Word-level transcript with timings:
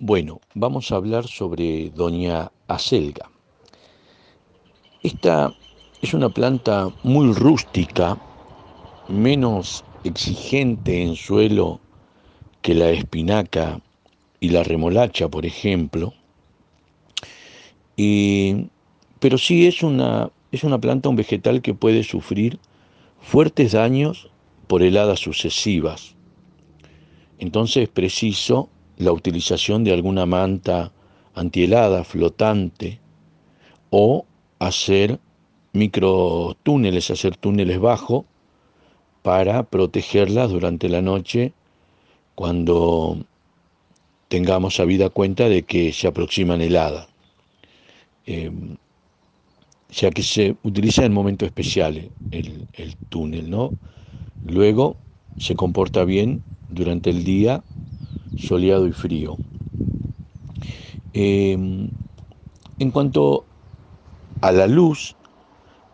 Bueno, 0.00 0.40
vamos 0.54 0.92
a 0.92 0.94
hablar 0.94 1.26
sobre 1.26 1.90
Doña 1.90 2.52
Acelga. 2.68 3.32
Esta 5.02 5.52
es 6.00 6.14
una 6.14 6.28
planta 6.28 6.88
muy 7.02 7.32
rústica, 7.32 8.16
menos 9.08 9.84
exigente 10.04 11.02
en 11.02 11.16
suelo 11.16 11.80
que 12.62 12.74
la 12.74 12.90
espinaca 12.90 13.80
y 14.38 14.50
la 14.50 14.62
remolacha, 14.62 15.28
por 15.28 15.44
ejemplo. 15.44 16.14
pero 17.96 19.36
sí 19.36 19.66
es 19.66 19.82
una, 19.82 20.30
es 20.52 20.62
una 20.62 20.78
planta, 20.78 21.08
un 21.08 21.16
vegetal 21.16 21.60
que 21.60 21.74
puede 21.74 22.04
sufrir 22.04 22.60
fuertes 23.20 23.72
daños 23.72 24.30
por 24.68 24.84
heladas 24.84 25.18
sucesivas. 25.18 26.14
Entonces 27.40 27.82
es 27.82 27.88
preciso 27.88 28.68
la 28.98 29.12
utilización 29.12 29.84
de 29.84 29.92
alguna 29.92 30.26
manta 30.26 30.92
antihelada 31.34 32.02
flotante 32.04 33.00
o 33.90 34.26
hacer 34.58 35.20
microtúneles, 35.72 37.10
hacer 37.10 37.36
túneles 37.36 37.78
bajo 37.78 38.26
para 39.22 39.62
protegerlas 39.62 40.50
durante 40.50 40.88
la 40.88 41.00
noche 41.00 41.52
cuando 42.34 43.24
tengamos 44.28 44.80
habida 44.80 45.10
cuenta 45.10 45.48
de 45.48 45.62
que 45.62 45.92
se 45.92 46.08
aproximan 46.08 46.60
heladas, 46.60 47.08
eh, 48.26 48.50
ya 49.90 50.10
que 50.10 50.22
se 50.22 50.56
utiliza 50.64 51.04
en 51.04 51.12
momentos 51.12 51.46
especiales 51.46 52.10
el, 52.30 52.66
el 52.72 52.96
túnel, 53.08 53.48
¿no? 53.48 53.74
Luego 54.44 54.96
se 55.36 55.54
comporta 55.54 56.04
bien 56.04 56.42
durante 56.68 57.10
el 57.10 57.24
día 57.24 57.62
soleado 58.34 58.86
y 58.86 58.92
frío. 58.92 59.38
Em, 61.12 61.90
en 62.78 62.90
cuanto 62.90 63.46
a 64.40 64.52
la 64.52 64.66
luz, 64.66 65.16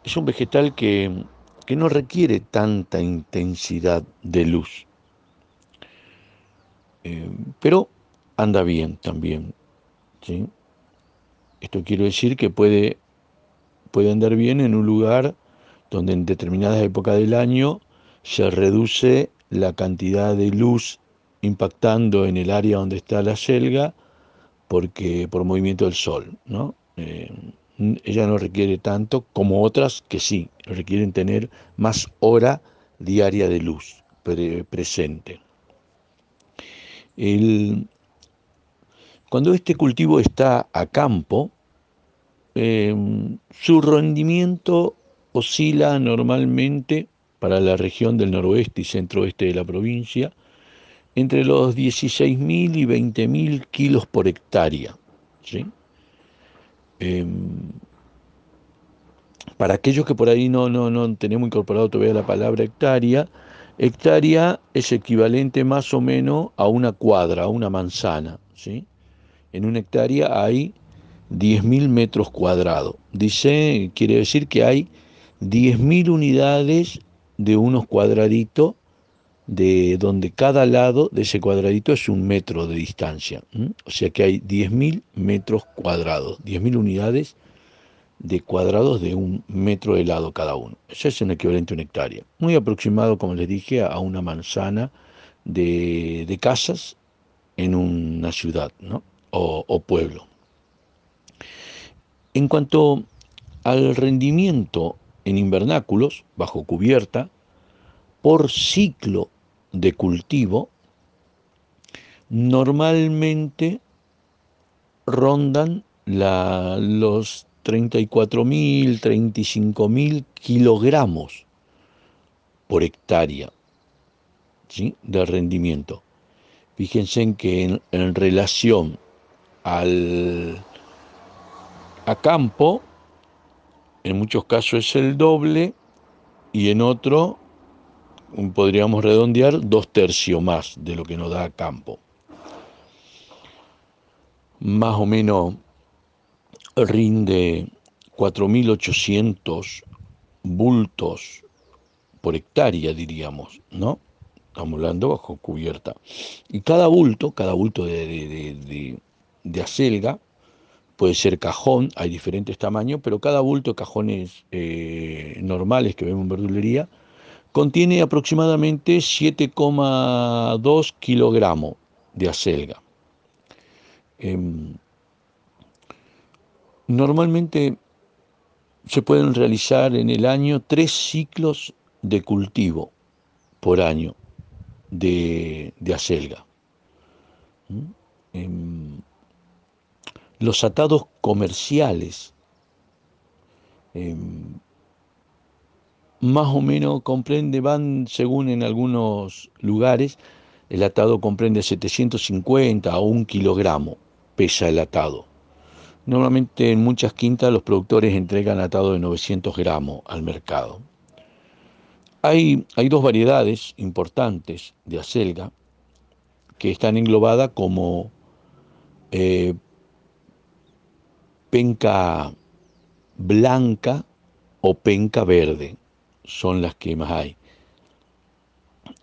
es 0.05 0.17
un 0.17 0.25
vegetal 0.27 0.75
que, 0.75 1.25
no 1.77 1.89
requiere 1.89 2.41
tanta 2.41 3.01
intensidad 3.01 4.05
de 4.23 4.45
luz, 4.45 4.87
em, 7.03 7.55
pero 7.61 7.89
anda 8.37 8.63
bien 8.63 8.99
también. 8.99 9.55
Esto 11.61 11.85
quiere 11.85 12.05
decir 12.05 12.37
que 12.37 12.51
puede, 12.51 12.99
puede 13.91 14.11
andar 14.13 14.37
bien 14.37 14.61
en 14.61 14.75
un 14.75 14.87
lugar 14.87 15.35
donde 15.91 16.13
en 16.13 16.27
determinadas 16.27 16.83
épocas 16.83 17.17
del 17.17 17.35
año 17.35 17.81
se 18.23 18.51
reduce 18.51 19.31
la 19.51 19.75
cantidad 19.75 20.37
de 20.37 20.51
luz 20.51 21.01
impactando 21.45 22.27
en 22.27 22.37
el 22.37 22.51
área 22.51 22.79
donde 22.79 22.97
está 22.97 23.23
la 23.23 23.37
selga 23.37 23.95
porque 24.69 25.29
por 25.29 25.45
movimiento 25.45 25.85
del 25.85 25.95
sol, 25.95 26.37
¿no? 26.47 26.75
Eh, 26.97 27.31
ella 28.05 28.27
no 28.27 28.39
requiere 28.39 28.79
tanto 28.79 29.25
como 29.33 29.63
otras 29.63 30.03
que 30.09 30.21
sí, 30.21 30.49
requieren 30.63 31.13
tener 31.13 31.51
más 31.77 32.09
hora 32.21 32.63
diaria 32.99 33.49
de 33.49 33.61
luz 33.61 34.03
presente. 34.71 35.41
cuando 39.29 39.53
este 39.53 39.75
cultivo 39.75 40.19
está 40.21 40.69
a 40.73 40.87
campo, 40.87 41.51
em, 42.55 43.39
su 43.51 43.81
rendimiento 43.81 44.95
oscila 45.33 45.99
normalmente 45.99 47.09
para 47.41 47.61
la 47.61 47.77
región 47.77 48.17
del 48.17 48.31
noroeste 48.31 48.83
y 48.83 48.85
centroeste 48.85 49.47
de 49.47 49.55
la 49.55 49.65
provincia 49.65 50.33
entre 51.15 51.45
los 51.45 51.77
16.000 51.77 52.77
y 52.77 52.87
20.000 52.87 53.67
kilos 53.71 54.07
por 54.07 54.27
hectárea. 54.27 54.97
¿sí? 55.43 55.67
Em, 56.99 57.71
para 59.57 59.75
aquellos 59.75 60.05
que 60.05 60.15
por 60.15 60.29
ahí 60.29 60.49
no, 60.49 60.69
no, 60.69 60.91
no 60.91 61.15
tenemos 61.17 61.47
incorporado 61.47 61.89
todavía 61.89 62.15
la 62.15 62.27
palabra 62.27 62.65
hectárea, 62.65 63.29
hectárea 63.79 64.61
es 64.73 64.91
equivalente 64.93 65.65
más 65.65 65.95
o 65.95 66.01
menos 66.01 66.49
a 66.57 66.67
una 66.67 66.93
cuadra, 66.93 67.45
a 67.45 67.49
una 67.49 67.71
manzana. 67.71 68.39
¿sí? 68.55 68.87
En 69.53 69.65
una 69.65 69.79
hectárea 69.79 70.43
hay 70.43 70.75
10.000 71.31 71.89
metros 71.89 72.31
cuadrados. 72.31 72.97
Dice, 73.13 73.91
quiere 73.95 74.17
decir 74.17 74.49
que 74.49 74.65
hay 74.65 74.89
10.000 75.41 76.09
unidades 76.09 77.01
de 77.37 77.57
unos 77.57 77.87
cuadraditos 77.87 78.75
de 79.47 79.99
donde 79.99 80.31
cada 80.31 80.65
lado 80.67 81.11
de 81.13 81.23
ese 81.23 81.41
cuadradito 81.41 81.93
es 81.93 82.09
un 82.09 82.27
metro 82.27 82.67
de 82.67 82.77
distancia. 82.77 83.43
O 83.85 83.91
sea 83.91 84.11
que 84.11 84.23
hay 84.23 84.41
10.000 84.41 85.03
metros 85.15 85.65
cuadrados, 85.75 86.39
10.000 86.45 86.77
unidades 86.77 87.37
de 88.19 88.41
cuadrados 88.41 89.03
de 89.03 89.15
un 89.15 89.45
metro 89.49 89.97
de 89.97 90.05
lado 90.05 90.33
cada 90.33 90.55
uno. 90.55 90.77
Eso 90.89 91.09
es 91.09 91.21
un 91.21 91.31
equivalente 91.31 91.75
a 91.75 91.77
una 91.77 91.83
hectárea. 91.83 92.23
Muy 92.39 92.55
aproximado, 92.55 93.19
como 93.19 93.35
les 93.35 93.49
dije, 93.49 93.83
a 93.83 93.99
una 93.99 94.23
manzana 94.23 94.91
de, 95.45 96.39
casas 96.41 96.97
en 97.57 97.75
una 97.75 98.33
ciudad 98.33 98.73
o, 99.31 99.65
o 99.67 99.81
pueblo. 99.81 100.27
En 102.33 102.49
cuanto 102.49 103.05
al 103.63 103.95
rendimiento 103.95 104.97
en 105.25 105.39
invernáculos, 105.39 106.25
bajo 106.37 106.65
cubierta, 106.65 107.29
por 108.23 108.51
ciclo 108.51 109.29
de 109.75 109.93
cultivo 109.93 110.71
normalmente 112.31 113.81
rondan 115.07 115.85
la, 116.07 116.79
los 116.81 117.47
34.000, 117.65 119.01
35.000 119.01 120.25
kilogramos 120.35 121.45
por 122.67 122.83
hectárea 122.83 123.51
¿sí? 124.69 124.95
de 125.03 125.25
rendimiento. 125.27 126.03
Fíjense 126.77 127.23
en 127.23 127.35
que 127.35 127.81
en, 127.93 128.15
relación 128.15 128.99
al, 129.63 130.59
a 132.07 132.17
campo, 132.17 132.83
en 134.03 134.19
muchos 134.19 134.45
casos 134.45 134.87
es 134.87 134.97
el 134.97 135.17
doble 135.17 135.75
y 136.53 136.71
en 136.71 136.81
otro 136.81 137.39
podríamos 138.55 139.05
redondear, 139.05 139.61
dos 139.61 139.89
tercios 139.89 140.43
más 140.43 140.75
de 140.79 140.97
lo 140.97 141.05
que 141.05 141.17
nos 141.17 141.31
da 141.31 141.51
campo. 141.51 141.99
Más 144.61 144.95
o 144.97 145.07
menos 145.07 145.55
rinde 146.77 147.69
4.800 148.17 149.83
bultos 150.43 151.43
por 152.21 152.35
hectárea, 152.35 152.93
diríamos, 152.95 153.61
¿no? 153.71 153.99
Estamos 154.49 154.75
hablando 154.75 155.09
bajo 155.09 155.37
cubierta. 155.37 155.95
Y 156.49 156.61
cada 156.61 156.87
bulto, 156.87 157.33
cada 157.33 157.55
bulto 157.55 157.85
de, 157.85 158.97
acelga, 159.63 160.19
puede 160.97 161.15
ser 161.15 161.39
cajón, 161.39 161.89
hay 161.97 162.09
diferentes 162.09 162.57
tamaños, 162.57 163.01
pero 163.03 163.19
cada 163.19 163.41
bulto 163.41 163.73
de 163.73 163.75
cajones 163.75 164.45
eh, 164.53 165.39
normales 165.43 165.97
que 165.97 166.05
vemos 166.05 166.23
en 166.23 166.29
verdulería, 166.29 166.89
contiene 167.55 168.03
aproximadamente 168.03 168.97
7,2 168.97 170.93
kilogramos 170.99 171.77
de 172.13 172.29
acelga. 172.29 172.83
Em, 174.19 174.75
normalmente 176.89 177.79
se 178.89 179.03
pueden 179.03 179.35
realizar 179.35 179.95
en 179.95 180.11
el 180.11 180.27
año 180.27 180.63
tres 180.63 180.91
ciclos 180.91 181.73
de 182.03 182.23
cultivo 182.23 182.91
por 183.61 183.81
año 183.81 184.17
de, 184.91 185.73
acelga. 185.95 186.45
Em, 188.33 189.01
los 190.41 190.65
atados 190.65 191.05
comerciales 191.21 192.35
em, 193.95 194.59
más 196.25 196.49
o 196.49 196.63
menos 196.63 197.03
comprende, 197.03 197.61
van 197.61 198.07
según 198.09 198.49
en 198.49 198.63
algunos 198.63 199.51
lugares, 199.61 200.19
el 200.71 200.83
atado 200.83 201.21
comprende 201.21 201.63
750 201.63 202.91
a 202.91 202.99
un 202.99 203.27
kilogramo, 203.27 203.99
pesa 204.35 204.71
el 204.71 204.79
atado. 204.79 205.27
Normalmente 206.07 206.73
en 206.73 206.83
muchas 206.83 207.13
quintas 207.13 207.53
los 207.53 207.63
productores 207.63 208.15
entregan 208.15 208.59
atado 208.59 208.95
de 208.95 209.01
900 209.01 209.55
gramos 209.55 210.01
al 210.07 210.23
mercado. 210.23 210.81
Hay, 212.23 212.67
hay 212.75 212.89
dos 212.89 213.03
variedades 213.03 213.75
importantes 213.77 214.73
de 214.87 215.01
acelga 215.01 215.53
que 216.57 216.71
están 216.71 216.97
englobadas 216.97 217.51
como 217.53 218.11
eh, 219.13 219.53
penca 221.51 222.33
blanca 223.19 224.07
o 224.63 224.73
penca 224.73 225.25
verde 225.25 225.77
son 226.25 226.63
las 226.63 226.75
que 226.75 226.97
más 226.97 227.11
hay. 227.11 227.37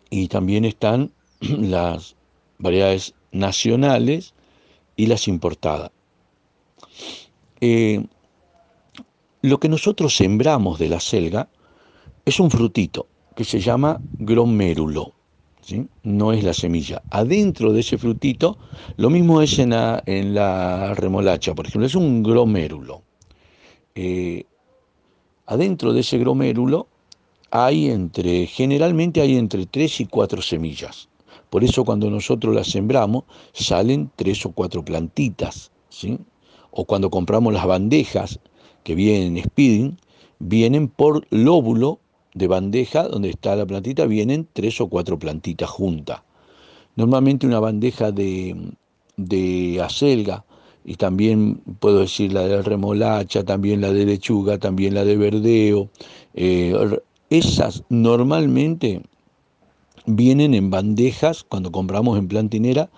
Y 0.10 0.28
también 0.28 0.66
están 0.66 1.12
las 1.40 2.16
variedades 2.58 3.14
nacionales 3.32 4.34
y 4.96 5.08
las 5.08 5.28
importadas. 5.28 5.92
Eh, 7.62 8.04
lo 9.42 9.60
que 9.60 9.70
nosotros 9.70 10.16
sembramos 10.16 10.78
de 10.80 10.90
la 10.90 11.00
selga 11.00 11.50
es 12.26 12.40
un 12.40 12.52
frutito 12.52 13.08
que 13.36 13.44
se 13.44 13.60
llama 13.60 14.00
gromérulo. 14.20 15.14
¿sí? 15.62 15.88
No 16.04 16.34
es 16.34 16.44
la 16.44 16.54
semilla. 16.54 17.02
Adentro 17.10 17.74
de 17.74 17.80
ese 17.80 17.98
frutito, 17.98 18.58
lo 18.98 19.10
mismo 19.10 19.42
es 19.42 19.58
en 19.58 19.72
la, 19.72 20.94
remolacha, 20.96 21.56
por 21.56 21.68
ejemplo, 21.68 21.88
es 21.88 21.96
un 21.96 22.22
gromérulo. 22.22 23.04
Eh, 23.96 24.46
adentro 25.48 25.94
de 25.94 26.02
ese 26.02 26.18
gromérulo 26.18 26.88
hay 27.52 27.90
entre, 27.90 28.48
generalmente 28.48 29.22
hay 29.22 29.38
entre 29.38 29.66
tres 29.66 30.00
y 30.00 30.06
cuatro 30.06 30.42
semillas. 30.42 31.10
Por 31.50 31.64
eso 31.64 31.84
cuando 31.84 32.10
nosotros 32.10 32.56
las 32.56 32.68
sembramos 32.68 33.26
salen 33.54 34.10
tres 34.16 34.46
o 34.46 34.52
cuatro 34.52 34.84
plantitas, 34.84 35.72
¿sí? 35.90 36.18
O 36.72 36.86
cuando 36.86 37.10
compramos 37.10 37.54
las 37.54 37.66
bandejas 37.66 38.40
que 38.84 38.96
vienen 38.96 39.38
en 39.38 39.44
speeding, 39.44 39.98
vienen 40.40 40.88
por 40.88 41.28
lóbulo 41.30 42.00
de 42.34 42.48
bandeja 42.48 43.04
donde 43.04 43.30
está 43.30 43.56
la 43.58 43.66
plantita, 43.66 44.06
vienen 44.06 44.48
tres 44.54 44.80
o 44.80 44.88
cuatro 44.88 45.20
plantitas 45.20 45.70
juntas. 45.70 46.22
Normalmente 46.96 47.46
una 47.46 47.60
bandeja 47.60 48.12
de, 48.12 48.56
de 49.18 49.82
acelga, 49.84 50.46
y 50.84 50.96
también 50.96 51.62
puedo 51.80 52.00
decir 52.00 52.34
la 52.34 52.48
de 52.48 52.62
remolacha, 52.64 53.44
también 53.44 53.82
la 53.82 53.94
de 53.94 54.06
lechuga, 54.06 54.58
también 54.58 54.96
la 54.96 55.04
de 55.06 55.16
verdeo, 55.16 55.90
eh, 56.34 56.74
esas 57.32 57.84
normalmente 57.90 59.02
vienen 60.06 60.54
en 60.54 60.70
bandejas, 60.70 61.44
cuando 61.44 61.72
compramos 61.72 62.20
en 62.20 62.28
plantinera, 62.28 62.90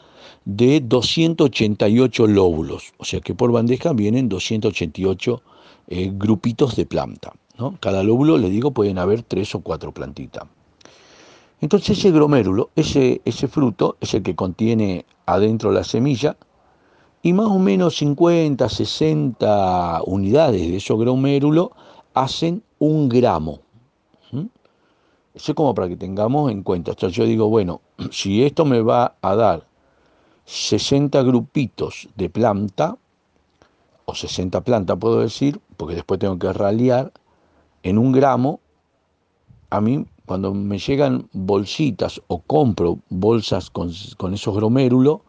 de 0.46 0.82
288 0.82 2.28
lóbulos, 2.28 2.94
o 2.98 3.06
sea 3.06 3.22
que 3.22 3.36
por 3.36 3.52
bandeja 3.52 3.94
vienen 3.94 4.28
288 4.28 5.42
eh, 5.88 6.12
grupitos 6.14 6.76
de 6.76 6.86
planta. 6.86 7.34
¿no? 7.58 7.78
Cada 7.80 8.04
lóbulo, 8.04 8.38
le 8.38 8.50
digo, 8.50 8.72
pueden 8.72 8.98
haber 8.98 9.22
tres 9.22 9.54
o 9.54 9.62
cuatro 9.62 9.94
plantitas. 9.94 10.44
Entonces 11.62 12.00
ese 12.00 12.12
gromérulo, 12.12 12.72
ese, 12.76 13.22
ese 13.26 13.48
fruto, 13.48 13.98
es 14.02 14.16
el 14.16 14.24
que 14.24 14.36
contiene 14.36 15.06
adentro 15.28 15.72
la 15.72 15.84
semilla, 15.84 16.36
y 17.22 17.32
más 17.34 17.48
o 17.48 17.60
menos 17.60 17.98
50, 17.98 18.68
60 18.68 20.02
unidades 20.08 20.62
de 20.62 20.78
ese 20.78 20.94
gromérulo 20.96 21.72
hacen 22.16 22.64
un 22.80 23.08
gramo. 23.08 23.63
Eso 25.34 25.52
es 25.52 25.56
como 25.56 25.74
para 25.74 25.88
que 25.88 25.98
tengamos 25.98 26.52
en 26.52 26.64
cuenta. 26.64 26.92
O 26.92 27.08
yo 27.08 27.26
digo, 27.26 27.50
bueno, 27.50 27.82
si 28.12 28.44
esto 28.44 28.66
me 28.66 28.82
va 28.82 29.16
a 29.22 29.36
dar 29.36 29.68
60 30.46 31.22
grupitos 31.24 32.10
de 32.16 32.30
planta, 32.30 32.98
o 34.06 34.14
60 34.16 34.62
plantas 34.62 34.98
puedo 34.98 35.20
decir, 35.20 35.60
porque 35.78 35.96
después 35.96 36.20
tengo 36.20 36.38
que 36.38 36.52
ralear, 36.52 37.12
en 37.84 37.98
un 37.98 38.12
gramo, 38.12 38.60
a 39.70 39.82
mí 39.82 40.06
cuando 40.26 40.54
me 40.54 40.78
llegan 40.78 41.28
bolsitas 41.34 42.22
o 42.28 42.40
compro 42.40 43.00
bolsas 43.10 43.70
con, 43.70 43.90
esos 43.90 44.56
gromérulos, 44.56 45.20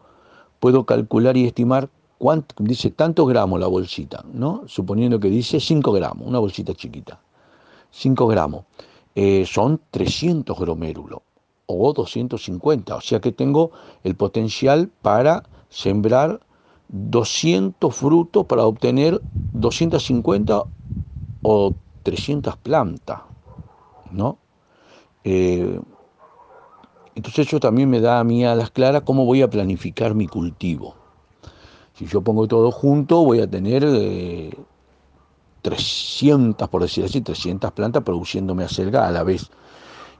puedo 0.59 0.85
calcular 0.85 1.35
y 1.35 1.45
estimar 1.45 1.89
cuánto, 2.17 2.55
dice 2.59 2.91
tantos 2.91 3.27
gramos 3.27 3.59
la 3.59 3.67
bolsita, 3.67 4.23
¿no? 4.33 4.63
Suponiendo 4.67 5.19
que 5.19 5.29
dice 5.29 5.59
5 5.59 5.91
gramos, 5.91 6.27
una 6.27 6.39
bolsita 6.39 6.73
chiquita. 6.73 7.19
5 7.91 8.27
gramos. 8.27 8.65
Eh, 9.15 9.45
son 9.45 9.79
300 9.91 10.59
gromérulos 10.59 11.21
o 11.67 11.93
250, 11.93 12.95
o 12.95 13.01
sea 13.01 13.19
que 13.19 13.31
tengo 13.31 13.71
el 14.03 14.15
potencial 14.15 14.89
para 15.01 15.43
sembrar 15.69 16.41
200 16.89 17.95
frutos 17.95 18.45
para 18.45 18.65
obtener 18.65 19.21
250 19.53 20.65
o 21.41 21.73
300 22.03 22.57
plantas, 22.57 23.21
¿no? 24.11 24.37
Eh, 25.23 25.79
entonces 27.15 27.47
eso 27.47 27.59
también 27.59 27.89
me 27.89 28.01
da 28.01 28.19
a 28.19 28.23
mí 28.23 28.45
a 28.45 28.53
las 28.53 28.69
claras 28.69 29.03
cómo 29.03 29.25
voy 29.25 29.41
a 29.41 29.49
planificar 29.49 30.13
mi 30.13 30.27
cultivo. 30.27 30.95
Si 31.93 32.05
yo 32.05 32.21
pongo 32.21 32.47
todo 32.47 32.71
junto, 32.71 33.23
voy 33.23 33.39
a 33.39 33.49
tener 33.49 33.85
eh, 33.87 34.51
300, 35.65 36.69
por 36.69 36.83
decir 36.83 37.05
así, 37.05 37.21
300 37.21 37.71
plantas 37.71 38.03
produciéndome 38.03 38.63
acelga 38.63 39.07
a 39.07 39.11
la 39.11 39.23
vez. 39.23 39.49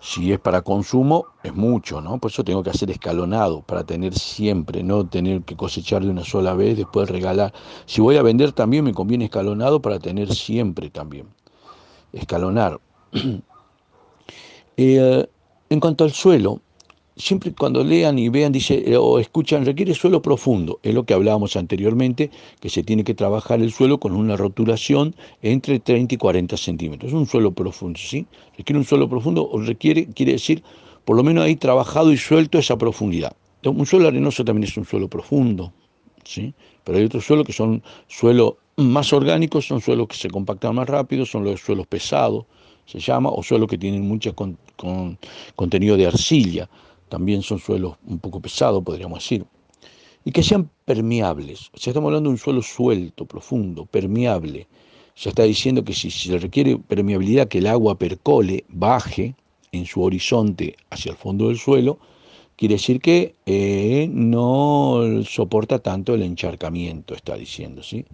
Si 0.01 0.33
es 0.33 0.39
para 0.39 0.63
consumo, 0.63 1.27
es 1.43 1.53
mucho, 1.53 2.01
¿no? 2.01 2.17
Por 2.17 2.31
eso 2.31 2.43
tengo 2.43 2.63
que 2.63 2.71
hacer 2.71 2.89
escalonado, 2.89 3.61
para 3.61 3.83
tener 3.83 4.15
siempre, 4.15 4.81
no 4.81 5.05
tener 5.05 5.43
que 5.43 5.55
cosechar 5.55 6.03
de 6.03 6.09
una 6.09 6.23
sola 6.23 6.55
vez, 6.55 6.77
después 6.77 7.11
regalar. 7.11 7.53
Si 7.85 8.01
voy 8.01 8.17
a 8.17 8.23
vender 8.23 8.53
también 8.53 8.83
me 8.85 8.93
conviene 8.95 9.25
escalonado 9.25 9.83
para 9.83 9.99
tener 9.99 10.33
siempre 10.33 10.89
también. 10.89 11.27
Escalonar. 12.11 12.79
Eh, 14.77 15.25
en 15.69 15.79
cuanto 15.79 16.03
al 16.03 16.11
suelo, 16.11 16.59
siempre 17.17 17.53
cuando 17.53 17.83
lean 17.83 18.19
y 18.19 18.29
vean, 18.29 18.51
dice, 18.51 18.83
eh, 18.85 18.97
o 18.97 19.19
escuchan, 19.19 19.65
requiere 19.65 19.93
suelo 19.93 20.21
profundo. 20.21 20.79
Es 20.83 20.93
lo 20.93 21.05
que 21.05 21.13
hablábamos 21.13 21.55
anteriormente, 21.55 22.29
que 22.59 22.69
se 22.69 22.83
tiene 22.83 23.03
que 23.03 23.13
trabajar 23.13 23.61
el 23.61 23.71
suelo 23.71 23.99
con 23.99 24.13
una 24.13 24.35
rotulación 24.35 25.15
entre 25.41 25.79
30 25.79 26.15
y 26.15 26.17
40 26.17 26.57
centímetros. 26.57 27.11
Es 27.11 27.15
un 27.15 27.25
suelo 27.25 27.51
profundo, 27.51 27.99
¿sí? 27.99 28.25
Requiere 28.57 28.79
un 28.79 28.85
suelo 28.85 29.09
profundo, 29.09 29.49
o 29.49 29.59
requiere, 29.61 30.07
quiere 30.07 30.33
decir, 30.33 30.63
por 31.05 31.15
lo 31.15 31.23
menos 31.23 31.45
ahí 31.45 31.55
trabajado 31.55 32.11
y 32.11 32.17
suelto 32.17 32.57
esa 32.57 32.77
profundidad. 32.77 33.35
Un 33.63 33.85
suelo 33.85 34.07
arenoso 34.07 34.45
también 34.45 34.69
es 34.69 34.77
un 34.77 34.85
suelo 34.85 35.07
profundo, 35.07 35.71
¿sí? 36.23 36.53
Pero 36.83 36.97
hay 36.97 37.05
otros 37.05 37.25
suelos 37.25 37.47
que 37.47 37.53
son 37.53 37.81
suelos 38.07 38.55
más 38.77 39.11
orgánicos, 39.13 39.65
son 39.65 39.81
suelos 39.81 40.07
que 40.07 40.17
se 40.17 40.29
compactan 40.29 40.75
más 40.75 40.87
rápido, 40.87 41.25
son 41.25 41.45
los 41.45 41.61
suelos 41.61 41.87
pesados, 41.87 42.45
se 42.85 42.99
llama, 42.99 43.29
o 43.31 43.41
suelos 43.41 43.67
que 43.67 43.77
tienen 43.77 44.07
mucho 44.07 44.35
con, 44.35 44.57
contenido 45.55 45.97
de 45.97 46.05
arcilla 46.05 46.69
también 47.09 47.41
son 47.41 47.59
suelos 47.59 47.95
un 48.05 48.19
poco 48.19 48.39
pesados, 48.39 48.83
podríamos 48.83 49.19
decir, 49.19 49.45
y 50.25 50.31
que 50.31 50.43
sean 50.43 50.69
permeables. 50.85 51.69
O 51.73 51.77
sea, 51.77 51.91
estamos 51.91 52.09
hablando 52.09 52.29
de 52.29 52.33
un 52.33 52.39
suelo 52.39 52.61
suelto, 52.61 53.25
profundo, 53.25 53.85
permeable. 53.85 54.67
Se 55.13 55.29
está 55.29 55.43
diciendo 55.43 55.83
que 55.83 55.93
si 55.93 56.09
se 56.09 56.37
requiere 56.39 56.77
permeabilidad, 56.77 57.47
que 57.47 57.59
el 57.59 57.67
agua 57.67 57.97
percole, 57.97 58.65
baje 58.67 59.35
en 59.71 59.85
su 59.85 60.01
horizonte 60.01 60.75
hacia 60.89 61.11
el 61.11 61.17
fondo 61.17 61.47
del 61.47 61.57
suelo, 61.57 61.99
quiere 62.55 62.75
decir 62.75 62.99
que 62.99 63.35
eh, 63.45 64.09
no 64.11 65.01
soporta 65.25 65.79
tanto 65.79 66.15
el 66.15 66.23
encharcamiento, 66.23 67.13
está 67.13 67.35
diciendo, 67.35 67.83
¿sí? 67.83 68.05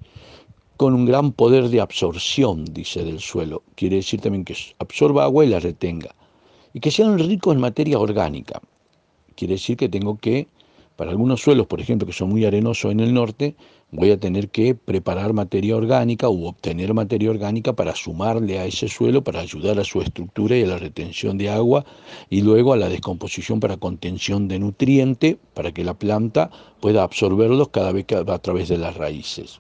Con 0.78 0.94
un 0.94 1.06
gran 1.06 1.32
poder 1.32 1.70
de 1.70 1.80
absorción, 1.80 2.66
dice, 2.66 3.04
del 3.04 3.20
suelo. 3.20 3.64
Quiere 3.76 3.98
decir 3.98 4.20
también 4.20 4.44
que 4.44 4.56
absorba 4.80 5.24
agua 5.24 5.46
y 5.46 5.50
la 5.50 5.60
retenga. 5.60 6.14
Y 6.74 6.80
que 6.80 6.90
sean 6.90 7.20
ricos 7.20 7.54
en 7.54 7.62
materia 7.62 8.00
orgánica. 8.00 8.62
Quiere 9.36 9.56
decir 9.56 9.78
que 9.78 9.90
tengo 9.90 10.18
que, 10.18 10.48
para 10.96 11.12
algunos 11.12 11.42
suelos, 11.42 11.68
por 11.68 11.80
ejemplo, 11.80 12.06
que 12.06 12.14
son 12.14 12.30
muy 12.30 12.46
arenosos 12.46 12.92
en 12.92 13.00
el 13.00 13.14
norte, 13.14 13.56
voy 13.92 14.12
a 14.12 14.20
tener 14.20 14.50
que 14.50 14.76
preparar 14.76 15.34
materia 15.34 15.76
orgánica 15.76 16.30
u 16.30 16.46
obtener 16.46 16.94
materia 16.94 17.30
orgánica 17.30 17.74
para 17.74 17.96
sumarle 17.96 18.60
a 18.60 18.66
ese 18.66 18.88
suelo, 18.88 19.24
para 19.24 19.42
ayudar 19.42 19.80
a 19.80 19.84
su 19.84 20.02
estructura 20.02 20.56
y 20.56 20.64
a 20.64 20.68
la 20.68 20.78
retención 20.78 21.38
de 21.38 21.50
agua 21.50 21.86
y 22.30 22.42
luego 22.42 22.74
a 22.74 22.78
la 22.78 22.90
descomposición 22.90 23.60
para 23.60 23.78
contención 23.78 24.48
de 24.48 24.60
nutriente, 24.60 25.38
para 25.54 25.72
que 25.72 25.84
la 25.84 25.94
planta 25.94 26.50
pueda 26.80 27.04
absorberlos 27.04 27.70
cada 27.70 27.92
vez 27.92 28.06
que 28.06 28.16
a 28.16 28.40
través 28.40 28.70
de 28.70 28.78
las 28.78 28.96
raíces. 28.96 29.60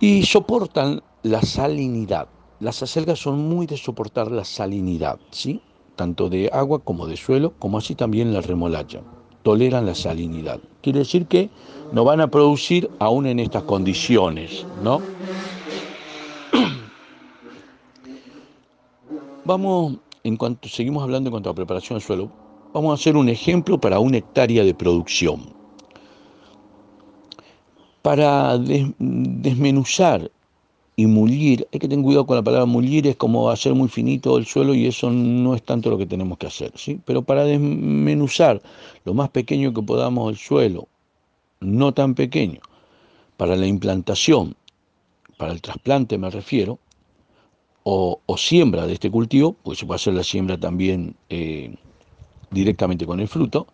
Y 0.00 0.24
soportan 0.24 1.02
la 1.22 1.42
salinidad. 1.42 2.28
Las 2.60 2.82
acelgas 2.82 3.18
son 3.18 3.48
muy 3.48 3.66
de 3.66 3.76
soportar 3.76 4.30
la 4.30 4.44
salinidad, 4.44 5.18
¿sí? 5.30 5.60
Tanto 5.96 6.28
de 6.28 6.50
agua 6.52 6.80
como 6.80 7.06
de 7.06 7.16
suelo, 7.16 7.54
como 7.58 7.78
así 7.78 7.94
también 7.94 8.32
la 8.32 8.40
remolacha. 8.40 9.00
Toleran 9.42 9.86
la 9.86 9.94
salinidad. 9.94 10.60
Quiere 10.82 11.00
decir 11.00 11.26
que 11.26 11.50
no 11.92 12.04
van 12.04 12.20
a 12.20 12.30
producir 12.30 12.90
aún 12.98 13.26
en 13.26 13.38
estas 13.38 13.62
condiciones, 13.64 14.66
¿no? 14.82 15.00
Vamos, 19.44 19.98
en 20.22 20.36
cuanto 20.36 20.68
seguimos 20.68 21.02
hablando 21.02 21.28
en 21.28 21.32
cuanto 21.32 21.50
a 21.50 21.54
preparación 21.54 21.98
del 21.98 22.06
suelo, 22.06 22.30
vamos 22.72 22.90
a 22.90 22.94
hacer 22.94 23.16
un 23.16 23.28
ejemplo 23.28 23.78
para 23.80 24.00
una 24.00 24.16
hectárea 24.16 24.64
de 24.64 24.74
producción. 24.74 25.54
Para 28.02 28.58
desmenuzar 28.58 30.30
y 30.96 31.06
mullir, 31.06 31.66
hay 31.72 31.80
que 31.80 31.88
tener 31.88 32.04
cuidado 32.04 32.26
con 32.26 32.36
la 32.36 32.42
palabra 32.42 32.66
mullir, 32.66 33.06
es 33.06 33.16
como 33.16 33.50
hacer 33.50 33.74
muy 33.74 33.88
finito 33.88 34.38
el 34.38 34.46
suelo 34.46 34.74
y 34.74 34.86
eso 34.86 35.10
no 35.10 35.54
es 35.54 35.62
tanto 35.62 35.90
lo 35.90 35.98
que 35.98 36.06
tenemos 36.06 36.38
que 36.38 36.46
hacer, 36.46 36.72
¿sí? 36.76 37.00
Pero 37.04 37.22
para 37.22 37.44
desmenuzar 37.44 38.62
lo 39.04 39.14
más 39.14 39.30
pequeño 39.30 39.74
que 39.74 39.82
podamos 39.82 40.30
el 40.30 40.38
suelo, 40.38 40.86
no 41.60 41.92
tan 41.92 42.14
pequeño, 42.14 42.60
para 43.36 43.56
la 43.56 43.66
implantación, 43.66 44.54
para 45.36 45.52
el 45.52 45.60
trasplante 45.60 46.16
me 46.16 46.30
refiero, 46.30 46.78
o, 47.82 48.20
siembra 48.38 48.86
de 48.86 48.94
este 48.94 49.10
cultivo, 49.10 49.56
porque 49.62 49.80
se 49.80 49.86
puede 49.86 49.96
hacer 49.96 50.14
la 50.14 50.24
siembra 50.24 50.58
también 50.58 51.16
eh, 51.28 51.74
directamente 52.50 53.04
con 53.04 53.20
el 53.20 53.28
fruto, 53.28 53.66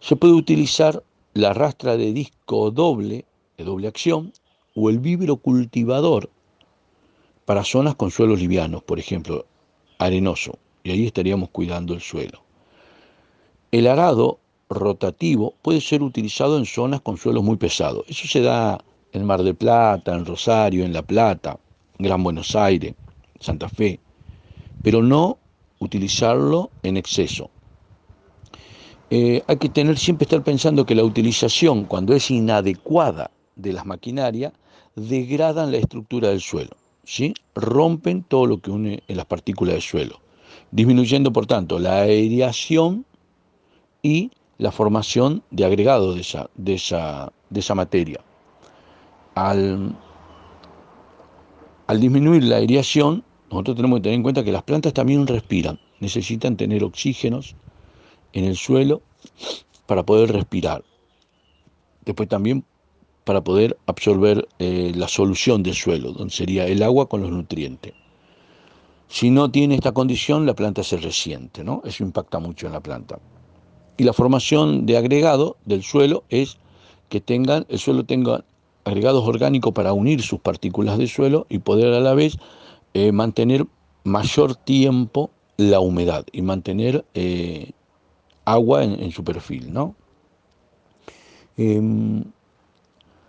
se 0.00 0.16
puede 0.16 0.32
utilizar 0.32 1.02
la 1.34 1.52
rastra 1.52 1.96
de 1.96 2.12
disco 2.12 2.70
doble, 2.70 3.26
de 3.56 3.64
doble 3.64 3.86
acción, 3.86 4.32
o 4.74 4.90
el 4.90 4.98
vibro 4.98 5.36
cultivador 5.36 6.30
para 7.48 7.64
zonas 7.64 7.94
con 7.94 8.10
suelos 8.10 8.40
livianos, 8.40 8.82
por 8.82 8.98
ejemplo, 8.98 9.46
arenoso, 9.96 10.58
y 10.84 10.90
ahí 10.90 11.06
estaríamos 11.06 11.48
cuidando 11.48 11.94
el 11.94 12.02
suelo. 12.02 12.42
El 13.72 13.86
arado 13.86 14.38
rotativo 14.68 15.54
puede 15.62 15.80
ser 15.80 16.02
utilizado 16.02 16.58
en 16.58 16.66
zonas 16.66 17.00
con 17.00 17.16
suelos 17.16 17.42
muy 17.42 17.56
pesados. 17.56 18.04
Eso 18.06 18.28
se 18.28 18.42
da 18.42 18.84
en 19.14 19.24
Mar 19.24 19.42
del 19.42 19.54
Plata, 19.54 20.14
en 20.14 20.26
Rosario, 20.26 20.84
en 20.84 20.92
La 20.92 21.00
Plata, 21.00 21.58
Gran 21.98 22.22
Buenos 22.22 22.54
Aires, 22.54 22.94
Santa 23.40 23.70
Fe, 23.70 23.98
pero 24.82 25.02
no 25.02 25.38
utilizarlo 25.78 26.70
en 26.82 26.98
exceso. 26.98 27.48
Eh, 29.08 29.42
hay 29.46 29.56
que 29.56 29.70
tener 29.70 29.96
siempre 29.96 30.26
estar 30.26 30.44
pensando 30.44 30.84
que 30.84 30.94
la 30.94 31.02
utilización, 31.02 31.84
cuando 31.84 32.14
es 32.14 32.30
inadecuada 32.30 33.30
de 33.56 33.72
las 33.72 33.86
maquinarias, 33.86 34.52
degradan 34.96 35.72
la 35.72 35.78
estructura 35.78 36.28
del 36.28 36.42
suelo, 36.42 36.76
¿sí? 37.08 37.32
rompen 37.54 38.22
todo 38.22 38.44
lo 38.44 38.60
que 38.60 38.70
une 38.70 39.02
en 39.08 39.16
las 39.16 39.24
partículas 39.24 39.72
del 39.72 39.82
suelo, 39.82 40.20
disminuyendo 40.70 41.32
por 41.32 41.46
tanto 41.46 41.78
la 41.78 42.02
aireación 42.02 43.06
y 44.02 44.30
la 44.58 44.70
formación 44.70 45.42
de 45.50 45.64
agregados 45.64 46.16
de 46.16 46.20
esa, 46.20 46.50
de 46.54 46.74
esa, 46.74 47.32
de 47.48 47.60
esa 47.60 47.74
materia. 47.74 48.20
Al, 49.34 49.96
al 51.86 52.00
disminuir 52.00 52.44
la 52.44 52.56
aireación, 52.56 53.24
nosotros 53.50 53.76
tenemos 53.76 54.00
que 54.00 54.02
tener 54.02 54.16
en 54.16 54.22
cuenta 54.22 54.44
que 54.44 54.52
las 54.52 54.64
plantas 54.64 54.92
también 54.92 55.26
respiran, 55.26 55.80
necesitan 56.00 56.58
tener 56.58 56.84
oxígenos 56.84 57.56
en 58.34 58.44
el 58.44 58.56
suelo 58.56 59.00
para 59.86 60.02
poder 60.02 60.30
respirar. 60.30 60.84
Después 62.04 62.28
también 62.28 62.64
para 63.28 63.42
poder 63.42 63.76
absorber 63.84 64.48
eh, 64.58 64.90
la 64.96 65.06
solución 65.06 65.62
del 65.62 65.74
suelo, 65.74 66.12
donde 66.12 66.32
sería 66.32 66.66
el 66.66 66.82
agua 66.82 67.10
con 67.10 67.20
los 67.20 67.30
nutrientes. 67.30 67.92
Si 69.08 69.28
no 69.28 69.50
tiene 69.50 69.74
esta 69.74 69.92
condición, 69.92 70.46
la 70.46 70.54
planta 70.54 70.82
se 70.82 70.96
resiente, 70.96 71.62
¿no? 71.62 71.82
Eso 71.84 72.04
impacta 72.04 72.38
mucho 72.38 72.66
en 72.66 72.72
la 72.72 72.80
planta. 72.80 73.18
Y 73.98 74.04
la 74.04 74.14
formación 74.14 74.86
de 74.86 74.96
agregado 74.96 75.58
del 75.66 75.82
suelo 75.82 76.24
es 76.30 76.56
que 77.10 77.20
tengan, 77.20 77.66
el 77.68 77.78
suelo 77.78 78.06
tenga 78.06 78.46
agregados 78.86 79.28
orgánicos 79.28 79.74
para 79.74 79.92
unir 79.92 80.22
sus 80.22 80.40
partículas 80.40 80.96
de 80.96 81.06
suelo 81.06 81.46
y 81.50 81.58
poder 81.58 81.92
a 81.92 82.00
la 82.00 82.14
vez 82.14 82.38
eh, 82.94 83.12
mantener 83.12 83.66
mayor 84.04 84.56
tiempo 84.56 85.28
la 85.58 85.80
humedad 85.80 86.24
y 86.32 86.40
mantener 86.40 87.04
eh, 87.12 87.72
agua 88.46 88.84
en, 88.84 89.10
su 89.10 89.22
perfil, 89.22 89.70
¿no? 89.70 89.94
Em, 91.58 92.24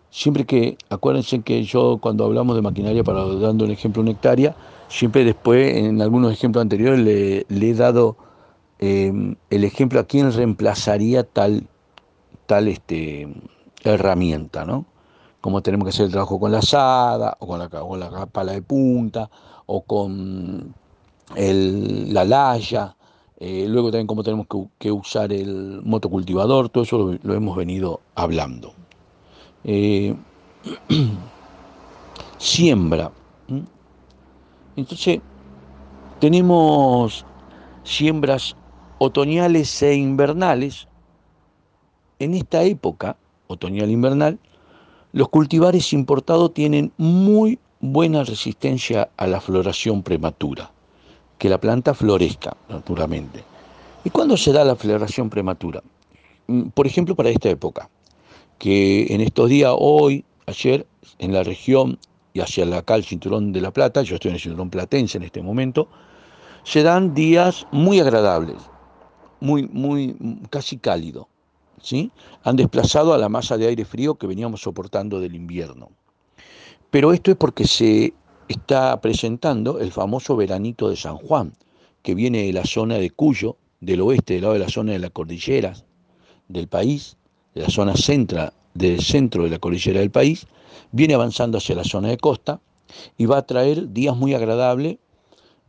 siempre 0.09 0.45
que, 0.45 0.77
acuérdense 0.89 1.41
que 1.41 1.63
yo 1.63 1.99
cuando 2.01 2.25
hablamos 2.25 2.55
de 2.55 2.61
maquinaria, 2.61 3.03
para 3.03 3.25
dando 3.25 3.65
un 3.65 3.71
ejemplo, 3.71 4.01
una 4.01 4.11
hectárea, 4.11 4.55
siempre 4.87 5.23
después, 5.23 5.75
en 5.75 6.01
algunos 6.01 6.33
ejemplos 6.33 6.61
anteriores, 6.61 6.99
le, 6.99 7.45
he 7.49 7.73
dado 7.73 8.17
em, 8.79 9.35
el 9.49 9.63
ejemplo 9.63 9.99
a 9.99 10.05
quién 10.05 10.31
reemplazaría 10.31 11.23
tal, 11.23 11.67
tal 12.45 12.67
este, 12.67 13.27
herramienta, 13.83 14.65
¿no? 14.65 14.85
Como 15.41 15.61
tenemos 15.61 15.85
que 15.85 15.89
hacer 15.89 16.05
el 16.07 16.11
trabajo 16.11 16.39
con 16.39 16.51
la 16.51 16.59
asada, 16.59 17.37
o 17.39 17.47
con 17.47 17.59
la, 17.59 17.69
con 17.69 17.99
la 17.99 18.25
pala 18.25 18.51
de 18.53 18.61
punta, 18.61 19.29
o 19.65 19.81
con 19.81 20.73
la 21.35 22.25
laya, 22.25 22.95
eh, 23.39 23.67
luego 23.69 23.89
también 23.89 24.07
cómo 24.07 24.23
tenemos 24.23 24.47
que, 24.77 24.91
usar 24.91 25.31
el 25.31 25.81
motocultivador, 25.83 26.69
todo 26.69 26.83
eso 26.83 27.17
lo, 27.21 27.33
hemos 27.33 27.55
venido 27.55 28.01
hablando. 28.15 28.73
Eh, 29.63 30.15
siembra. 32.37 33.11
Entonces, 34.75 35.19
tenemos 36.19 37.25
siembras 37.83 38.55
otoñales 38.97 39.81
e 39.81 39.95
invernales. 39.95 40.87
En 42.19 42.33
esta 42.33 42.63
época, 42.63 43.17
otoñal-invernal, 43.47 44.39
los 45.11 45.29
cultivares 45.29 45.91
importados 45.93 46.53
tienen 46.53 46.91
muy 46.97 47.59
buena 47.79 48.23
resistencia 48.23 49.09
a 49.17 49.27
la 49.27 49.41
floración 49.41 50.03
prematura, 50.03 50.71
que 51.37 51.49
la 51.49 51.59
planta 51.59 51.93
florezca 51.93 52.55
naturalmente. 52.67 53.43
¿Y 54.03 54.09
cuándo 54.11 54.37
se 54.37 54.53
da 54.53 54.63
la 54.63 54.75
floración 54.75 55.29
prematura? 55.29 55.81
Mm, 56.47 56.69
por 56.69 56.87
ejemplo, 56.87 57.15
para 57.15 57.29
esta 57.29 57.49
época, 57.49 57.89
que 58.59 59.07
en 59.09 59.21
estos 59.21 59.49
días, 59.49 59.73
hoy, 59.75 60.25
ayer, 60.45 60.85
en 61.17 61.33
la 61.33 61.43
región 61.43 61.97
y 62.33 62.41
hacia 62.41 62.65
la 62.65 62.79
acá 62.79 62.95
el 62.95 63.03
cinturón 63.03 63.51
de 63.51 63.61
la 63.61 63.71
Plata, 63.71 64.03
yo 64.03 64.15
estoy 64.15 64.29
en 64.29 64.35
el 64.35 64.41
cinturón 64.41 64.69
platense 64.69 65.17
en 65.17 65.23
este 65.23 65.41
momento, 65.41 65.87
se 66.63 66.83
dan 66.83 67.13
días 67.13 67.65
muy 67.71 67.99
agradables, 67.99 68.57
muy, 69.39 69.67
muy, 69.67 70.15
casi 70.49 70.77
cálido. 70.77 71.27
¿sí? 71.81 72.11
Han 72.43 72.57
desplazado 72.57 73.13
a 73.13 73.17
la 73.17 73.29
masa 73.29 73.57
de 73.57 73.67
aire 73.67 73.85
frío 73.85 74.15
que 74.15 74.27
veníamos 74.27 74.61
soportando 74.61 75.19
del 75.19 75.35
invierno. 75.35 75.89
Pero 76.91 77.13
esto 77.13 77.31
es 77.31 77.37
porque 77.37 77.65
se 77.65 78.13
está 78.47 78.99
presentando 78.99 79.79
el 79.79 79.91
famoso 79.91 80.35
veranito 80.35 80.89
de 80.89 80.95
San 80.95 81.17
Juan, 81.17 81.53
que 82.01 82.15
viene 82.15 82.43
de 82.43 82.53
la 82.53 82.65
zona 82.65 82.95
de 82.95 83.09
Cuyo, 83.11 83.57
del 83.79 84.01
oeste, 84.01 84.33
del 84.33 84.43
lado 84.43 84.53
de 84.53 84.59
la 84.59 84.69
zona 84.69 84.91
de 84.91 84.99
las 84.99 85.11
cordilleras 85.11 85.85
del 86.47 86.67
país, 86.67 87.15
de 87.55 87.61
la 87.61 87.69
zona 87.69 87.95
centra, 87.95 88.53
del 88.73 89.01
centro 89.01 89.43
de 89.43 89.49
la 89.49 89.59
cordillera 89.59 89.99
del 89.99 90.11
país, 90.11 90.47
viene 90.91 91.13
avanzando 91.13 91.57
hacia 91.57 91.75
la 91.75 91.83
zona 91.83 92.09
de 92.09 92.17
costa 92.17 92.59
y 93.17 93.25
va 93.25 93.37
a 93.37 93.45
traer 93.45 93.91
días 93.93 94.15
muy 94.15 94.33
agradables. 94.33 94.97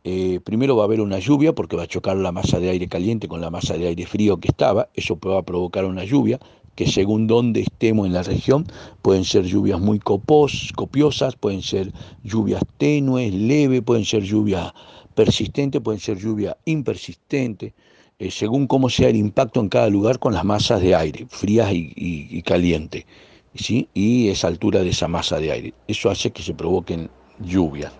Eh, 0.03 0.39
primero 0.43 0.75
va 0.75 0.83
a 0.83 0.85
haber 0.85 1.01
una 1.01 1.19
lluvia 1.19 1.53
porque 1.53 1.75
va 1.75 1.83
a 1.83 1.87
chocar 1.87 2.17
la 2.17 2.31
masa 2.31 2.59
de 2.59 2.69
aire 2.69 2.87
caliente 2.87 3.27
con 3.27 3.39
la 3.39 3.51
masa 3.51 3.77
de 3.77 3.87
aire 3.87 4.05
frío 4.07 4.37
que 4.37 4.47
estaba, 4.47 4.89
eso 4.95 5.19
va 5.19 5.39
a 5.39 5.43
provocar 5.43 5.85
una 5.85 6.03
lluvia 6.03 6.39
que 6.75 6.87
según 6.87 7.27
donde 7.27 7.61
estemos 7.61 8.07
en 8.07 8.13
la 8.13 8.23
región, 8.23 8.65
pueden 9.01 9.25
ser 9.25 9.43
lluvias 9.43 9.79
muy 9.79 9.99
copos, 9.99 10.71
copiosas, 10.75 11.35
pueden 11.35 11.61
ser 11.61 11.91
lluvias 12.23 12.63
tenues, 12.77 13.33
leves, 13.33 13.81
pueden 13.81 14.05
ser 14.05 14.23
lluvias 14.23 14.73
persistentes, 15.13 15.81
pueden 15.81 15.99
ser 15.99 16.17
lluvias 16.17 16.55
impersistentes, 16.65 17.73
eh, 18.21 18.29
según 18.29 18.67
cómo 18.67 18.87
sea 18.87 19.09
el 19.09 19.15
impacto 19.15 19.59
en 19.61 19.67
cada 19.67 19.89
lugar 19.89 20.19
con 20.19 20.35
las 20.35 20.45
masas 20.45 20.79
de 20.79 20.93
aire, 20.93 21.25
frías 21.27 21.71
y, 21.73 22.39
calientes, 22.43 23.05
¿sí? 23.55 23.87
y 23.95 24.27
esa 24.27 24.47
altura 24.47 24.83
de 24.83 24.89
esa 24.89 25.07
masa 25.07 25.39
de 25.39 25.51
aire. 25.51 25.73
Eso 25.87 26.07
hace 26.07 26.29
que 26.29 26.43
se 26.43 26.53
provoquen 26.53 27.09
lluvias. 27.39 27.91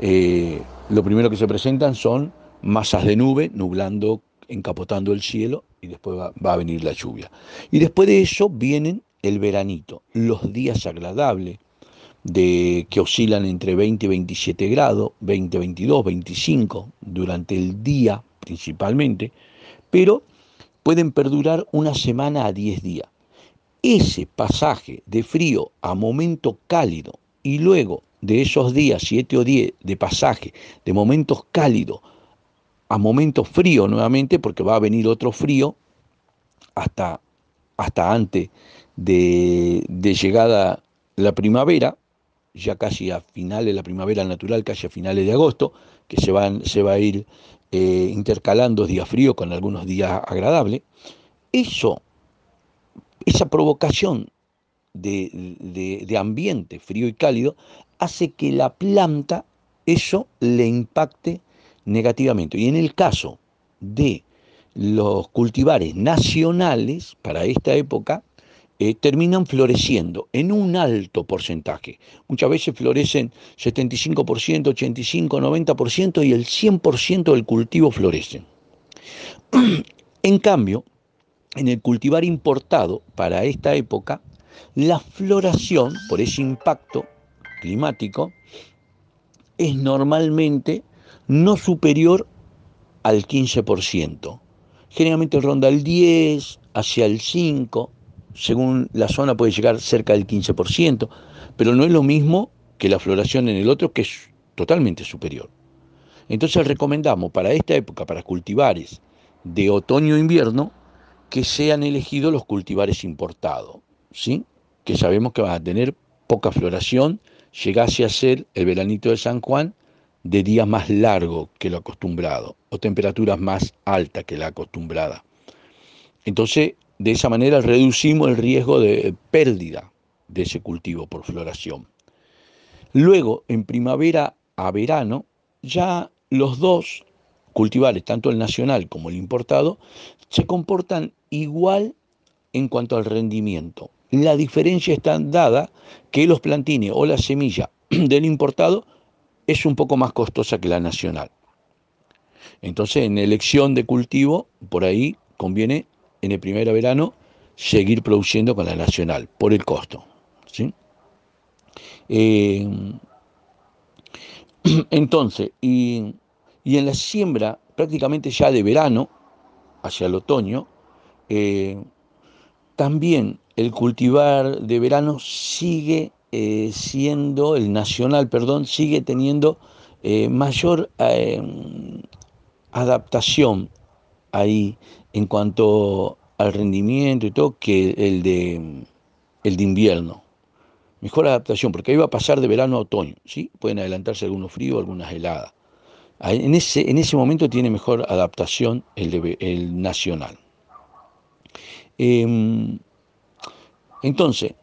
Eh, 0.00 0.62
lo 0.88 1.04
primero 1.04 1.28
que 1.28 1.36
se 1.36 1.46
presentan 1.46 1.94
son 1.94 2.32
masas 2.62 3.04
de 3.04 3.14
nube 3.14 3.50
nublando 3.52 4.22
encapotando 4.48 5.12
el 5.12 5.20
cielo 5.20 5.64
y 5.82 5.88
después 5.88 6.18
va, 6.18 6.52
a 6.52 6.56
venir 6.56 6.82
la 6.82 6.92
lluvia. 6.92 7.30
Y 7.70 7.78
después 7.78 8.08
de 8.08 8.22
eso 8.22 8.48
vienen 8.48 9.02
el 9.20 9.38
veranito, 9.38 10.02
los 10.14 10.50
días 10.50 10.86
agradables, 10.86 11.58
de, 12.24 12.86
que 12.88 13.00
oscilan 13.00 13.44
entre 13.44 13.74
20 13.74 14.06
y 14.06 14.08
27 14.08 14.68
grados, 14.68 15.10
20, 15.20 15.58
22, 15.58 16.04
25 16.06 16.88
durante 17.02 17.54
el 17.54 17.82
día 17.82 18.22
principalmente, 18.46 19.32
pero 19.90 20.22
pueden 20.82 21.10
perdurar 21.10 21.66
una 21.72 21.94
semana 21.94 22.46
a 22.46 22.52
10 22.52 22.82
días. 22.82 23.08
Ese 23.82 24.26
pasaje 24.26 25.02
de 25.04 25.22
frío 25.22 25.72
a 25.82 25.94
momento 25.94 26.56
cálido 26.68 27.18
y 27.42 27.58
luego 27.58 28.02
de 28.20 28.42
esos 28.42 28.72
días, 28.72 29.02
7 29.04 29.36
o 29.36 29.44
10 29.44 29.72
de 29.80 29.96
pasaje 29.96 30.54
de 30.84 30.92
momentos 30.92 31.44
cálidos 31.50 32.00
a 32.88 32.98
momentos 32.98 33.48
frío 33.48 33.88
nuevamente, 33.88 34.38
porque 34.38 34.62
va 34.62 34.76
a 34.76 34.80
venir 34.80 35.08
otro 35.08 35.32
frío 35.32 35.74
hasta, 36.76 37.20
hasta 37.76 38.12
antes 38.12 38.48
de, 38.94 39.84
llegada 39.88 40.82
la 41.16 41.32
primavera, 41.32 41.96
ya 42.54 42.76
casi 42.76 43.10
a 43.10 43.20
finales 43.20 43.74
la 43.74 43.82
primavera 43.82 44.24
natural, 44.24 44.62
casi 44.62 44.86
a 44.86 44.90
finales 44.90 45.26
de 45.26 45.32
agosto, 45.32 45.72
que 46.06 46.16
se, 46.16 46.30
van, 46.30 46.64
se 46.64 46.82
va 46.82 46.92
a 46.92 46.98
ir 47.00 47.26
eh, 47.72 48.10
intercalando 48.12 48.86
días 48.86 49.08
fríos 49.08 49.34
con 49.34 49.52
algunos 49.52 49.86
días 49.86 50.22
agradables. 50.26 50.82
Eso, 51.52 52.02
esa 53.24 53.46
provocación 53.46 54.28
de, 54.94 56.04
de 56.06 56.18
ambiente 56.18 56.78
frío 56.78 57.06
y 57.08 57.12
cálido, 57.12 57.56
hace 57.98 58.30
que 58.30 58.52
la 58.52 58.74
planta 58.74 59.44
eso 59.86 60.26
le 60.40 60.66
impacte 60.66 61.40
negativamente. 61.84 62.58
Y 62.58 62.68
en 62.68 62.76
el 62.76 62.94
caso 62.94 63.38
de 63.80 64.24
los 64.74 65.28
cultivares 65.28 65.94
nacionales 65.94 67.16
para 67.22 67.44
esta 67.44 67.74
época, 67.74 68.22
eh, 68.78 68.94
terminan 68.94 69.46
floreciendo 69.46 70.28
en 70.32 70.52
un 70.52 70.76
alto 70.76 71.24
porcentaje. 71.24 71.98
Muchas 72.28 72.50
veces 72.50 72.74
florecen 72.76 73.32
75%, 73.56 74.14
85%, 74.14 75.28
90% 75.28 76.26
y 76.26 76.32
el 76.32 76.44
100% 76.44 77.32
del 77.32 77.44
cultivo 77.44 77.90
florece. 77.90 78.42
en 80.22 80.38
cambio, 80.38 80.84
en 81.54 81.68
el 81.68 81.80
cultivar 81.80 82.24
importado 82.24 83.02
para 83.14 83.44
esta 83.44 83.74
época, 83.74 84.20
la 84.74 84.98
floración, 84.98 85.94
por 86.08 86.20
ese 86.20 86.42
impacto 86.42 87.06
climático, 87.62 88.32
es 89.56 89.74
normalmente 89.74 90.82
no 91.28 91.56
superior 91.56 92.26
al 93.02 93.26
15%. 93.26 94.40
Generalmente 94.90 95.40
ronda 95.40 95.68
el 95.68 95.82
10, 95.82 96.60
hacia 96.74 97.06
el 97.06 97.20
5, 97.20 97.90
según 98.36 98.88
la 98.92 99.08
zona 99.08 99.36
puede 99.36 99.52
llegar 99.52 99.80
cerca 99.80 100.12
del 100.12 100.26
15%, 100.26 101.08
pero 101.56 101.74
no 101.74 101.84
es 101.84 101.90
lo 101.90 102.02
mismo 102.02 102.50
que 102.78 102.88
la 102.88 102.98
floración 102.98 103.48
en 103.48 103.56
el 103.56 103.68
otro, 103.68 103.92
que 103.92 104.02
es 104.02 104.30
totalmente 104.54 105.04
superior. 105.04 105.48
Entonces 106.28 106.66
recomendamos 106.66 107.30
para 107.30 107.52
esta 107.52 107.74
época, 107.74 108.04
para 108.04 108.22
cultivares 108.22 109.00
de 109.44 109.70
otoño-invierno, 109.70 110.72
que 111.30 111.44
sean 111.44 111.82
elegidos 111.82 112.32
los 112.32 112.44
cultivares 112.44 113.04
importados, 113.04 113.76
¿sí? 114.12 114.44
que 114.84 114.96
sabemos 114.96 115.32
que 115.32 115.42
van 115.42 115.52
a 115.52 115.62
tener 115.62 115.94
poca 116.26 116.52
floración, 116.52 117.20
llegase 117.64 118.04
a 118.04 118.08
ser 118.08 118.46
el 118.54 118.66
veranito 118.66 119.10
de 119.10 119.16
San 119.16 119.40
Juan 119.40 119.74
de 120.24 120.42
días 120.42 120.66
más 120.66 120.90
largo 120.90 121.48
que 121.58 121.70
lo 121.70 121.78
acostumbrado 121.78 122.56
o 122.68 122.78
temperaturas 122.78 123.38
más 123.38 123.72
altas 123.84 124.24
que 124.24 124.36
la 124.36 124.48
acostumbrada. 124.48 125.24
Entonces, 126.24 126.74
de 126.98 127.12
esa 127.12 127.28
manera 127.28 127.60
reducimos 127.60 128.28
el 128.28 128.36
riesgo 128.36 128.80
de 128.80 129.14
pérdida 129.30 129.92
de 130.28 130.42
ese 130.42 130.60
cultivo 130.60 131.06
por 131.06 131.24
floración. 131.24 131.86
Luego, 132.92 133.44
en 133.48 133.64
primavera 133.64 134.34
a 134.56 134.70
verano, 134.70 135.26
ya 135.62 136.10
los 136.30 136.58
dos 136.58 137.04
cultivares, 137.52 138.04
tanto 138.04 138.30
el 138.30 138.38
nacional 138.38 138.88
como 138.88 139.10
el 139.10 139.16
importado, 139.16 139.78
se 140.28 140.46
comportan 140.46 141.12
igual 141.30 141.94
en 142.52 142.68
cuanto 142.68 142.96
al 142.96 143.04
rendimiento. 143.04 143.90
La 144.10 144.36
diferencia 144.36 144.94
está 144.94 145.18
dada 145.18 145.70
que 146.10 146.26
los 146.26 146.40
plantines 146.40 146.92
o 146.94 147.06
la 147.06 147.18
semilla 147.18 147.70
del 147.90 148.24
importado 148.24 148.86
es 149.46 149.66
un 149.66 149.76
poco 149.76 149.96
más 149.96 150.12
costosa 150.12 150.58
que 150.58 150.68
la 150.68 150.80
nacional. 150.80 151.30
Entonces, 152.62 153.04
en 153.04 153.18
elección 153.18 153.74
de 153.74 153.84
cultivo, 153.84 154.48
por 154.68 154.84
ahí 154.84 155.16
conviene 155.36 155.86
en 156.26 156.32
el 156.32 156.40
primer 156.40 156.70
verano 156.72 157.14
seguir 157.56 158.02
produciendo 158.02 158.54
con 158.54 158.66
la 158.66 158.76
nacional, 158.76 159.28
por 159.38 159.52
el 159.52 159.64
costo. 159.64 160.04
¿sí? 160.46 160.74
Eh, 162.08 162.68
entonces, 164.90 165.52
y, 165.60 166.14
y, 166.64 166.76
en 166.76 166.86
la 166.86 166.94
siembra 166.94 167.58
prácticamente 167.74 168.30
ya 168.30 168.50
de 168.50 168.62
verano, 168.62 169.08
hacia 169.82 170.06
el 170.06 170.14
otoño, 170.14 170.66
eh, 171.28 171.82
también 172.74 173.38
el 173.56 173.70
cultivar 173.70 174.60
de 174.60 174.80
verano 174.80 175.18
sigue 175.18 176.12
eh, 176.32 176.70
siendo, 176.72 177.56
el 177.56 177.72
nacional, 177.72 178.28
perdón, 178.28 178.66
sigue 178.66 179.00
teniendo 179.00 179.58
mayor 180.30 180.88
adaptación 182.70 183.70
ahí 184.38 184.76
en 185.12 185.26
cuanto 185.26 186.18
al 186.38 186.52
rendimiento 186.52 187.26
y 187.26 187.30
todo 187.30 187.58
que 187.58 187.90
el 187.90 188.22
de, 188.22 188.84
el 189.44 189.56
de 189.56 189.62
invierno. 189.62 190.22
Mejor 191.00 191.26
adaptación, 191.26 191.72
porque 191.72 191.92
ahí 191.92 191.96
va 191.96 192.06
a 192.06 192.10
pasar 192.10 192.40
de 192.40 192.48
verano 192.48 192.76
a 192.76 192.80
otoño, 192.80 193.14
¿sí? 193.24 193.50
Pueden 193.58 193.78
adelantarse 193.78 194.24
algunos 194.24 194.52
fríos, 194.52 194.78
algunas 194.78 195.12
heladas. 195.12 195.52
En 196.20 196.54
ese, 196.54 196.90
en 196.90 196.96
ese 196.98 197.16
momento 197.16 197.48
tiene 197.48 197.70
mejor 197.70 198.06
adaptación 198.08 198.82
el, 198.96 199.36
el 199.38 199.80
nacional. 199.80 200.38
Em, 201.98 202.78
entonces, 204.02 204.54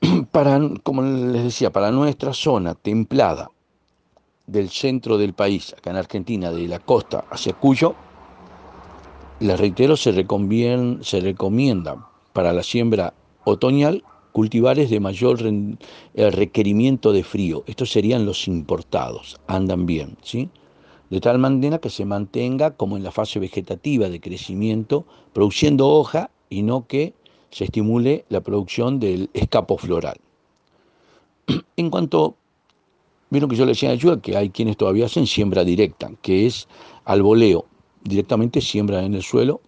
para, 0.30 0.60
como 0.82 1.02
les 1.02 1.44
decía, 1.44 1.70
para 1.70 1.90
nuestra 1.90 2.34
zona 2.34 2.74
templada 2.74 3.50
del 4.46 4.68
centro 4.68 5.16
del 5.16 5.32
país, 5.32 5.74
acá 5.76 5.90
en 5.90 5.96
Argentina, 5.96 6.50
de 6.50 6.68
la 6.68 6.80
costa 6.80 7.24
hacia 7.30 7.54
Cuyo, 7.54 7.94
les 9.40 9.58
reitero, 9.58 9.96
se, 9.96 10.12
recomienda 10.12 12.06
para 12.34 12.52
la 12.52 12.62
siembra 12.62 13.14
otoñal 13.44 14.04
cultivares 14.32 14.90
de 14.90 15.00
mayor 15.00 15.40
requerimiento 16.14 17.12
de 17.12 17.24
frío. 17.24 17.64
Estos 17.66 17.90
serían 17.90 18.26
los 18.26 18.46
importados, 18.46 19.40
andan 19.46 19.86
bien, 19.86 20.16
¿sí? 20.22 20.50
De 21.08 21.20
tal 21.20 21.38
manera 21.38 21.78
que 21.78 21.90
se 21.90 22.04
mantenga 22.04 22.72
como 22.72 22.96
en 22.96 23.02
la 23.02 23.10
fase 23.10 23.40
vegetativa 23.40 24.08
de 24.08 24.20
crecimiento, 24.20 25.06
produciendo 25.32 25.88
hoja 25.88 26.30
y 26.50 26.62
no 26.62 26.86
que 26.86 27.14
se 27.50 27.64
estimule 27.64 28.26
la 28.28 28.42
producción 28.42 29.00
del 29.00 29.30
escapo 29.32 29.78
floral. 29.78 30.18
En 31.76 31.90
cuanto, 31.90 32.36
vieron 33.30 33.48
que 33.48 33.56
yo 33.56 33.64
les 33.64 33.78
decía 33.78 33.90
ayuda 33.90 34.20
que 34.20 34.36
hay 34.36 34.50
quienes 34.50 34.76
todavía 34.76 35.06
hacen 35.06 35.26
siembra 35.26 35.64
directa, 35.64 36.10
que 36.22 36.46
es 36.46 36.68
al 37.04 37.22
voleo, 37.22 37.64
directamente 38.02 38.60
siembra 38.60 39.04
en 39.04 39.14
el 39.14 39.22
suelo. 39.22 39.60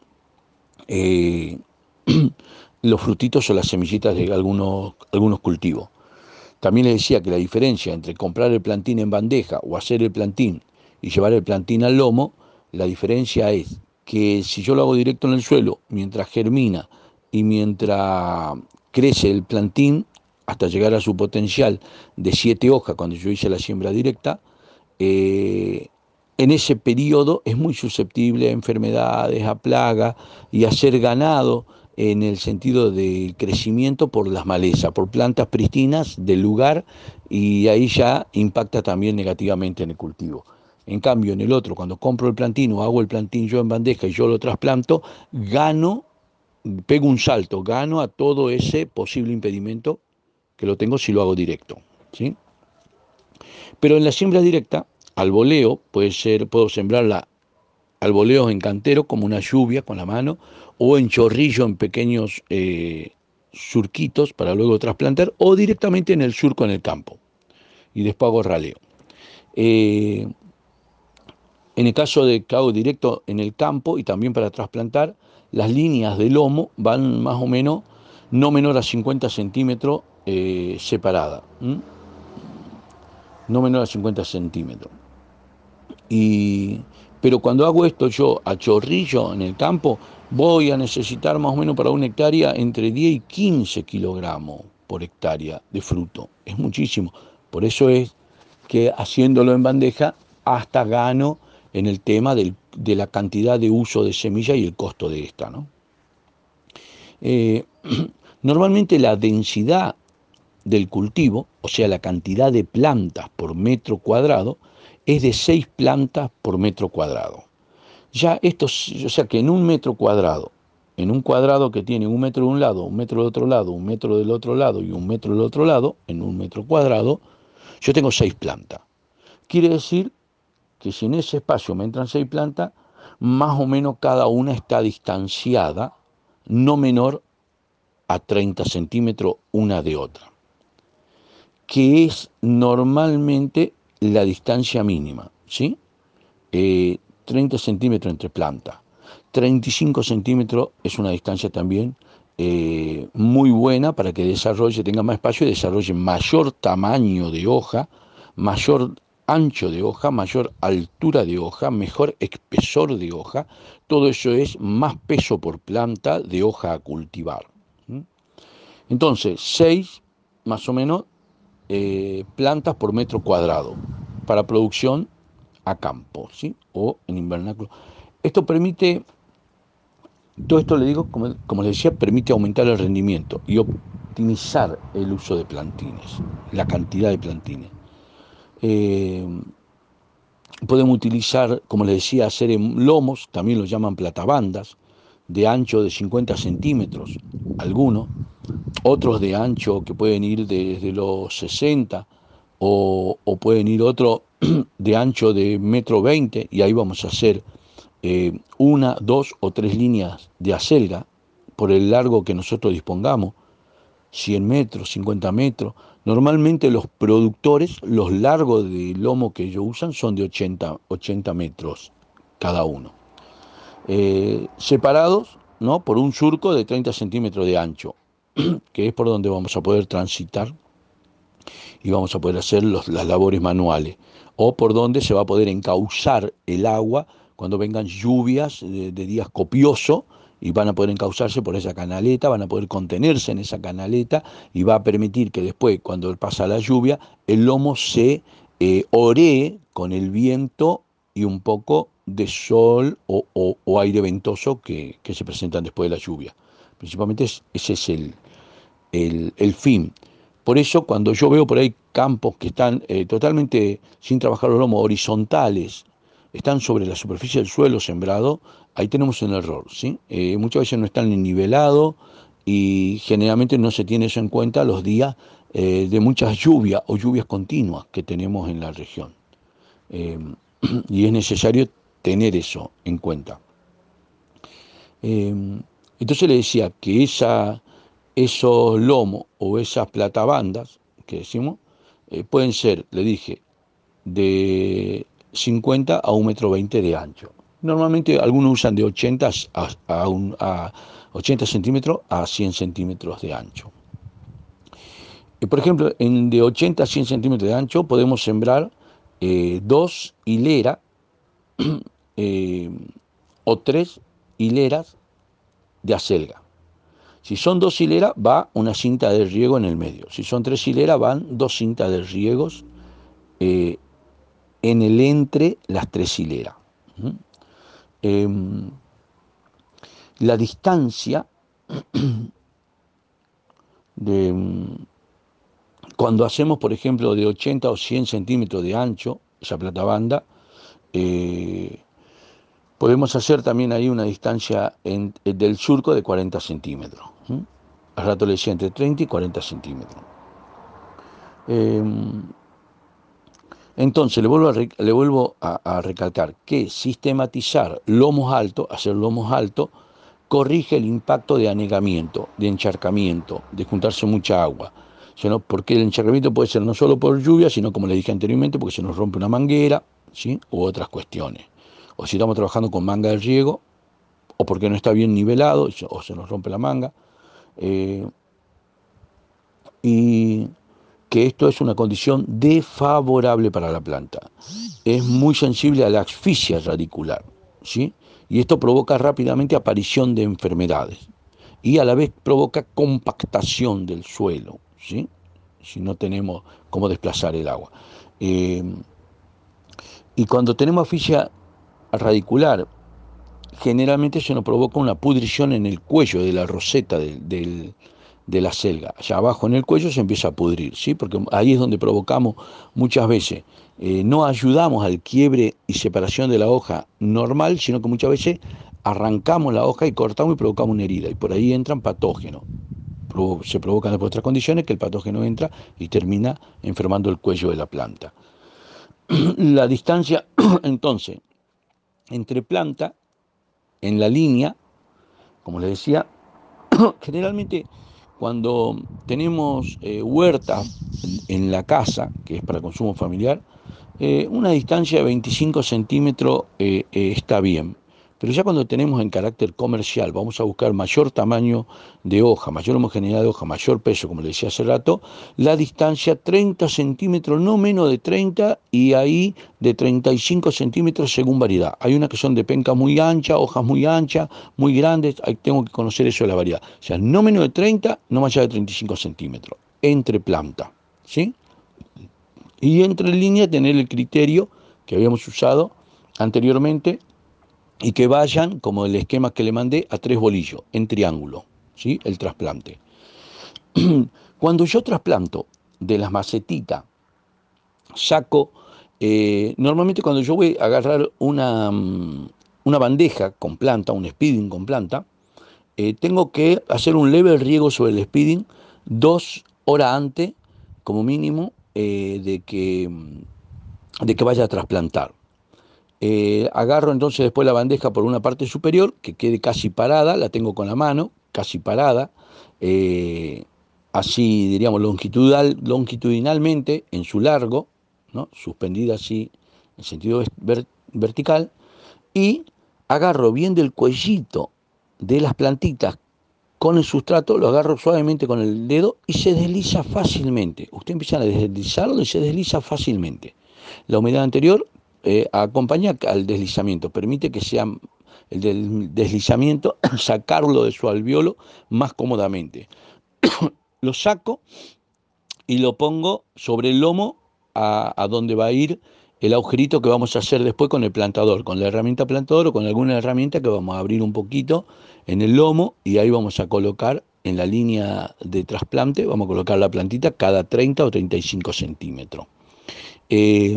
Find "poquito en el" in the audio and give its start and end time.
554.12-555.37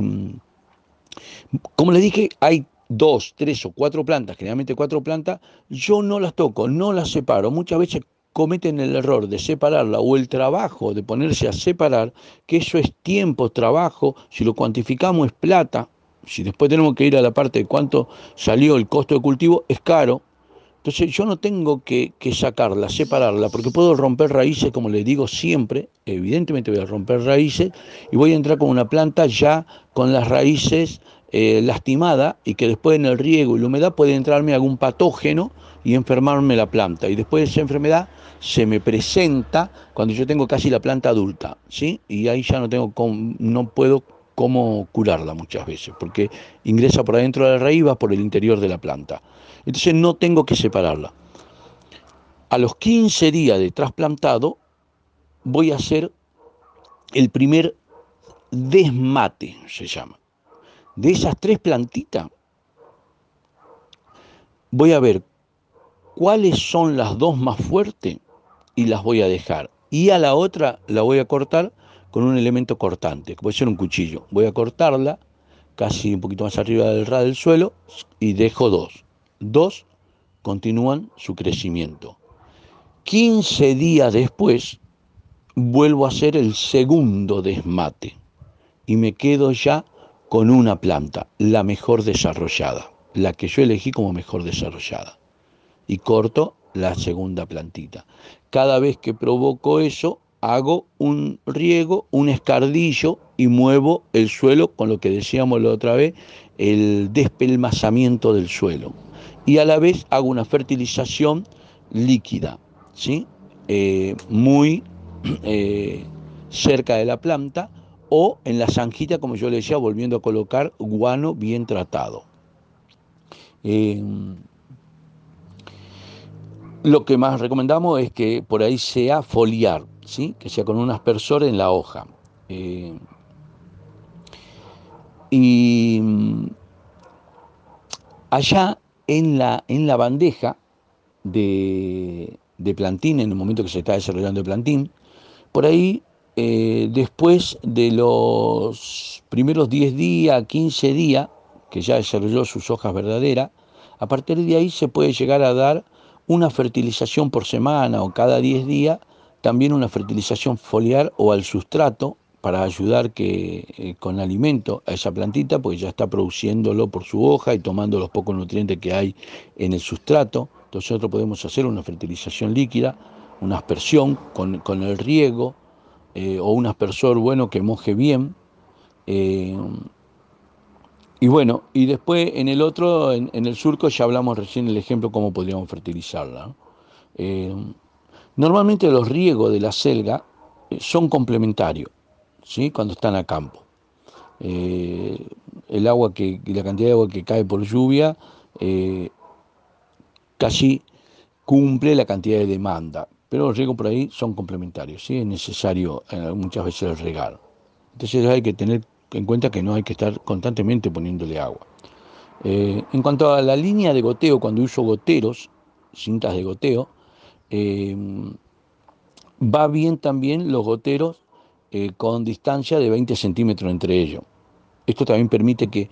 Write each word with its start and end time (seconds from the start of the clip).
como 1.76 1.92
les 1.92 2.02
dije, 2.02 2.30
hay 2.40 2.66
dos, 2.90 3.34
tres 3.36 3.66
o 3.66 3.72
cuatro 3.72 4.06
plantas, 4.06 4.38
generalmente 4.38 4.76
cuatro 4.76 5.02
plantas, 5.02 5.40
yo 5.70 6.02
no 6.02 6.20
las 6.20 6.34
toco, 6.34 6.68
no 6.68 6.94
las 6.94 7.10
separo. 7.12 7.52
Muchas 7.52 7.80
veces 7.80 8.02
cometen 8.34 8.80
el 8.82 8.96
error 8.96 9.30
de 9.30 9.40
separarla 9.40 10.00
o 10.00 10.18
el 10.18 10.28
trabajo 10.28 10.94
de 10.94 11.04
ponerse 11.04 11.48
a 11.48 11.54
separar, 11.54 12.14
que 12.46 12.58
eso 12.58 12.78
es 12.78 12.94
tiempo, 13.02 13.50
trabajo, 13.50 14.16
si 14.30 14.44
lo 14.44 14.54
cuantificamos 14.54 15.28
es 15.28 15.34
plata, 15.34 15.88
si 16.26 16.44
después 16.44 16.70
tenemos 16.70 16.96
que 16.96 17.06
ir 17.06 17.16
a 17.16 17.22
la 17.22 17.34
parte 17.34 17.60
de 17.60 17.66
cuánto 17.66 18.10
salió 18.36 18.76
el 18.76 18.88
costo 18.88 19.16
de 19.16 19.22
cultivo, 19.22 19.64
es 19.70 19.80
caro. 19.80 20.22
Entonces 20.78 21.16
yo 21.16 21.26
no 21.26 21.38
tengo 21.38 21.84
que, 21.84 22.14
sacarla, 22.32 22.90
separarla, 22.90 23.50
porque 23.50 23.72
puedo 23.72 23.96
romper 23.96 24.32
raíces, 24.32 24.72
como 24.72 24.90
les 24.90 25.04
digo 25.06 25.28
siempre, 25.28 25.90
evidentemente 26.06 26.70
voy 26.70 26.82
a 26.82 26.86
romper 26.86 27.22
raíces 27.22 27.72
y 28.12 28.18
voy 28.18 28.34
a 28.34 28.36
entrar 28.36 28.58
con 28.58 28.70
una 28.70 28.88
planta 28.88 29.26
ya 29.26 29.66
con 29.94 30.14
las 30.14 30.28
raíces 30.28 31.02
eh, 31.32 31.62
lastimada 31.64 32.38
y 32.44 32.56
que 32.56 32.68
después 32.68 32.98
en 32.98 33.06
el 33.06 33.18
riego 33.18 33.58
y 33.58 33.60
la 33.60 33.68
humedad 33.68 33.96
puede 33.96 34.16
entrarme 34.16 34.54
algún 34.54 34.78
patógeno 34.78 35.52
y 35.84 35.96
enfermarme 35.96 36.56
la 36.56 36.70
planta. 36.70 37.10
Y 37.10 37.16
después 37.16 37.44
de 37.44 37.52
esa 37.52 37.62
enfermedad 37.62 38.10
se 38.40 38.66
me 38.66 38.80
presenta 38.80 39.72
cuando 39.94 40.14
yo 40.14 40.28
tengo 40.28 40.48
casi 40.48 40.70
la 40.70 40.80
planta 40.80 41.10
adulta, 41.10 41.58
¿sí? 41.68 42.00
Y 42.08 42.28
ahí 42.28 42.44
ya 42.44 42.60
no 42.60 42.70
tengo 42.70 42.94
no 43.40 43.70
puedo 43.70 44.04
cómo 44.36 44.88
curarla 44.92 45.34
muchas 45.34 45.66
veces, 45.66 45.94
porque 46.00 46.30
ingresa 46.64 47.04
por 47.04 47.16
adentro 47.16 47.46
de 47.46 47.54
la 47.54 47.64
raíz, 47.64 47.86
va 47.86 47.98
por 47.98 48.14
el 48.14 48.20
interior 48.20 48.60
de 48.60 48.70
la 48.70 48.78
planta. 48.78 49.22
Entonces 49.66 49.94
no 49.94 50.16
tengo 50.16 50.46
que 50.46 50.56
separarla. 50.56 51.14
A 52.50 52.58
los 52.58 52.76
15 52.76 53.32
días 53.32 53.60
de 53.60 53.72
trasplantado 53.72 54.58
voy 55.44 55.72
a 55.72 55.78
hacer 55.78 56.12
el 57.14 57.30
primer 57.30 57.76
desmate, 58.52 59.56
se 59.68 59.88
llama 59.88 60.20
de 60.96 61.12
esas 61.12 61.36
tres 61.40 61.60
plantitas, 61.60 62.28
voy 64.72 64.94
a 64.94 65.00
ver 65.00 65.24
cuáles 66.16 66.60
son 66.60 66.98
las 66.98 67.18
dos 67.18 67.38
más 67.38 67.58
fuertes 67.58 68.18
y 68.76 68.86
las 68.86 69.04
voy 69.04 69.22
a 69.22 69.28
dejar. 69.28 69.70
Y 69.90 70.10
a 70.10 70.20
la 70.20 70.36
otra 70.36 70.80
la 70.88 71.02
voy 71.02 71.20
a 71.20 71.26
cortar 71.26 71.72
con 72.12 72.24
un 72.24 72.38
elemento 72.38 72.78
cortante, 72.78 73.36
que 73.36 73.42
puede 73.42 73.58
ser 73.58 73.68
un 73.68 73.76
cuchillo. 73.76 74.26
Voy 74.32 74.46
a 74.46 74.54
cortarla 74.54 75.20
casi 75.76 76.14
un 76.14 76.22
poquito 76.22 76.46
más 76.46 76.58
arriba 76.58 76.86
del 76.86 77.06
ras 77.06 77.24
del 77.24 77.36
suelo 77.36 77.74
y 78.20 78.34
dejo 78.34 78.70
dos. 78.70 79.04
Dos 79.40 79.86
continúan 80.42 81.12
su 81.18 81.36
crecimiento. 81.36 82.18
15 83.04 83.76
días 83.76 84.14
después 84.14 84.80
vuelvo 85.56 86.06
a 86.06 86.10
hacer 86.10 86.36
el 86.36 86.56
segundo 86.56 87.42
desmate 87.42 88.18
y 88.86 88.96
me 88.96 89.14
quedo 89.14 89.52
ya 89.52 89.86
con 90.36 90.50
una 90.50 90.82
planta, 90.82 91.28
la 91.38 91.64
mejor 91.64 92.04
desarrollada, 92.04 92.92
la 93.14 93.32
que 93.32 93.48
yo 93.48 93.62
elegí 93.62 93.92
como 93.92 94.12
mejor 94.12 94.44
desarrollada. 94.44 95.18
Y 95.88 96.00
corto 96.00 96.56
la 96.74 96.94
segunda 96.94 97.46
plantita. 97.46 98.06
Cada 98.50 98.80
vez 98.80 98.98
que 98.98 99.14
provoco 99.14 99.80
eso, 99.80 100.20
hago 100.42 100.88
un 100.98 101.40
riego, 101.46 102.08
un 102.12 102.28
escardillo 102.28 103.18
y 103.38 103.48
muevo 103.48 104.04
el 104.12 104.28
suelo 104.28 104.74
con 104.76 104.90
lo 104.90 104.98
que 104.98 105.10
decíamos 105.10 105.62
la 105.62 105.70
otra 105.70 105.94
vez, 105.94 106.14
el 106.58 107.14
despelmazamiento 107.14 108.34
del 108.34 108.50
suelo. 108.50 108.92
Y 109.46 109.60
a 109.60 109.64
la 109.64 109.80
vez 109.80 110.06
hago 110.10 110.28
una 110.28 110.44
fertilización 110.44 111.48
líquida, 111.94 112.60
¿sí? 112.94 113.26
Eh, 113.70 114.18
muy 114.28 114.84
eh, 115.44 116.04
cerca 116.50 116.98
de 116.98 117.06
la 117.06 117.22
planta 117.22 117.70
o 118.18 118.40
en 118.46 118.60
la 118.60 118.68
zanjita, 118.68 119.18
como 119.18 119.36
yo 119.36 119.50
le 119.50 119.58
decía, 119.58 119.76
volviendo 119.76 120.16
a 120.16 120.22
colocar 120.22 120.72
guano 120.80 121.36
bien 121.36 121.66
tratado. 121.66 122.24
Eh, 123.62 124.02
lo 126.84 127.04
que 127.04 127.18
más 127.18 127.42
recomendamos 127.42 128.00
es 128.00 128.14
que 128.14 128.42
por 128.42 128.64
ahí 128.64 128.78
sea 128.78 129.22
foliar, 129.22 129.84
¿sí? 130.06 130.34
que 130.40 130.48
sea 130.48 130.64
con 130.64 130.78
un 130.78 130.92
aspersor 130.92 131.44
en 131.44 131.58
la 131.58 131.72
hoja. 131.72 132.08
Eh, 132.48 132.98
y 135.30 136.02
allá 138.30 138.78
en 139.08 139.38
la, 139.38 139.66
en 139.68 139.88
la 139.88 139.98
bandeja 139.98 140.56
de, 141.26 142.40
de 142.60 142.76
plantín, 142.76 143.20
en 143.20 143.32
el 143.32 143.36
momento 143.36 143.62
que 143.64 143.70
se 143.70 143.80
está 143.80 143.92
desarrollando 143.92 144.40
el 144.40 144.46
plantín, 144.46 144.90
por 145.52 145.66
ahí 145.66 146.02
eh, 146.36 146.90
después 146.92 147.58
de 147.64 147.92
los 147.92 149.24
primeros 149.30 149.70
10 149.70 149.96
días, 149.96 150.46
15 150.46 150.94
días, 150.94 151.30
que 151.70 151.82
ya 151.82 151.96
desarrolló 151.96 152.46
sus 152.46 152.70
hojas 152.70 152.94
verdaderas, 152.94 153.52
a 154.00 154.08
partir 154.08 154.38
de 154.38 154.56
ahí 154.56 154.70
se 154.70 154.88
puede 154.88 155.14
llegar 155.14 155.42
a 155.44 155.54
dar 155.54 155.86
una 156.28 156.50
fertilización 156.50 157.30
por 157.30 157.46
semana 157.46 158.02
o 158.04 158.14
cada 158.14 158.42
10 158.42 158.66
días, 158.66 159.00
también 159.42 159.74
una 159.74 159.90
fertilización 159.90 160.58
foliar 160.58 161.14
o 161.18 161.32
al 161.32 161.44
sustrato 161.44 162.18
para 162.46 162.62
ayudar 162.62 163.12
que, 163.12 163.66
eh, 163.78 163.96
con 164.00 164.20
alimento 164.20 164.84
a 164.86 164.92
esa 164.94 165.12
plantita, 165.12 165.60
porque 165.60 165.80
ya 165.80 165.90
está 165.90 166.08
produciéndolo 166.08 166.88
por 166.88 167.04
su 167.04 167.26
hoja 167.26 167.56
y 167.56 167.60
tomando 167.60 167.98
los 167.98 168.12
pocos 168.12 168.36
nutrientes 168.36 168.78
que 168.78 168.94
hay 168.94 169.16
en 169.58 169.74
el 169.74 169.80
sustrato. 169.80 170.48
Entonces 170.66 170.92
nosotros 170.92 171.10
podemos 171.10 171.44
hacer 171.44 171.66
una 171.66 171.82
fertilización 171.82 172.54
líquida, 172.54 172.96
una 173.42 173.58
aspersión 173.58 174.20
con, 174.36 174.84
el 174.84 174.98
riego 175.00 175.56
eh, 176.16 176.40
o 176.40 176.52
un 176.52 176.66
aspersor 176.66 177.20
bueno 177.20 177.50
que 177.50 177.62
moje 177.62 177.94
bien. 177.94 178.36
Eh, 179.06 179.56
y 181.20 181.28
bueno, 181.28 181.64
y 181.74 181.86
después 181.86 182.32
en 182.34 182.48
el 182.48 182.62
otro, 182.62 183.14
en, 183.14 183.30
el 183.34 183.56
surco, 183.56 183.90
ya 183.90 184.06
hablamos 184.06 184.38
recién 184.38 184.68
el 184.68 184.78
ejemplo 184.78 185.12
cómo 185.12 185.32
podríamos 185.32 185.70
fertilizarla. 185.70 186.54
normalmente 188.36 188.90
los 188.90 189.08
riegos 189.08 189.52
de 189.52 189.60
la 189.60 189.72
selga 189.72 190.24
son 190.80 191.08
complementarios. 191.08 191.90
¿sí? 192.46 192.72
cuando 192.72 192.94
están 192.94 193.16
a 193.16 193.24
campo. 193.24 193.64
Eh, 194.40 195.28
el 195.68 195.88
agua 195.88 196.14
que, 196.14 196.40
la 196.46 196.64
cantidad 196.64 196.90
de 196.90 196.94
agua 196.94 197.08
que 197.08 197.24
cae 197.24 197.44
por 197.44 197.64
lluvia 197.64 198.16
eh, 198.60 199.10
casi 200.38 200.82
cumple 201.44 201.96
la 201.96 202.06
cantidad 202.06 202.40
de 202.40 202.46
demanda, 202.46 203.08
pero 203.30 203.48
los 203.48 203.58
riegos 203.58 203.76
por 203.76 203.88
ahí 203.88 204.10
son 204.12 204.34
complementarios, 204.34 205.06
¿sí? 205.06 205.18
es 205.18 205.26
necesario 205.26 206.04
eh, 206.12 206.32
muchas 206.32 206.66
veces 206.66 206.84
el 206.92 206.98
regar. 206.98 207.40
Entonces 207.94 208.26
hay 208.28 208.42
que 208.42 208.54
tener 208.54 208.82
en 209.12 209.26
cuenta 209.26 209.50
que 209.50 209.64
no 209.64 209.74
hay 209.74 209.84
que 209.84 209.94
estar 209.94 210.20
constantemente 210.22 210.92
poniéndole 210.92 211.40
agua. 211.40 211.66
en 212.44 213.02
cuanto 213.02 213.34
a 213.34 213.42
la 213.42 213.56
línea 213.56 213.94
de 213.94 214.02
goteo, 214.02 214.40
cuando 214.40 214.62
uso 214.62 214.82
goteros, 214.82 215.50
cintas 215.94 216.34
de 216.34 216.44
goteo, 216.44 216.90
va 219.42 219.68
bien 219.68 219.98
también 219.98 220.52
los 220.52 220.66
goteros 220.66 221.18
eh, 221.72 221.92
con 221.98 222.24
distancia 222.24 222.80
de 222.80 222.90
20 222.90 223.16
centímetros 223.16 223.70
entre 223.72 224.00
ellos. 224.00 224.24
Esto 224.86 225.04
también 225.04 225.30
permite 225.30 225.68
que, 225.68 225.90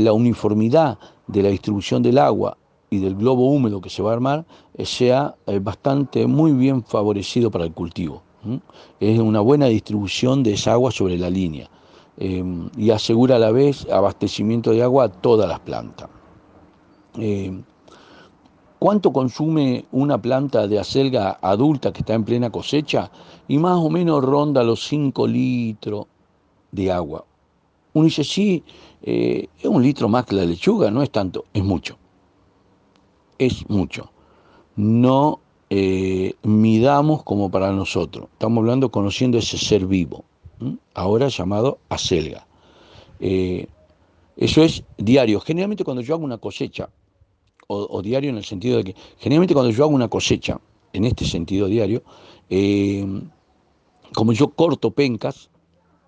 la 0.00 0.12
uniformidad 0.12 0.98
de 1.26 1.42
la 1.42 1.48
distribución 1.50 2.02
del 2.02 2.18
agua 2.18 2.58
y 2.94 3.00
del 3.00 3.16
globo 3.16 3.50
húmedo 3.50 3.80
que 3.80 3.90
se 3.90 4.02
va 4.02 4.10
a 4.10 4.14
armar 4.14 4.44
eh, 4.74 4.86
sea 4.86 5.34
eh, 5.46 5.58
bastante, 5.58 6.26
muy 6.26 6.52
bien 6.52 6.82
favorecido 6.84 7.50
para 7.50 7.64
el 7.64 7.72
cultivo. 7.72 8.22
Es 9.00 9.18
una 9.18 9.40
buena 9.40 9.66
distribución 9.66 10.42
de 10.42 10.52
esa 10.52 10.72
agua 10.72 10.90
sobre 10.90 11.16
la 11.16 11.30
línea 11.30 11.70
y 12.76 12.90
asegura 12.90 13.36
a 13.36 13.38
la 13.38 13.50
vez 13.50 13.88
abastecimiento 13.90 14.70
de 14.70 14.82
agua 14.82 15.04
a 15.04 15.08
todas 15.08 15.48
las 15.48 15.60
plantas. 15.60 16.10
¿Cuánto 18.84 19.14
consume 19.14 19.86
una 19.92 20.20
planta 20.20 20.68
de 20.68 20.78
acelga 20.78 21.38
adulta 21.40 21.90
que 21.90 22.00
está 22.00 22.12
en 22.12 22.24
plena 22.24 22.50
cosecha? 22.50 23.10
Y 23.48 23.56
más 23.56 23.78
o 23.78 23.88
menos 23.88 24.22
ronda 24.22 24.62
los 24.62 24.84
5 24.84 25.26
litros 25.26 26.04
de 26.70 26.92
agua. 26.92 27.24
Uno 27.94 28.04
dice, 28.04 28.24
sí, 28.24 28.62
eh, 29.02 29.48
es 29.58 29.64
un 29.64 29.82
litro 29.82 30.06
más 30.08 30.26
que 30.26 30.34
la 30.34 30.44
lechuga, 30.44 30.90
no 30.90 31.02
es 31.02 31.10
tanto, 31.10 31.46
es 31.54 31.64
mucho. 31.64 31.96
Es 33.38 33.68
mucho. 33.68 34.10
No 34.76 35.40
eh, 35.70 36.34
midamos 36.42 37.22
como 37.24 37.50
para 37.50 37.72
nosotros. 37.72 38.28
Estamos 38.32 38.62
hablando 38.62 38.90
conociendo 38.90 39.38
ese 39.38 39.58
ser 39.58 39.86
vivo, 39.86 40.24
ahora 40.94 41.28
llamado 41.28 41.78
acelga. 41.88 42.46
Eh, 43.18 43.66
eso 44.36 44.62
es 44.62 44.84
diario. 44.98 45.40
Generalmente 45.40 45.84
cuando 45.84 46.02
yo 46.02 46.14
hago 46.14 46.24
una 46.24 46.38
cosecha, 46.38 46.90
o, 47.66 48.02
diario 48.02 48.30
en 48.30 48.36
el 48.36 48.44
sentido 48.44 48.76
de 48.76 48.84
que 48.84 48.94
generalmente 49.18 49.54
cuando 49.54 49.72
yo 49.72 49.84
hago 49.84 49.94
una 49.94 50.08
cosecha, 50.08 50.60
en 50.92 51.06
este 51.06 51.24
sentido 51.24 51.66
diario, 51.66 52.02
eh, 52.50 53.04
como 54.12 54.32
yo 54.32 54.50
corto 54.50 54.90
pencas, 54.90 55.50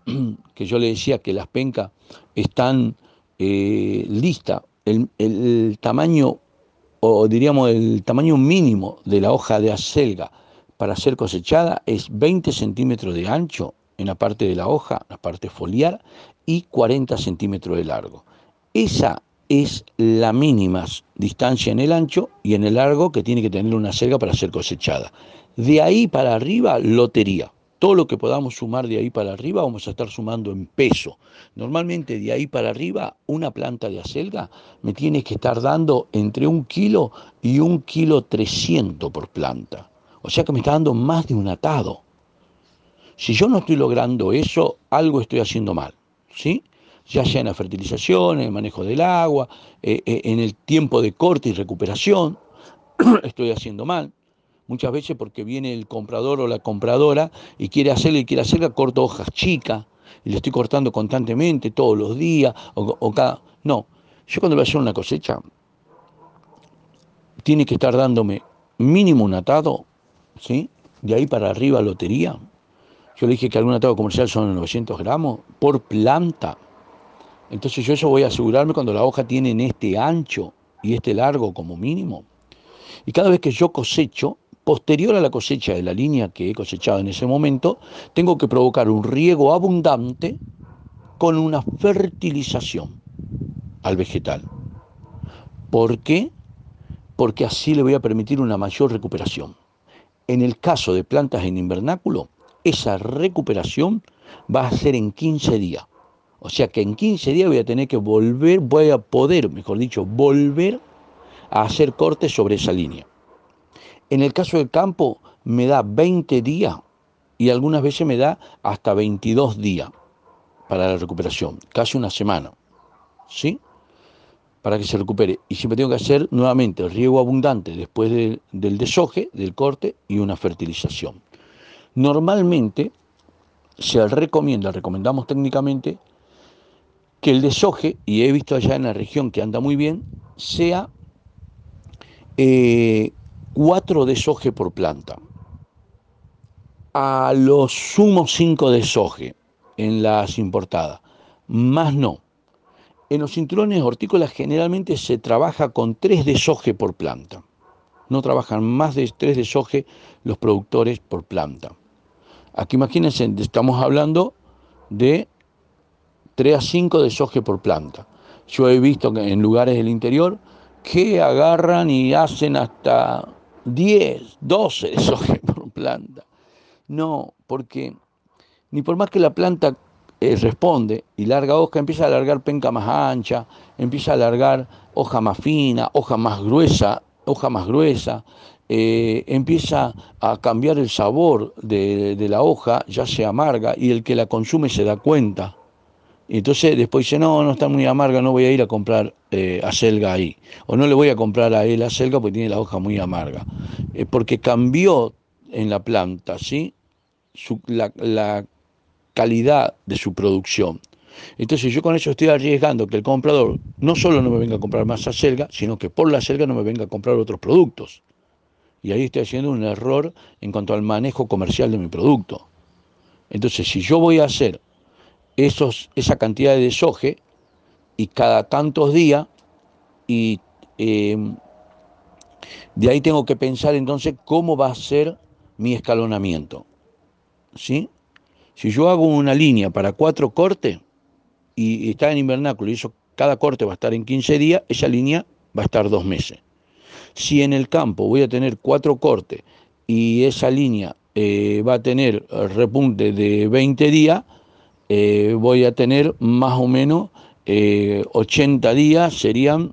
que 0.55 0.67
yo 0.67 0.79
le 0.79 0.89
decía 0.89 1.19
que 1.19 1.33
las 1.33 1.49
pencas 1.49 1.91
están 2.35 2.95
listas, 3.39 4.62
el, 4.85 5.79
tamaño, 5.81 6.39
o 7.09 7.29
diríamos 7.29 7.71
el 7.71 8.03
tamaño 8.03 8.37
mínimo 8.37 8.99
de 9.05 9.21
la 9.21 9.33
hoja 9.33 9.61
de 9.61 9.73
acelga 9.73 10.31
para 10.77 10.97
ser 10.97 11.16
cosechada 11.16 11.83
es 11.87 12.09
20 12.11 12.53
centímetros 12.53 13.14
de 13.14 13.29
ancho 13.29 13.75
en 13.99 14.07
la 14.07 14.14
parte 14.14 14.47
de 14.47 14.55
la 14.55 14.69
hoja, 14.69 15.07
la 15.09 15.16
parte 15.16 15.49
foliar, 15.49 16.03
y 16.45 16.62
40 16.62 17.16
centímetros 17.16 17.77
de 17.77 17.85
largo. 17.85 18.25
Esa 18.75 19.23
es 19.49 19.85
la 19.97 20.33
mínima 20.33 20.85
distancia 21.14 21.73
en 21.73 21.79
el 21.79 21.92
ancho 21.92 22.29
y 22.42 22.55
en 22.55 22.64
el 22.64 22.75
largo 22.75 23.11
que 23.11 23.23
tiene 23.23 23.42
que 23.42 23.51
tener 23.51 23.75
una 23.75 23.92
selga 23.92 24.19
para 24.19 24.35
ser 24.35 24.51
cosechada. 24.51 25.12
De 25.57 25.81
ahí 25.81 26.09
para 26.09 26.35
arriba, 26.35 26.79
lotería. 26.79 27.51
Todo 27.87 27.94
lo 27.94 28.09
que 28.09 28.18
podamos 28.18 28.57
sumar 28.57 28.88
de 28.88 28.96
ahí 28.96 29.11
para 29.11 29.33
arriba 29.33 29.62
vamos 29.62 29.87
a 29.87 29.90
estar 29.90 30.09
sumando 30.09 30.51
en 30.51 30.66
peso. 30.66 31.18
Normalmente 31.55 32.18
de 32.18 32.33
ahí 32.33 32.49
para 32.49 32.70
arriba 32.70 33.16
una 33.27 33.53
planta 33.53 33.88
de 33.88 34.01
acelga 34.01 34.51
me 34.83 34.92
tiene 34.92 35.22
que 35.22 35.35
estar 35.35 35.61
dando 35.61 36.09
entre 36.11 36.49
un 36.49 36.64
kilo 36.64 37.12
y 37.42 37.61
un 37.61 37.83
kilo 37.83 38.22
trescientos 38.22 39.12
por 39.12 39.29
planta. 39.29 39.88
O 40.22 40.31
sea 40.31 40.42
que 40.42 40.51
me 40.51 40.59
está 40.59 40.72
dando 40.72 40.94
más 40.94 41.29
de 41.29 41.37
un 41.37 41.46
atado. 41.46 42.01
Si 43.14 43.35
yo 43.35 43.46
no 43.46 43.59
estoy 43.59 43.77
logrando 43.77 44.33
eso, 44.33 44.79
algo 44.90 45.20
estoy 45.20 45.38
haciendo 45.38 45.72
mal. 45.72 45.94
¿Sí? 46.35 46.64
ya 47.09 47.25
sea 47.25 47.42
en 47.42 47.46
la 47.46 47.55
fertilización, 47.55 48.40
en 48.40 48.46
el 48.46 48.51
manejo 48.51 48.83
del 48.83 49.01
agua, 49.01 49.49
eh, 49.81 50.03
eh, 50.07 50.22
en 50.25 50.40
el 50.40 50.57
tiempo 50.57 51.01
de 51.01 51.12
corte 51.12 51.51
y 51.51 51.53
recuperación, 51.53 52.37
estoy 53.22 53.53
haciendo 53.53 53.85
mal. 53.85 54.12
Muchas 54.68 54.90
veces 54.90 55.16
porque 55.16 55.44
viene 55.44 55.72
el 55.72 55.87
comprador 55.87 56.40
o 56.40 56.48
la 56.48 56.59
compradora 56.59 57.31
y 57.57 57.68
quiere 57.68 57.92
hacerle 57.92 58.20
y 58.20 58.24
quiere 58.24 58.42
hacerle, 58.42 58.70
corto 58.70 59.05
hojas 59.05 59.29
chicas 59.33 59.87
y 60.24 60.31
le 60.31 60.37
estoy 60.37 60.50
cortando 60.52 60.90
constantemente 60.90 61.70
todos 61.70 61.96
los 61.96 62.18
días 62.18 62.52
o, 62.74 63.12
cada... 63.12 63.40
No, 63.62 63.87
yo 64.26 64.40
cuando 64.40 64.57
voy 64.57 64.62
a 64.62 64.64
hacer 64.64 64.81
una 64.81 64.92
cosecha, 64.92 65.38
tiene 67.44 67.64
que 67.64 67.74
estar 67.74 67.96
dándome 67.96 68.42
mínimo 68.79 69.24
un 69.24 69.35
atado, 69.35 69.85
¿sí? 70.40 70.68
De 71.00 71.14
ahí 71.14 71.26
para 71.29 71.50
arriba 71.50 71.81
lotería. 71.81 72.37
Yo 73.16 73.26
le 73.26 73.33
dije 73.33 73.48
que 73.48 73.59
algún 73.59 73.74
atado 73.74 73.94
comercial 73.94 74.29
son 74.29 74.52
900 74.55 74.98
gramos 74.98 75.40
por 75.61 75.81
planta. 75.81 76.59
Entonces 77.50 77.87
yo 77.87 77.94
eso 77.94 78.09
voy 78.09 78.24
a 78.24 78.26
asegurarme 78.26 78.74
cuando 78.74 78.92
la 78.92 79.05
hoja 79.05 79.26
tiene 79.26 79.50
en 79.50 79.61
este 79.61 79.96
ancho 79.96 80.52
y 80.83 80.94
este 80.94 81.14
largo 81.14 81.55
como 81.55 81.76
mínimo. 81.76 82.24
Y 83.05 83.12
cada 83.12 83.31
vez 83.31 83.38
que 83.38 83.52
yo 83.52 83.70
cosecho, 83.70 84.38
posterior 84.66 85.14
a 85.14 85.20
la 85.20 85.31
cosecha 85.31 85.74
de 85.74 85.83
la 85.85 85.94
línea 85.94 86.31
que 86.31 86.50
he 86.50 86.52
cosechado 86.52 86.98
en 86.98 87.07
ese 87.07 87.24
momento, 87.24 87.79
tengo 88.14 88.37
que 88.37 88.48
provocar 88.48 88.90
un 88.90 89.05
riego 89.05 89.55
abundante 89.55 90.40
con 91.18 91.38
una 91.38 91.62
fertilización 91.62 93.00
al 93.85 93.96
vegetal. 93.96 94.42
¿Por 95.70 95.98
qué? 95.98 96.33
Porque 97.14 97.44
así 97.44 97.76
le 97.76 97.85
voy 97.85 97.94
a 97.94 98.00
permitir 98.00 98.40
una 98.40 98.57
mayor 98.57 98.90
recuperación. 98.90 99.55
En 100.26 100.42
el 100.42 100.59
caso 100.59 100.92
de 100.94 101.05
plantas 101.05 101.44
en 101.44 101.59
invernáculo, 101.59 102.29
esa 102.64 102.98
recuperación 102.98 104.02
va 104.52 104.66
a 104.66 104.72
ser 104.72 104.96
en 104.96 105.12
15 105.12 105.61
días. 105.61 105.87
O 106.40 106.48
sea 106.48 106.66
que 106.66 106.81
en 106.81 106.96
15 106.96 107.33
días 107.33 107.48
voy 107.48 107.59
a 107.59 107.64
tener 107.64 107.87
que 107.87 107.98
volver, 107.98 108.59
voy 108.59 108.90
a 108.90 108.98
poder, 108.98 109.48
mejor 109.48 109.79
dicho, 109.79 110.05
volver 110.05 110.81
a 111.50 111.62
hacer 111.62 111.92
cortes 111.92 112.35
sobre 112.35 112.57
esa 112.57 112.72
línea. 112.72 113.07
En 114.11 114.23
el 114.23 114.33
caso 114.33 114.59
del 114.59 114.71
campo 114.71 115.19
me 115.45 115.66
da 115.66 115.83
20 115.83 116.42
días 116.42 116.77
y 117.38 117.51
algunas 117.51 117.83
veces 117.83 118.07
me 118.07 118.16
da 118.16 118.38
hasta 118.62 118.95
22 118.95 119.59
días 119.59 119.90
para 120.69 120.88
la 120.88 120.97
recuperación, 120.97 121.59
casi 121.73 121.97
una 121.97 122.11
semana. 122.11 122.53
¿Sí? 123.29 123.61
Para 124.62 124.79
que 124.79 124.85
se 124.85 124.99
recupere. 124.99 125.40
Y 125.49 125.57
siempre 125.57 125.77
tengo 125.77 125.90
que 125.90 125.97
hacer 125.97 126.29
nuevamente 126.31 126.83
el 126.83 126.90
riego 126.90 127.19
abundante 127.19 127.77
después 127.77 128.11
del 128.11 128.79
desoje, 128.79 129.31
del 129.33 129.55
corte 129.55 129.97
y 130.09 130.19
una 130.19 130.37
fertilización. 130.37 131.21
Normalmente 131.95 132.92
se 133.79 134.07
recomienda, 134.09 134.73
recomendamos 134.73 135.27
técnicamente 135.27 135.99
que 137.21 137.31
el 137.31 137.42
desoje, 137.42 137.97
y 138.07 138.23
he 138.23 138.33
visto 138.33 138.55
allá 138.55 138.77
en 138.77 138.85
la 138.85 138.92
región 138.92 139.31
que 139.31 139.43
anda 139.43 139.61
muy 139.61 139.76
bien, 139.76 140.05
sea 140.37 140.89
eh, 142.37 143.12
cuatro 143.57 144.04
desoje 144.04 144.52
por 144.52 144.72
planta. 144.72 145.16
A 146.92 147.32
los 147.34 147.72
sumos 147.72 148.34
cinco 148.34 148.70
desoje 148.70 149.34
en 149.78 150.02
las 150.02 150.38
importadas, 150.38 151.00
más 151.46 151.94
no. 151.94 152.20
En 153.09 153.22
los 153.22 153.32
cinturones 153.32 153.80
hortícolas 153.80 154.30
generalmente 154.32 154.98
se 154.98 155.16
trabaja 155.16 155.70
con 155.70 155.94
tres 155.94 156.26
desoje 156.26 156.74
por 156.74 156.92
planta. 156.92 157.44
No 158.11 158.20
trabajan 158.20 158.62
más 158.62 158.94
de 158.94 159.11
tres 159.16 159.38
desoje 159.38 159.86
los 160.22 160.36
productores 160.36 160.98
por 160.98 161.24
planta. 161.24 161.72
Aquí 162.52 162.76
imagínense, 162.76 163.32
estamos 163.38 163.82
hablando 163.82 164.34
de 164.90 165.28
3 166.34 166.57
a 166.57 166.61
5 166.61 167.02
de 167.02 167.11
soje 167.11 167.40
por 167.40 167.61
planta. 167.61 168.07
Yo 168.48 168.68
he 168.68 168.80
visto 168.80 169.12
que 169.14 169.32
en 169.32 169.40
lugares 169.40 169.76
del 169.76 169.88
interior 169.88 170.38
que 170.82 171.22
agarran 171.22 171.90
y 171.90 172.14
hacen 172.14 172.57
hasta 172.57 173.36
10, 173.67 174.39
12 174.41 174.91
de 174.91 174.99
soje 175.01 175.41
por 175.41 175.71
planta. 175.71 176.25
No, 176.89 177.35
porque 177.47 177.95
ni 178.71 178.83
por 178.83 178.97
más 178.97 179.11
que 179.11 179.21
la 179.21 179.35
planta 179.35 179.77
eh, 180.21 180.37
responde 180.37 181.05
y 181.17 181.27
larga 181.27 181.57
hoja, 181.57 181.79
empieza 181.79 182.05
a 182.05 182.07
alargar 182.07 182.43
penca 182.43 182.71
más 182.71 182.89
ancha, 182.89 183.47
empieza 183.77 184.12
a 184.12 184.14
alargar 184.14 184.67
hoja 184.95 185.21
más 185.21 185.39
fina, 185.39 185.91
hoja 185.93 186.17
más 186.17 186.41
gruesa, 186.43 187.03
hoja 187.27 187.51
más 187.51 187.67
gruesa, 187.67 188.25
eh, 188.69 189.25
empieza 189.27 189.95
a 190.21 190.39
cambiar 190.39 190.79
el 190.79 190.89
sabor 190.89 191.55
de, 191.57 192.17
la 192.29 192.43
hoja, 192.43 192.85
ya 192.89 193.05
se 193.05 193.25
amarga 193.25 193.75
y 193.77 193.91
el 193.91 194.03
que 194.03 194.14
la 194.14 194.27
consume 194.27 194.69
se 194.69 194.85
da 194.85 194.97
cuenta. 194.97 195.57
Y 196.29 196.39
entonces 196.39 196.77
después 196.77 197.07
dice, 197.07 197.18
no, 197.18 197.43
no 197.45 197.53
está 197.53 197.68
muy 197.68 197.87
amarga, 197.87 198.20
no 198.22 198.33
voy 198.33 198.45
a 198.47 198.53
ir 198.53 198.62
a 198.62 198.66
comprar 198.66 199.14
eh, 199.31 199.61
acelga 199.62 200.12
ahí. 200.12 200.37
O 200.66 200.77
no 200.77 200.87
le 200.87 200.95
voy 200.95 201.09
a 201.09 201.16
comprar 201.16 201.55
a 201.55 201.64
él 201.66 201.83
acelga 201.83 202.20
porque 202.20 202.33
tiene 202.35 202.49
la 202.49 202.61
hoja 202.61 202.79
muy 202.79 202.99
amarga. 202.99 203.47
Eh, 203.93 204.07
porque 204.07 204.41
cambió 204.41 205.14
en 205.51 205.70
la 205.70 205.85
planta, 205.85 206.39
¿sí? 206.39 206.74
la, 207.66 207.93
la 207.97 208.47
calidad 209.14 209.77
de 209.87 209.97
su 209.97 210.14
producción. 210.14 210.81
Entonces 211.39 211.72
yo 211.72 211.83
con 211.83 211.97
eso 211.97 212.11
estoy 212.11 212.29
arriesgando 212.29 212.87
que 212.87 212.97
el 212.99 213.03
comprador 213.03 213.61
no 213.81 213.97
solo 213.97 214.22
no 214.22 214.31
me 214.31 214.39
venga 214.39 214.57
a 214.57 214.61
comprar 214.61 214.87
más 214.87 215.07
acelga, 215.09 215.49
sino 215.51 215.79
que 215.79 215.91
por 215.91 216.11
la 216.11 216.18
acelga 216.18 216.47
no 216.47 216.55
me 216.55 216.62
venga 216.62 216.85
a 216.85 216.89
comprar 216.89 217.16
otros 217.16 217.41
productos. 217.41 218.03
Y 218.83 218.93
ahí 218.93 219.05
estoy 219.05 219.22
haciendo 219.22 219.51
un 219.51 219.64
error 219.64 220.14
en 220.41 220.53
cuanto 220.53 220.74
al 220.74 220.83
manejo 220.83 221.29
comercial 221.29 221.70
de 221.72 221.79
mi 221.79 221.89
producto. 221.89 222.51
Entonces, 223.31 223.68
si 223.68 223.81
yo 223.81 224.01
voy 224.01 224.20
a 224.20 224.24
hacer 224.24 224.62
esos, 225.37 225.91
esa 225.95 226.16
cantidad 226.16 226.55
de 226.55 226.62
desoje 226.62 227.18
y 227.97 228.09
cada 228.09 228.45
tantos 228.45 228.93
días, 228.93 229.26
y 230.07 230.41
em, 230.78 231.37
de 232.74 232.91
ahí 232.91 233.01
tengo 233.01 233.24
que 233.24 233.37
pensar 233.37 233.74
entonces 233.74 234.14
cómo 234.24 234.57
va 234.57 234.70
a 234.70 234.74
ser 234.74 235.18
mi 235.57 235.74
escalonamiento. 235.74 236.66
¿Sí? 237.55 237.89
Si 238.55 238.70
yo 238.70 238.89
hago 238.89 239.07
una 239.07 239.34
línea 239.34 239.70
para 239.70 239.93
cuatro 239.93 240.30
cortes 240.30 240.78
y 241.55 241.91
está 241.91 242.12
en 242.12 242.18
invernáculo 242.18 242.70
y 242.70 242.74
eso, 242.74 242.93
cada 243.14 243.37
corte 243.37 243.64
va 243.64 243.72
a 243.72 243.74
estar 243.74 243.95
en 243.95 244.05
15 244.05 244.39
días, 244.39 244.62
esa 244.68 244.89
línea 244.89 245.26
va 245.57 245.62
a 245.62 245.64
estar 245.64 245.89
dos 245.89 246.05
meses. 246.05 246.39
Si 247.14 247.43
en 247.43 247.53
el 247.53 247.68
campo 247.68 248.09
voy 248.09 248.22
a 248.22 248.28
tener 248.28 248.59
cuatro 248.59 248.97
cortes 248.97 249.43
y 249.87 250.24
esa 250.24 250.51
línea 250.51 250.97
eh, 251.14 251.62
va 251.66 251.74
a 251.74 251.82
tener 251.82 252.26
repunte 252.28 253.12
de 253.12 253.49
20 253.49 253.91
días, 253.91 254.24
eh, 254.89 255.34
voy 255.39 255.64
a 255.64 255.72
tener 255.72 256.14
más 256.18 256.59
o 256.59 256.66
menos 256.66 257.11
80 257.47 258.70
eh, 258.70 258.74
días, 258.74 259.14
serían 259.18 259.72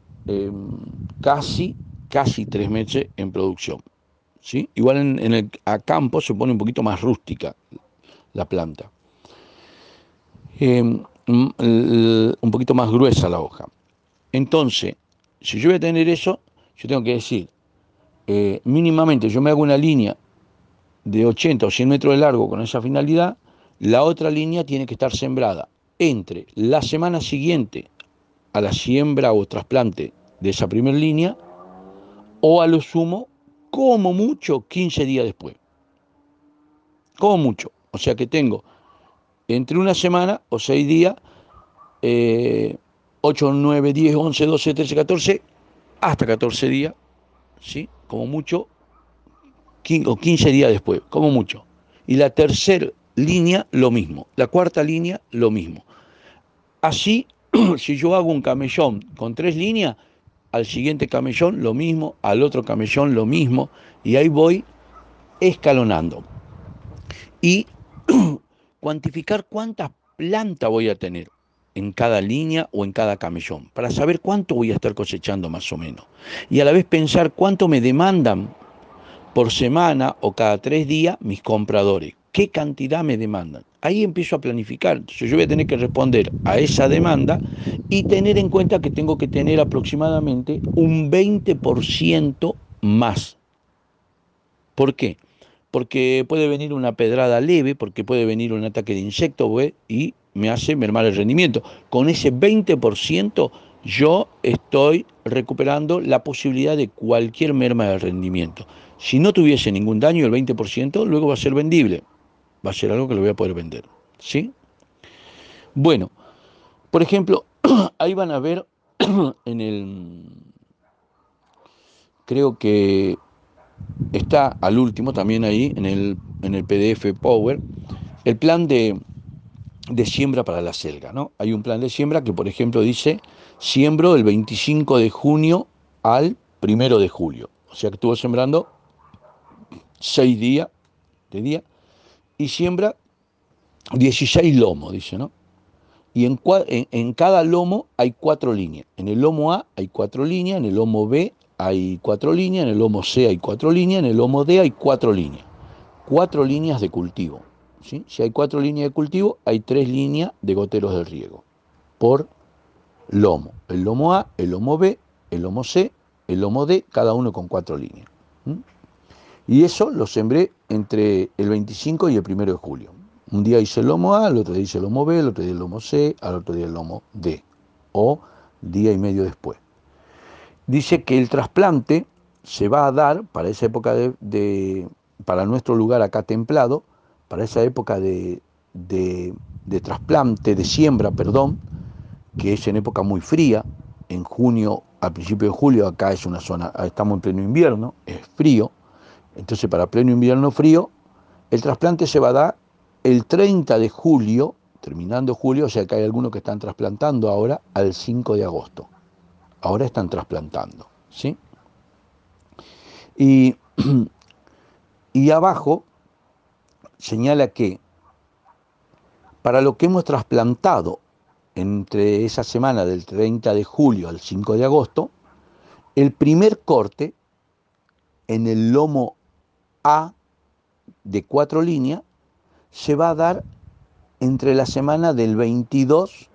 casi, 1.22 1.76
casi 2.10 2.46
tres 2.46 2.70
meses 2.70 3.08
en 3.18 3.32
producción. 3.32 3.80
¿sí? 4.42 4.70
Igual 4.76 4.98
en, 5.20 5.34
el 5.34 5.50
a 5.66 5.80
campo 5.80 6.22
se 6.22 6.34
pone 6.34 6.52
un 6.52 6.58
poquito 6.58 6.84
más 6.84 7.02
rústica 7.02 7.56
la 8.34 8.46
planta. 8.46 8.90
un 10.60 11.08
poquito 12.52 12.74
más 12.74 12.90
gruesa 12.90 13.30
la 13.30 13.40
hoja. 13.40 13.66
Entonces, 14.32 14.96
si 15.42 15.60
yo 15.60 15.70
voy 15.70 15.76
a 15.76 15.80
tener 15.80 16.10
eso, 16.10 16.40
yo 16.78 16.88
tengo 16.88 17.04
que 17.04 17.14
decir, 17.14 17.48
eh, 18.26 18.62
mínimamente 18.64 19.30
yo 19.30 19.42
me 19.42 19.50
hago 19.50 19.62
una 19.62 19.78
línea 19.78 20.16
de 21.04 21.26
80 21.26 21.66
o 21.66 21.72
100 21.72 21.90
metros 21.90 22.14
de 22.14 22.20
largo 22.20 22.50
con 22.50 22.62
esa 22.62 22.82
finalidad, 22.82 23.38
la 23.84 24.04
otra 24.04 24.32
línea 24.32 24.66
tiene 24.66 24.86
que 24.86 24.94
estar 24.94 25.14
sembrada 25.14 25.68
entre 26.00 26.48
la 26.56 26.82
semana 26.82 27.20
siguiente 27.20 27.90
a 28.54 28.62
la 28.62 28.72
siembra 28.72 29.34
o 29.34 29.46
trasplante 29.46 30.14
de 30.40 30.50
esa 30.50 30.70
primera 30.70 30.98
línea 30.98 31.38
o 32.40 32.62
a 32.62 32.68
lo 32.68 32.80
sumo, 32.80 33.28
como 33.72 34.14
mucho, 34.14 34.66
15 34.70 35.04
días 35.06 35.26
después. 35.26 35.56
Como 37.20 37.38
mucho. 37.38 37.74
O 37.92 37.98
sea 37.98 38.16
que 38.16 38.26
tengo 38.26 38.64
entre 39.50 39.78
una 39.78 39.94
semana 39.94 40.42
o 40.48 40.60
6 40.60 40.88
días, 40.88 41.16
8, 42.02 43.52
9, 43.54 43.94
10, 43.94 44.16
11, 44.16 44.46
12, 44.46 44.74
13, 44.76 44.96
14, 44.96 45.42
hasta 46.00 46.26
14 46.26 46.70
días, 46.70 46.94
¿sí? 47.60 47.90
Como 48.08 48.28
mucho, 48.28 48.70
o 50.06 50.16
15 50.16 50.52
días 50.52 50.72
después, 50.72 51.02
como 51.10 51.30
mucho. 51.32 51.66
Y 52.08 52.16
la 52.16 52.30
tercera 52.30 52.88
línea, 53.16 53.68
lo 53.72 53.92
mismo. 53.92 54.28
La 54.36 54.48
cuarta 54.48 54.84
línea, 54.84 55.22
lo 55.32 55.52
mismo. 55.52 55.84
Así, 56.82 57.28
si 57.78 57.96
yo 57.98 58.16
hago 58.16 58.32
un 58.32 58.42
camellón 58.42 59.02
con 59.16 59.36
tres 59.36 59.56
líneas, 59.56 59.96
al 60.52 60.66
siguiente 60.66 61.08
camellón 61.08 61.64
lo 61.64 61.74
mismo, 61.74 62.16
al 62.22 62.44
otro 62.44 62.64
camellón 62.64 63.16
lo 63.16 63.26
mismo, 63.26 63.70
y 64.04 64.16
ahí 64.16 64.30
voy 64.30 64.64
escalonando. 65.40 66.24
Y 67.42 67.66
cuantificar 68.80 69.46
cuántas 69.50 69.92
plantas 70.16 70.70
voy 70.70 70.90
a 70.90 70.96
tener 70.96 71.30
en 71.76 71.92
cada 71.92 72.22
línea 72.22 72.70
o 72.72 72.86
en 72.86 72.92
cada 72.92 73.18
camellón, 73.18 73.70
para 73.74 73.90
saber 73.90 74.20
cuánto 74.20 74.56
voy 74.56 74.72
a 74.72 74.76
estar 74.76 74.94
cosechando 74.94 75.50
más 75.50 75.72
o 75.72 75.78
menos. 75.78 76.06
Y 76.50 76.60
a 76.60 76.66
la 76.66 76.72
vez 76.72 76.86
pensar 76.86 77.32
cuánto 77.32 77.68
me 77.68 77.82
demandan 77.82 78.54
por 79.34 79.52
semana 79.52 80.16
o 80.22 80.34
cada 80.34 80.60
tres 80.60 80.88
días 80.88 81.18
mis 81.20 81.42
compradores, 81.42 82.14
qué 82.34 82.50
cantidad 82.50 83.04
me 83.04 83.16
demandan. 83.16 83.64
Ahí 83.82 84.04
empiezo 84.04 84.36
a 84.36 84.42
planificar. 84.42 84.98
Entonces 84.98 85.30
yo 85.30 85.38
voy 85.38 85.46
a 85.46 85.48
tener 85.48 85.68
que 85.68 85.78
responder 85.78 86.34
a 86.44 86.58
esa 86.58 86.90
demanda 86.90 87.42
y 87.90 88.04
tener 88.06 88.38
en 88.38 88.50
cuenta 88.50 88.82
que 88.82 88.90
tengo 88.90 89.18
que 89.18 89.30
tener 89.30 89.62
aproximadamente 89.62 90.64
un 90.74 91.10
20% 91.12 92.58
más. 92.82 93.38
¿Por 94.76 94.96
qué? 94.96 95.18
Porque 95.72 96.26
puede 96.28 96.48
venir 96.48 96.74
una 96.74 96.94
pedrada 96.94 97.40
leve, 97.40 97.76
porque 97.76 98.04
puede 98.04 98.26
venir 98.26 98.52
un 98.52 98.64
ataque 98.64 98.94
de 98.94 99.00
insecto 99.02 99.56
y 99.88 100.16
me 100.34 100.50
hace 100.50 100.76
mermar 100.76 101.06
el 101.06 101.16
rendimiento. 101.16 101.64
Con 101.90 102.10
ese 102.10 102.32
20% 102.32 103.52
yo 103.84 104.30
estoy 104.42 105.06
recuperando 105.24 106.00
la 106.00 106.24
posibilidad 106.24 106.76
de 106.78 106.90
cualquier 106.90 107.54
merma 107.54 107.86
de 107.86 108.00
rendimiento. 108.00 108.66
Si 108.98 109.20
no 109.20 109.34
tuviese 109.34 109.72
ningún 109.72 110.00
daño, 110.00 110.26
el 110.26 110.32
20% 110.32 111.06
luego 111.06 111.28
va 111.28 111.34
a 111.36 111.38
ser 111.38 111.54
vendible. 111.54 112.04
Va 112.66 112.72
a 112.72 112.74
ser 112.74 112.92
algo 112.92 113.08
que 113.08 113.16
lo 113.16 113.22
voy 113.22 113.30
a 113.30 113.34
poder 113.34 113.54
vender. 113.54 113.86
¿Sí? 114.20 114.52
Bueno, 115.76 116.12
por 116.92 117.02
ejemplo, 117.02 117.46
ahí 117.98 118.14
van 118.14 118.32
a 118.32 118.40
ver 118.40 118.66
en 119.46 119.62
el... 119.62 120.26
Creo 122.26 122.58
que 122.58 123.18
está 124.14 124.58
al 124.62 124.78
último 124.78 125.12
también 125.12 125.44
ahí 125.44 125.74
en 125.76 125.86
el, 125.86 126.18
en 126.42 126.56
el 126.56 126.64
PDF 126.64 127.20
Power 127.20 127.60
el 128.24 128.38
plan 128.38 128.68
de, 128.68 128.98
de 129.90 130.06
siembra 130.06 130.44
para 130.44 130.62
la 130.62 130.72
selga. 130.74 131.12
¿no? 131.12 131.32
Hay 131.38 131.52
un 131.54 131.64
plan 131.64 131.82
de 131.82 131.90
siembra 131.90 132.24
que, 132.24 132.32
por 132.32 132.48
ejemplo, 132.48 132.82
dice 132.82 133.20
siembro 133.60 134.14
del 134.14 134.24
25 134.24 134.98
de 134.98 135.10
junio 135.10 135.68
al 136.02 136.38
1 136.62 136.98
de 136.98 137.10
julio. 137.10 137.50
O 137.70 137.76
sea 137.76 137.90
que 137.90 137.96
estuvo 137.96 138.16
sembrando 138.16 138.70
seis 140.00 140.40
días 140.40 140.68
de 141.32 141.42
día 141.42 141.64
y 142.44 142.50
siembra 142.50 142.96
16 143.92 144.56
lomos, 144.56 144.92
dice, 144.92 145.18
¿no? 145.18 145.32
Y 146.14 146.26
en, 146.26 147.14
cada 147.14 147.44
lomo 147.44 147.88
hay 147.98 148.12
cuatro 148.12 148.54
líneas. 148.54 148.86
En 148.98 149.08
el 149.08 149.20
lomo 149.20 149.52
A 149.52 149.66
hay 149.76 149.88
cuatro 149.88 150.26
líneas, 150.26 150.60
en 150.60 150.66
el 150.66 150.76
lomo 150.76 151.08
B 151.08 151.34
hay 151.58 151.98
cuatro 152.04 152.34
líneas, 152.34 152.66
en 152.66 152.70
el 152.70 152.78
lomo 152.78 153.02
C 153.02 153.28
hay 153.28 153.38
cuatro 153.38 153.72
líneas, 153.72 154.00
en 154.00 154.06
el 154.06 154.18
lomo 154.18 154.46
D 154.46 154.60
hay 154.60 154.70
cuatro 154.70 155.12
líneas. 155.12 155.44
Cuatro 156.08 156.44
líneas 156.46 156.82
de 156.82 156.90
cultivo. 156.90 157.42
Si 157.82 158.22
hay 158.22 158.30
cuatro 158.30 158.62
líneas 158.62 158.90
de 158.90 158.94
cultivo, 158.94 159.40
hay 159.44 159.60
tres 159.60 159.90
líneas 159.90 160.32
de 160.42 160.54
goteros 160.54 160.94
de 160.96 161.04
riego 161.04 161.44
por 161.98 162.30
lomo. 163.10 163.52
El 163.68 163.84
lomo 163.84 164.14
A, 164.14 164.28
el 164.38 164.52
lomo 164.52 164.78
B, 164.78 165.00
el 165.32 165.42
lomo 165.42 165.64
C, 165.64 165.92
el 166.28 166.42
lomo 166.42 166.66
D, 166.66 166.86
cada 166.92 167.14
uno 167.14 167.34
con 167.34 167.48
cuatro 167.48 167.76
líneas. 167.76 168.08
Y 169.48 169.64
eso 169.64 169.90
lo 169.90 170.08
sembré 170.08 170.52
entre 170.70 171.30
el 171.38 171.50
25 171.50 172.10
y 172.10 172.16
el 172.16 172.24
1 172.28 172.46
de 172.46 172.54
julio. 172.54 172.92
Un 173.32 173.44
día 173.44 173.60
hice 173.60 173.82
el 173.82 173.88
lomo 173.88 174.16
A, 174.16 174.28
el 174.28 174.38
otro 174.38 174.54
día 174.54 174.64
hice 174.64 174.78
el 174.78 174.84
lomo 174.84 175.06
B, 175.06 175.20
el 175.20 175.28
otro 175.28 175.44
día 175.44 175.54
el 175.54 175.60
lomo 175.60 175.80
C, 175.80 176.16
al 176.22 176.36
otro 176.36 176.56
día 176.56 176.66
el 176.66 176.74
lomo 176.74 177.04
D, 177.14 177.44
o 177.92 178.20
día 178.62 178.92
y 178.92 178.98
medio 178.98 179.24
después. 179.24 179.58
Dice 180.68 181.04
que 181.04 181.18
el 181.18 181.30
trasplante 181.30 182.06
se 182.44 182.68
va 182.68 182.88
a 182.88 182.92
dar 182.92 183.24
para 183.26 183.50
esa 183.50 183.66
época 183.66 183.94
de 183.94 184.88
para 185.26 185.46
nuestro 185.46 185.76
lugar 185.76 186.02
acá 186.02 186.24
templado, 186.24 186.84
para 187.28 187.44
esa 187.44 187.62
época 187.62 188.00
de, 188.00 188.42
trasplante, 189.82 190.56
de 190.56 190.66
siembra, 190.66 191.12
perdón, 191.12 191.60
que 192.38 192.54
es 192.54 192.68
en 192.68 192.78
época 192.78 193.04
muy 193.04 193.22
fría, 193.22 193.64
en 194.10 194.24
junio, 194.24 194.84
al 195.02 195.14
principio 195.14 195.50
de 195.50 195.56
julio, 195.56 195.88
acá 195.88 196.12
es 196.12 196.26
una 196.26 196.40
zona, 196.40 196.72
estamos 196.84 197.16
en 197.16 197.22
pleno 197.22 197.42
invierno, 197.42 197.94
es 198.06 198.20
frío, 198.36 198.72
entonces 199.36 199.70
para 199.70 199.88
pleno 199.88 200.12
invierno 200.12 200.52
frío, 200.52 200.90
el 201.52 201.62
trasplante 201.62 202.08
se 202.08 202.20
va 202.20 202.30
a 202.30 202.34
dar 202.34 202.58
el 203.04 203.26
30 203.26 203.80
de 203.80 203.90
julio, 203.90 204.56
terminando 204.82 205.36
julio, 205.36 205.66
o 205.66 205.70
sea 205.70 205.86
que 205.86 205.96
hay 205.96 206.04
algunos 206.04 206.32
que 206.32 206.40
están 206.40 206.60
trasplantando 206.60 207.30
ahora 207.30 207.62
al 207.74 207.94
5 207.94 208.36
de 208.36 208.44
agosto. 208.44 208.88
Ahora 209.62 209.86
están 209.86 210.10
trasplantando, 210.10 210.88
¿sí? 211.10 211.38
Y, 213.16 213.56
y 215.14 215.32
abajo 215.32 215.84
señala 216.98 217.50
que 217.50 217.80
para 219.42 219.62
lo 219.62 219.78
que 219.78 219.88
hemos 219.88 220.06
trasplantado 220.06 221.00
entre 221.56 222.26
esa 222.26 222.44
semana 222.44 222.86
del 222.86 223.06
30 223.06 223.54
de 223.54 223.64
julio 223.64 224.10
al 224.10 224.20
5 224.20 224.58
de 224.58 224.66
agosto, 224.66 225.12
el 225.96 226.12
primer 226.14 226.62
corte 226.62 227.14
en 228.28 228.48
el 228.48 228.72
lomo 228.72 229.16
A 229.84 230.14
de 231.04 231.26
cuatro 231.26 231.62
líneas 231.62 232.02
se 232.72 232.96
va 232.96 233.10
a 233.10 233.16
dar 233.16 233.44
entre 234.22 234.56
la 234.56 234.66
semana 234.66 235.14
del 235.14 235.36
22 235.36 236.30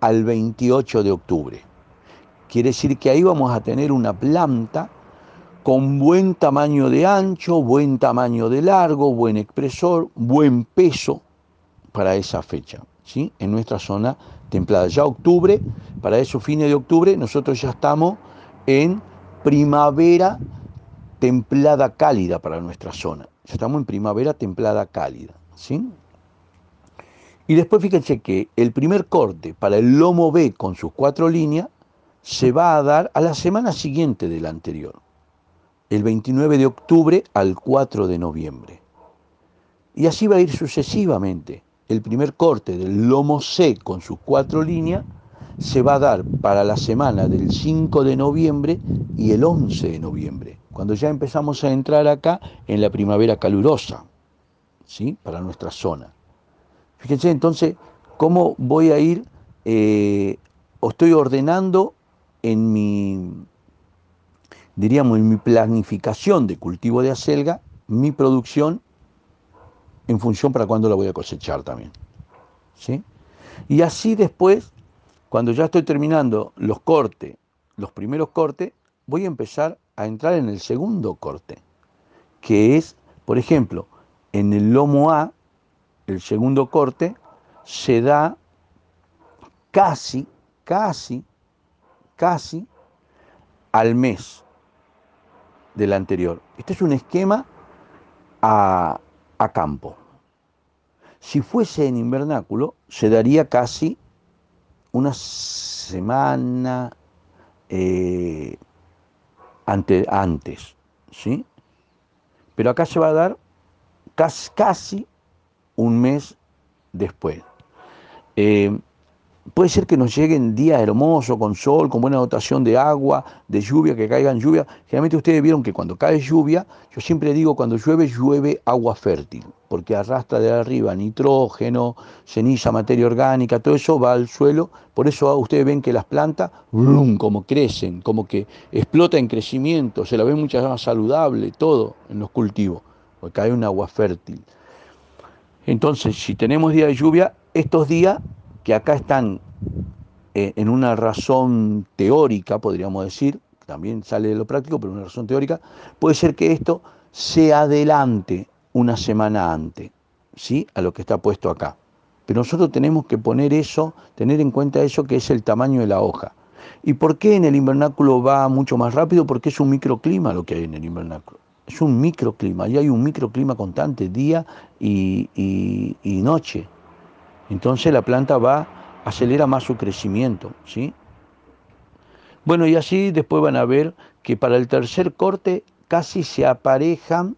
al 0.00 0.24
28 0.24 1.02
de 1.02 1.10
octubre. 1.10 1.64
Quiere 2.48 2.68
decir 2.68 2.98
que 2.98 3.10
ahí 3.10 3.22
vamos 3.22 3.50
a 3.52 3.60
tener 3.60 3.90
una 3.90 4.12
planta 4.12 4.90
con 5.62 5.98
buen 5.98 6.34
tamaño 6.34 6.88
de 6.90 7.06
ancho, 7.06 7.62
buen 7.62 7.98
tamaño 7.98 8.48
de 8.48 8.62
largo, 8.62 9.12
buen 9.12 9.36
expresor, 9.36 10.08
buen 10.14 10.64
peso 10.64 11.22
para 11.92 12.14
esa 12.14 12.42
fecha, 12.42 12.82
¿sí? 13.04 13.32
en 13.38 13.50
nuestra 13.50 13.78
zona 13.78 14.16
templada. 14.50 14.86
Ya 14.86 15.04
octubre, 15.04 15.60
para 16.00 16.18
esos 16.18 16.42
fines 16.42 16.68
de 16.68 16.74
octubre, 16.74 17.16
nosotros 17.16 17.60
ya 17.60 17.70
estamos 17.70 18.18
en 18.66 19.02
primavera 19.42 20.38
templada 21.22 21.94
cálida 21.94 22.40
para 22.40 22.60
nuestra 22.60 22.92
zona. 22.92 23.28
Ya 23.44 23.54
estamos 23.54 23.78
en 23.78 23.84
primavera 23.84 24.34
templada 24.34 24.86
cálida. 24.86 25.32
¿sí? 25.54 25.88
Y 27.46 27.54
después 27.54 27.80
fíjense 27.80 28.18
que 28.18 28.48
el 28.56 28.72
primer 28.72 29.06
corte 29.06 29.54
para 29.54 29.76
el 29.76 30.00
lomo 30.00 30.32
B 30.32 30.52
con 30.52 30.74
sus 30.74 30.90
cuatro 30.92 31.28
líneas 31.28 31.68
se 32.22 32.50
va 32.50 32.76
a 32.76 32.82
dar 32.82 33.12
a 33.14 33.20
la 33.20 33.34
semana 33.34 33.70
siguiente 33.70 34.28
del 34.28 34.46
anterior, 34.46 35.00
el 35.90 36.02
29 36.02 36.58
de 36.58 36.66
octubre 36.66 37.22
al 37.34 37.54
4 37.54 38.08
de 38.08 38.18
noviembre. 38.18 38.82
Y 39.94 40.06
así 40.06 40.26
va 40.26 40.36
a 40.36 40.40
ir 40.40 40.50
sucesivamente. 40.50 41.62
El 41.86 42.02
primer 42.02 42.34
corte 42.34 42.76
del 42.76 43.06
lomo 43.06 43.40
C 43.40 43.76
con 43.76 44.00
sus 44.00 44.18
cuatro 44.24 44.64
líneas 44.64 45.04
se 45.60 45.82
va 45.82 45.94
a 45.94 46.00
dar 46.00 46.24
para 46.24 46.64
la 46.64 46.76
semana 46.76 47.28
del 47.28 47.52
5 47.52 48.02
de 48.02 48.16
noviembre 48.16 48.80
y 49.16 49.30
el 49.30 49.44
11 49.44 49.88
de 49.88 49.98
noviembre, 50.00 50.58
cuando 50.72 50.94
ya 50.94 51.08
empezamos 51.08 51.62
a 51.64 51.72
entrar 51.72 52.06
acá 52.08 52.40
en 52.66 52.80
la 52.80 52.90
primavera 52.90 53.36
calurosa, 53.36 54.04
¿sí? 54.86 55.16
para 55.22 55.40
nuestra 55.40 55.70
zona. 55.70 56.12
Fíjense 56.98 57.30
entonces 57.30 57.76
cómo 58.16 58.54
voy 58.58 58.90
a 58.90 58.98
ir, 58.98 59.24
eh, 59.64 60.38
o 60.80 60.90
estoy 60.90 61.12
ordenando 61.12 61.94
en 62.42 62.72
mi, 62.72 63.30
diríamos, 64.76 65.18
en 65.18 65.28
mi 65.28 65.36
planificación 65.36 66.46
de 66.46 66.56
cultivo 66.56 67.02
de 67.02 67.10
acelga, 67.10 67.60
mi 67.86 68.12
producción 68.12 68.80
en 70.08 70.18
función 70.18 70.52
para 70.52 70.66
cuándo 70.66 70.88
la 70.88 70.94
voy 70.94 71.06
a 71.06 71.12
cosechar 71.12 71.62
también. 71.62 71.90
¿sí? 72.74 73.02
Y 73.68 73.82
así 73.82 74.14
después, 74.14 74.72
cuando 75.28 75.52
ya 75.52 75.66
estoy 75.66 75.82
terminando 75.82 76.52
los 76.56 76.80
cortes, 76.80 77.36
los 77.76 77.90
primeros 77.92 78.30
cortes, 78.30 78.72
voy 79.06 79.24
a 79.24 79.28
empezar 79.28 79.78
a 79.96 80.06
entrar 80.06 80.34
en 80.34 80.48
el 80.48 80.60
segundo 80.60 81.14
corte, 81.14 81.58
que 82.40 82.76
es, 82.76 82.96
por 83.24 83.38
ejemplo, 83.38 83.86
en 84.32 84.52
el 84.52 84.72
lomo 84.72 85.10
A, 85.10 85.32
el 86.06 86.20
segundo 86.20 86.70
corte, 86.70 87.14
se 87.64 88.00
da 88.00 88.36
casi, 89.70 90.26
casi 90.64 91.24
casi 92.22 92.68
al 93.72 93.96
mes 93.96 94.44
del 95.74 95.92
anterior. 95.92 96.40
Este 96.56 96.72
es 96.72 96.82
un 96.82 96.92
esquema 96.92 97.44
a, 98.40 99.00
campo. 99.52 99.96
Si 101.18 101.40
fuese 101.40 101.88
en 101.88 101.96
invernáculo, 101.96 102.76
se 102.88 103.10
daría 103.10 103.48
casi 103.48 103.98
una 104.92 105.12
semana 105.14 106.92
eh, 107.68 108.56
antes, 109.66 110.76
¿sí? 111.10 111.44
Pero 112.54 112.70
acá 112.70 112.86
se 112.86 112.98
va 112.98 113.08
a 113.08 113.12
dar 113.12 113.36
casi, 114.14 114.50
casi 114.54 115.06
un 115.76 116.00
mes 116.00 116.36
después. 116.92 117.42
Eh, 118.36 118.78
Puede 119.54 119.68
ser 119.68 119.88
que 119.88 119.96
nos 119.96 120.14
lleguen 120.14 120.54
días 120.54 120.80
hermosos, 120.80 121.36
con 121.36 121.56
sol, 121.56 121.90
con 121.90 122.00
buena 122.00 122.16
dotación 122.16 122.62
de 122.62 122.78
agua, 122.78 123.24
de 123.48 123.60
lluvia, 123.60 123.96
que 123.96 124.08
caigan 124.08 124.38
lluvia. 124.38 124.64
Generalmente 124.86 125.16
ustedes 125.16 125.42
vieron 125.42 125.64
que 125.64 125.72
cuando 125.72 125.96
cae 125.96 126.20
lluvia, 126.20 126.64
yo 126.94 127.00
siempre 127.00 127.34
digo, 127.34 127.56
cuando 127.56 127.76
llueve, 127.76 128.06
llueve 128.06 128.62
agua 128.64 128.94
fértil, 128.94 129.44
porque 129.68 129.96
arrastra 129.96 130.38
de 130.38 130.52
arriba 130.52 130.94
nitrógeno, 130.94 131.96
ceniza, 132.24 132.70
materia 132.70 133.04
orgánica, 133.04 133.58
todo 133.58 133.74
eso 133.74 133.98
va 133.98 134.12
al 134.12 134.28
suelo. 134.28 134.70
Por 134.94 135.08
eso 135.08 135.36
ustedes 135.36 135.64
ven 135.64 135.82
que 135.82 135.92
las 135.92 136.04
plantas, 136.04 136.52
¡blum!, 136.70 137.16
como 137.16 137.42
crecen, 137.42 138.00
como 138.00 138.24
que 138.28 138.46
explota 138.70 139.18
en 139.18 139.26
crecimiento, 139.26 140.06
se 140.06 140.16
la 140.16 140.22
ve 140.22 140.36
mucho 140.36 140.62
más 140.66 140.82
saludable, 140.82 141.50
todo 141.58 141.96
en 142.08 142.20
los 142.20 142.30
cultivos, 142.30 142.80
porque 143.20 143.40
cae 143.40 143.52
un 143.52 143.64
agua 143.64 143.88
fértil. 143.88 144.40
Entonces, 145.66 146.16
si 146.16 146.36
tenemos 146.36 146.72
días 146.72 146.86
de 146.86 146.94
lluvia, 146.94 147.34
estos 147.54 147.88
días 147.88 148.20
que 148.62 148.74
acá 148.74 148.94
están 148.94 149.40
eh, 150.34 150.52
en 150.56 150.68
una 150.68 150.96
razón 150.96 151.86
teórica, 151.96 152.58
podríamos 152.58 153.04
decir, 153.04 153.38
también 153.66 154.02
sale 154.02 154.28
de 154.28 154.34
lo 154.34 154.46
práctico, 154.46 154.78
pero 154.80 154.92
una 154.92 155.04
razón 155.04 155.26
teórica, 155.26 155.60
puede 155.98 156.14
ser 156.14 156.34
que 156.34 156.52
esto 156.52 156.82
se 157.10 157.52
adelante 157.52 158.48
una 158.72 158.96
semana 158.96 159.52
antes, 159.52 159.90
¿sí? 160.34 160.66
A 160.74 160.80
lo 160.80 160.92
que 160.92 161.02
está 161.02 161.18
puesto 161.18 161.50
acá. 161.50 161.76
Pero 162.24 162.40
nosotros 162.40 162.70
tenemos 162.72 163.06
que 163.06 163.18
poner 163.18 163.52
eso, 163.52 163.94
tener 164.14 164.40
en 164.40 164.50
cuenta 164.50 164.82
eso 164.82 165.04
que 165.04 165.16
es 165.16 165.30
el 165.30 165.42
tamaño 165.42 165.80
de 165.80 165.86
la 165.86 166.00
hoja. 166.00 166.32
¿Y 166.82 166.94
por 166.94 167.18
qué 167.18 167.36
en 167.36 167.44
el 167.44 167.54
invernáculo 167.54 168.22
va 168.22 168.48
mucho 168.48 168.76
más 168.76 168.94
rápido? 168.94 169.26
Porque 169.26 169.50
es 169.50 169.60
un 169.60 169.70
microclima 169.70 170.32
lo 170.32 170.44
que 170.44 170.54
hay 170.54 170.64
en 170.64 170.74
el 170.74 170.84
invernáculo. 170.84 171.40
Es 171.66 171.80
un 171.80 172.00
microclima, 172.00 172.68
y 172.68 172.78
hay 172.78 172.88
un 172.88 173.02
microclima 173.02 173.54
constante, 173.54 174.08
día 174.08 174.46
y, 174.80 175.28
y 175.34 176.22
noche. 176.22 176.71
Entonces 177.52 177.92
la 177.92 178.00
planta 178.00 178.38
va, 178.38 178.66
acelera 179.04 179.46
más 179.46 179.62
su 179.64 179.76
crecimiento, 179.76 180.52
¿sí? 180.64 180.94
Bueno, 182.46 182.66
y 182.66 182.76
así 182.76 183.10
después 183.10 183.42
van 183.42 183.56
a 183.56 183.66
ver 183.66 183.94
que 184.22 184.38
para 184.38 184.56
el 184.56 184.68
tercer 184.68 185.12
corte 185.12 185.62
casi 185.86 186.22
se 186.22 186.46
aparejan 186.46 187.36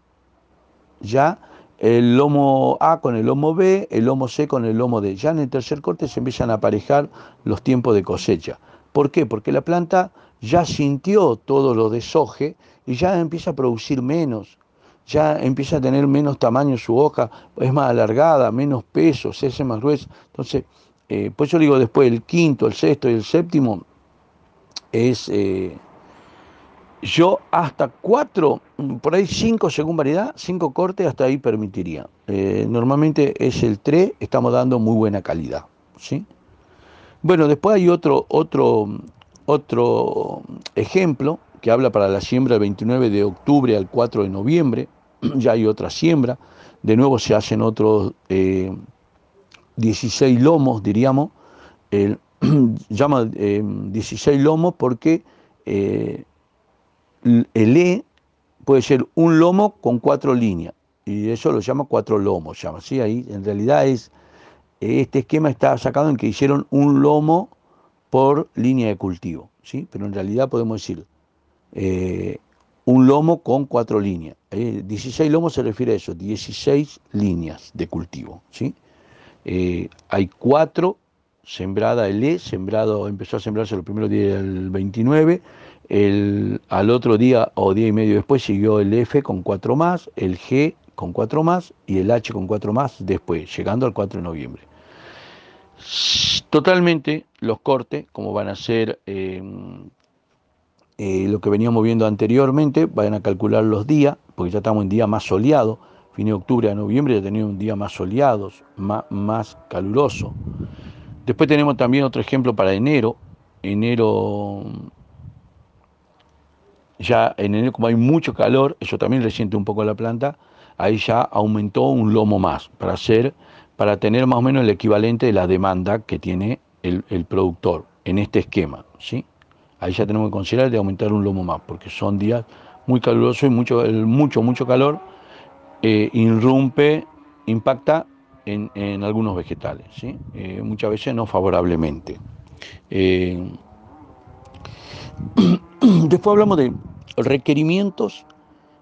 ya 1.01 1.41
el 1.79 2.17
lomo 2.17 2.79
A 2.81 3.01
con 3.01 3.17
el 3.17 3.27
lomo 3.27 3.57
B, 3.57 3.89
el 3.91 4.05
lomo 4.05 4.29
C 4.29 4.47
con 4.47 4.65
el 4.65 4.79
lomo 4.79 5.01
D. 5.01 5.17
Ya 5.17 5.31
en 5.31 5.41
el 5.41 5.51
tercer 5.51 5.83
corte 5.83 6.07
se 6.07 6.21
empiezan 6.21 6.49
a 6.51 6.55
aparejar 6.55 7.11
los 7.43 7.61
tiempos 7.63 7.97
de 7.97 8.05
cosecha. 8.05 8.61
¿Por 8.93 9.11
qué? 9.11 9.27
Porque 9.27 9.51
la 9.51 9.63
planta 9.63 10.13
ya 10.41 10.65
sintió 10.65 11.35
todo 11.35 11.75
lo 11.75 11.91
desoje 11.91 12.55
y 12.87 12.95
ya 12.95 13.19
empieza 13.19 13.51
a 13.51 13.57
producir 13.57 14.01
menos 14.01 14.59
ya 15.07 15.39
empieza 15.39 15.77
a 15.77 15.81
tener 15.81 16.07
menos 16.07 16.39
tamaño 16.39 16.79
su 16.79 16.97
hoja, 16.97 17.31
es 17.57 17.73
más 17.73 17.91
alargada, 17.91 18.51
menos 18.51 18.85
peso, 18.85 19.33
se 19.33 19.49
hace 19.49 19.65
más 19.65 19.81
gruesa. 19.81 20.09
Entonces, 20.27 20.65
eh, 21.09 21.31
pues 21.35 21.51
yo 21.51 21.59
digo 21.59 21.79
después 21.79 22.11
el 22.11 22.23
quinto, 22.23 22.67
el 22.67 22.75
sexto 22.75 23.11
y 23.11 23.15
el 23.15 23.25
séptimo 23.25 23.85
es 24.93 25.29
eh, 25.29 25.77
yo 27.03 27.41
hasta 27.51 27.89
cuatro, 27.89 28.61
por 29.03 29.15
ahí 29.15 29.27
cinco 29.27 29.69
según 29.69 29.97
variedad, 29.97 30.33
cinco 30.37 30.73
cortes 30.73 31.07
hasta 31.07 31.25
ahí 31.25 31.37
permitiría. 31.37 32.09
Eh, 32.27 32.67
normalmente 32.69 33.35
es 33.45 33.63
el 33.63 33.79
tres, 33.79 34.13
estamos 34.21 34.53
dando 34.53 34.79
muy 34.79 34.97
buena 34.97 35.21
calidad. 35.21 35.67
¿sí? 35.99 36.25
Bueno, 37.21 37.47
después 37.47 37.77
hay 37.77 37.91
otro, 37.91 38.25
otro, 38.29 38.89
otro 39.45 40.43
ejemplo 40.75 41.39
que 41.61 41.71
habla 41.71 41.91
para 41.91 42.09
la 42.09 42.21
siembra 42.21 42.55
del 42.55 42.61
29 42.61 43.11
de 43.11 43.25
octubre 43.25 43.77
al 43.77 43.89
4 43.89 44.23
de 44.23 44.29
noviembre, 44.29 44.89
ya 45.37 45.53
hay 45.53 45.67
otra 45.67 45.91
siembra, 45.91 46.39
de 46.83 46.97
nuevo 46.97 47.19
se 47.19 47.35
hacen 47.35 47.63
otros 47.63 48.13
16 48.29 50.23
eh, 50.23 50.41
lomos, 50.41 50.83
diríamos, 50.83 51.31
el, 51.91 52.19
llama 52.89 53.25
16 53.25 54.27
eh, 54.27 54.41
lomos 54.41 54.75
porque 54.77 55.23
eh, 55.67 56.25
el 57.23 57.77
E 57.77 58.05
puede 58.65 58.83
ser 58.83 59.07
un 59.15 59.39
lomo 59.39 59.77
con 59.81 59.99
cuatro 59.99 60.35
líneas, 60.35 60.75
y 61.07 61.31
eso 61.31 61.53
lo 61.53 61.61
llama 61.61 61.85
cuatro 61.85 62.19
lomos. 62.19 62.65
Ahí 62.65 63.27
en 63.29 63.45
realidad 63.45 63.87
es, 63.87 64.11
este 64.81 65.21
esquema 65.21 65.51
está 65.51 65.77
sacado 65.79 66.09
en 66.11 66.17
que 66.17 66.27
hicieron 66.27 66.67
un 66.71 67.03
lomo 67.03 67.51
por 68.11 68.49
línea 68.55 68.89
de 68.89 68.97
cultivo, 68.97 69.51
¿sí? 69.63 69.87
Pero 69.91 70.07
en 70.07 70.13
realidad 70.13 70.49
podemos 70.49 70.81
decir 70.81 71.07
un 72.85 73.07
lomo 73.07 73.43
con 73.43 73.67
cuatro 73.67 74.01
líneas. 74.01 74.37
16 74.51 75.21
eh, 75.21 75.31
lomos 75.31 75.55
se 75.55 75.63
refiere 75.63 75.93
a 75.93 75.97
eso, 75.97 76.15
16 76.15 77.01
líneas 77.13 77.71
de 77.75 77.89
cultivo. 77.89 78.43
¿sí? 78.51 78.75
Eh, 79.45 79.89
hay 80.09 80.29
cuatro, 80.29 80.99
sembrada 81.45 82.09
el 82.09 82.23
E, 82.23 82.39
sembrado, 82.39 83.09
empezó 83.09 83.37
a 83.37 83.41
sembrarse 83.41 83.77
los 83.77 83.85
primeros 83.85 84.11
días 84.11 84.43
del 84.43 84.71
29, 84.71 85.43
el, 85.89 86.61
al 86.69 86.91
otro 86.91 87.19
día 87.19 87.53
o 87.55 87.75
día 87.75 87.89
y 87.89 87.93
medio 87.93 88.15
después 88.15 88.43
siguió 88.43 88.81
el 88.81 88.93
F 88.95 89.23
con 89.23 89.43
cuatro 89.43 89.77
más, 89.77 90.11
el 90.17 90.39
G 90.39 90.75
con 90.95 91.13
cuatro 91.13 91.43
más 91.43 91.75
y 91.87 91.99
el 91.99 92.11
H 92.11 92.33
con 92.33 92.47
cuatro 92.47 92.73
más 92.73 92.97
después, 92.99 93.55
llegando 93.57 93.87
al 93.87 93.93
4 93.93 94.21
de 94.21 94.25
noviembre. 94.25 94.63
Totalmente 96.51 97.27
los 97.41 97.61
cortes, 97.61 98.07
como 98.13 98.33
van 98.33 98.49
a 98.49 98.57
ser 98.57 99.01
em, 99.07 99.91
eh, 100.99 101.27
lo 101.29 101.41
que 101.41 101.51
veníamos 101.51 101.83
viendo 101.83 102.07
anteriormente, 102.07 102.87
vayan 102.87 103.15
a 103.15 103.21
calcular 103.21 103.65
los 103.65 103.87
días, 103.87 104.17
porque 104.35 104.53
ya 104.53 104.59
estamos 104.59 104.83
en 104.83 104.89
día 104.89 105.07
más 105.07 105.25
soleado, 105.25 105.79
fin 106.15 106.27
de 106.27 106.33
octubre 106.33 106.71
a 106.71 106.75
noviembre 106.75 107.15
ya 107.15 107.23
tenemos 107.23 107.51
un 107.51 107.59
día 107.59 107.75
más 107.75 107.93
soleados, 107.93 108.63
más, 108.77 109.05
más 109.11 109.59
caluroso. 109.69 110.33
Después 111.27 111.49
tenemos 111.49 111.77
también 111.77 112.05
otro 112.05 112.21
ejemplo 112.21 112.55
para 112.55 112.73
enero. 112.73 113.17
Enero, 113.63 114.63
ya 116.99 117.35
en 117.39 117.55
enero 117.55 117.73
como 117.73 117.89
hay 117.89 117.97
mucho 117.97 118.35
calor, 118.35 118.77
eso 118.79 118.99
también 118.99 119.23
resiente 119.23 119.57
un 119.57 119.65
poco 119.65 119.85
la 119.85 119.95
planta, 119.95 120.39
ahí 120.77 120.99
ya 120.99 121.23
aumentó 121.23 121.83
un 121.89 122.13
lomo 122.13 122.39
más 122.39 122.69
para 122.79 122.95
para 123.77 123.97
tener 123.97 124.27
más 124.27 124.39
o 124.39 124.43
menos 124.43 124.63
el 124.63 124.71
equivalente 124.71 125.27
de 125.27 125.33
la 125.33 125.47
demanda 125.47 126.01
que 126.01 126.19
tiene 126.19 126.61
el, 126.83 127.05
el 127.09 127.25
productor 127.25 127.87
en 128.05 128.19
este 128.19 128.41
esquema, 128.41 128.85
¿sí? 128.99 129.25
Ahí 129.85 129.93
ya 129.93 130.07
tenemos 130.07 130.29
que 130.29 130.33
considerar 130.33 130.71
de 130.71 130.79
aumentar 130.79 131.13
un 131.13 131.23
lomo 131.23 131.45
más, 131.45 131.61
porque 131.67 131.91
son 131.91 132.19
días 132.19 132.45
muy 132.87 133.01
calurosos 133.01 133.45
y 133.45 133.51
mucho, 133.51 133.85
mucho, 133.85 134.43
mucho 134.43 134.67
calor 134.67 134.99
eh, 135.83 136.09
irrumpe, 136.15 137.07
impacta 137.47 138.07
en, 138.47 139.05
algunos 139.05 139.37
vegetales. 139.37 139.87
Eh, 140.33 140.63
muchas 140.63 140.91
veces 140.91 141.15
no 141.15 141.27
favorablemente. 141.27 142.19
Eh, 142.89 143.39
después 146.09 146.33
hablamos 146.33 146.57
de 146.57 146.73
requerimientos 147.19 148.25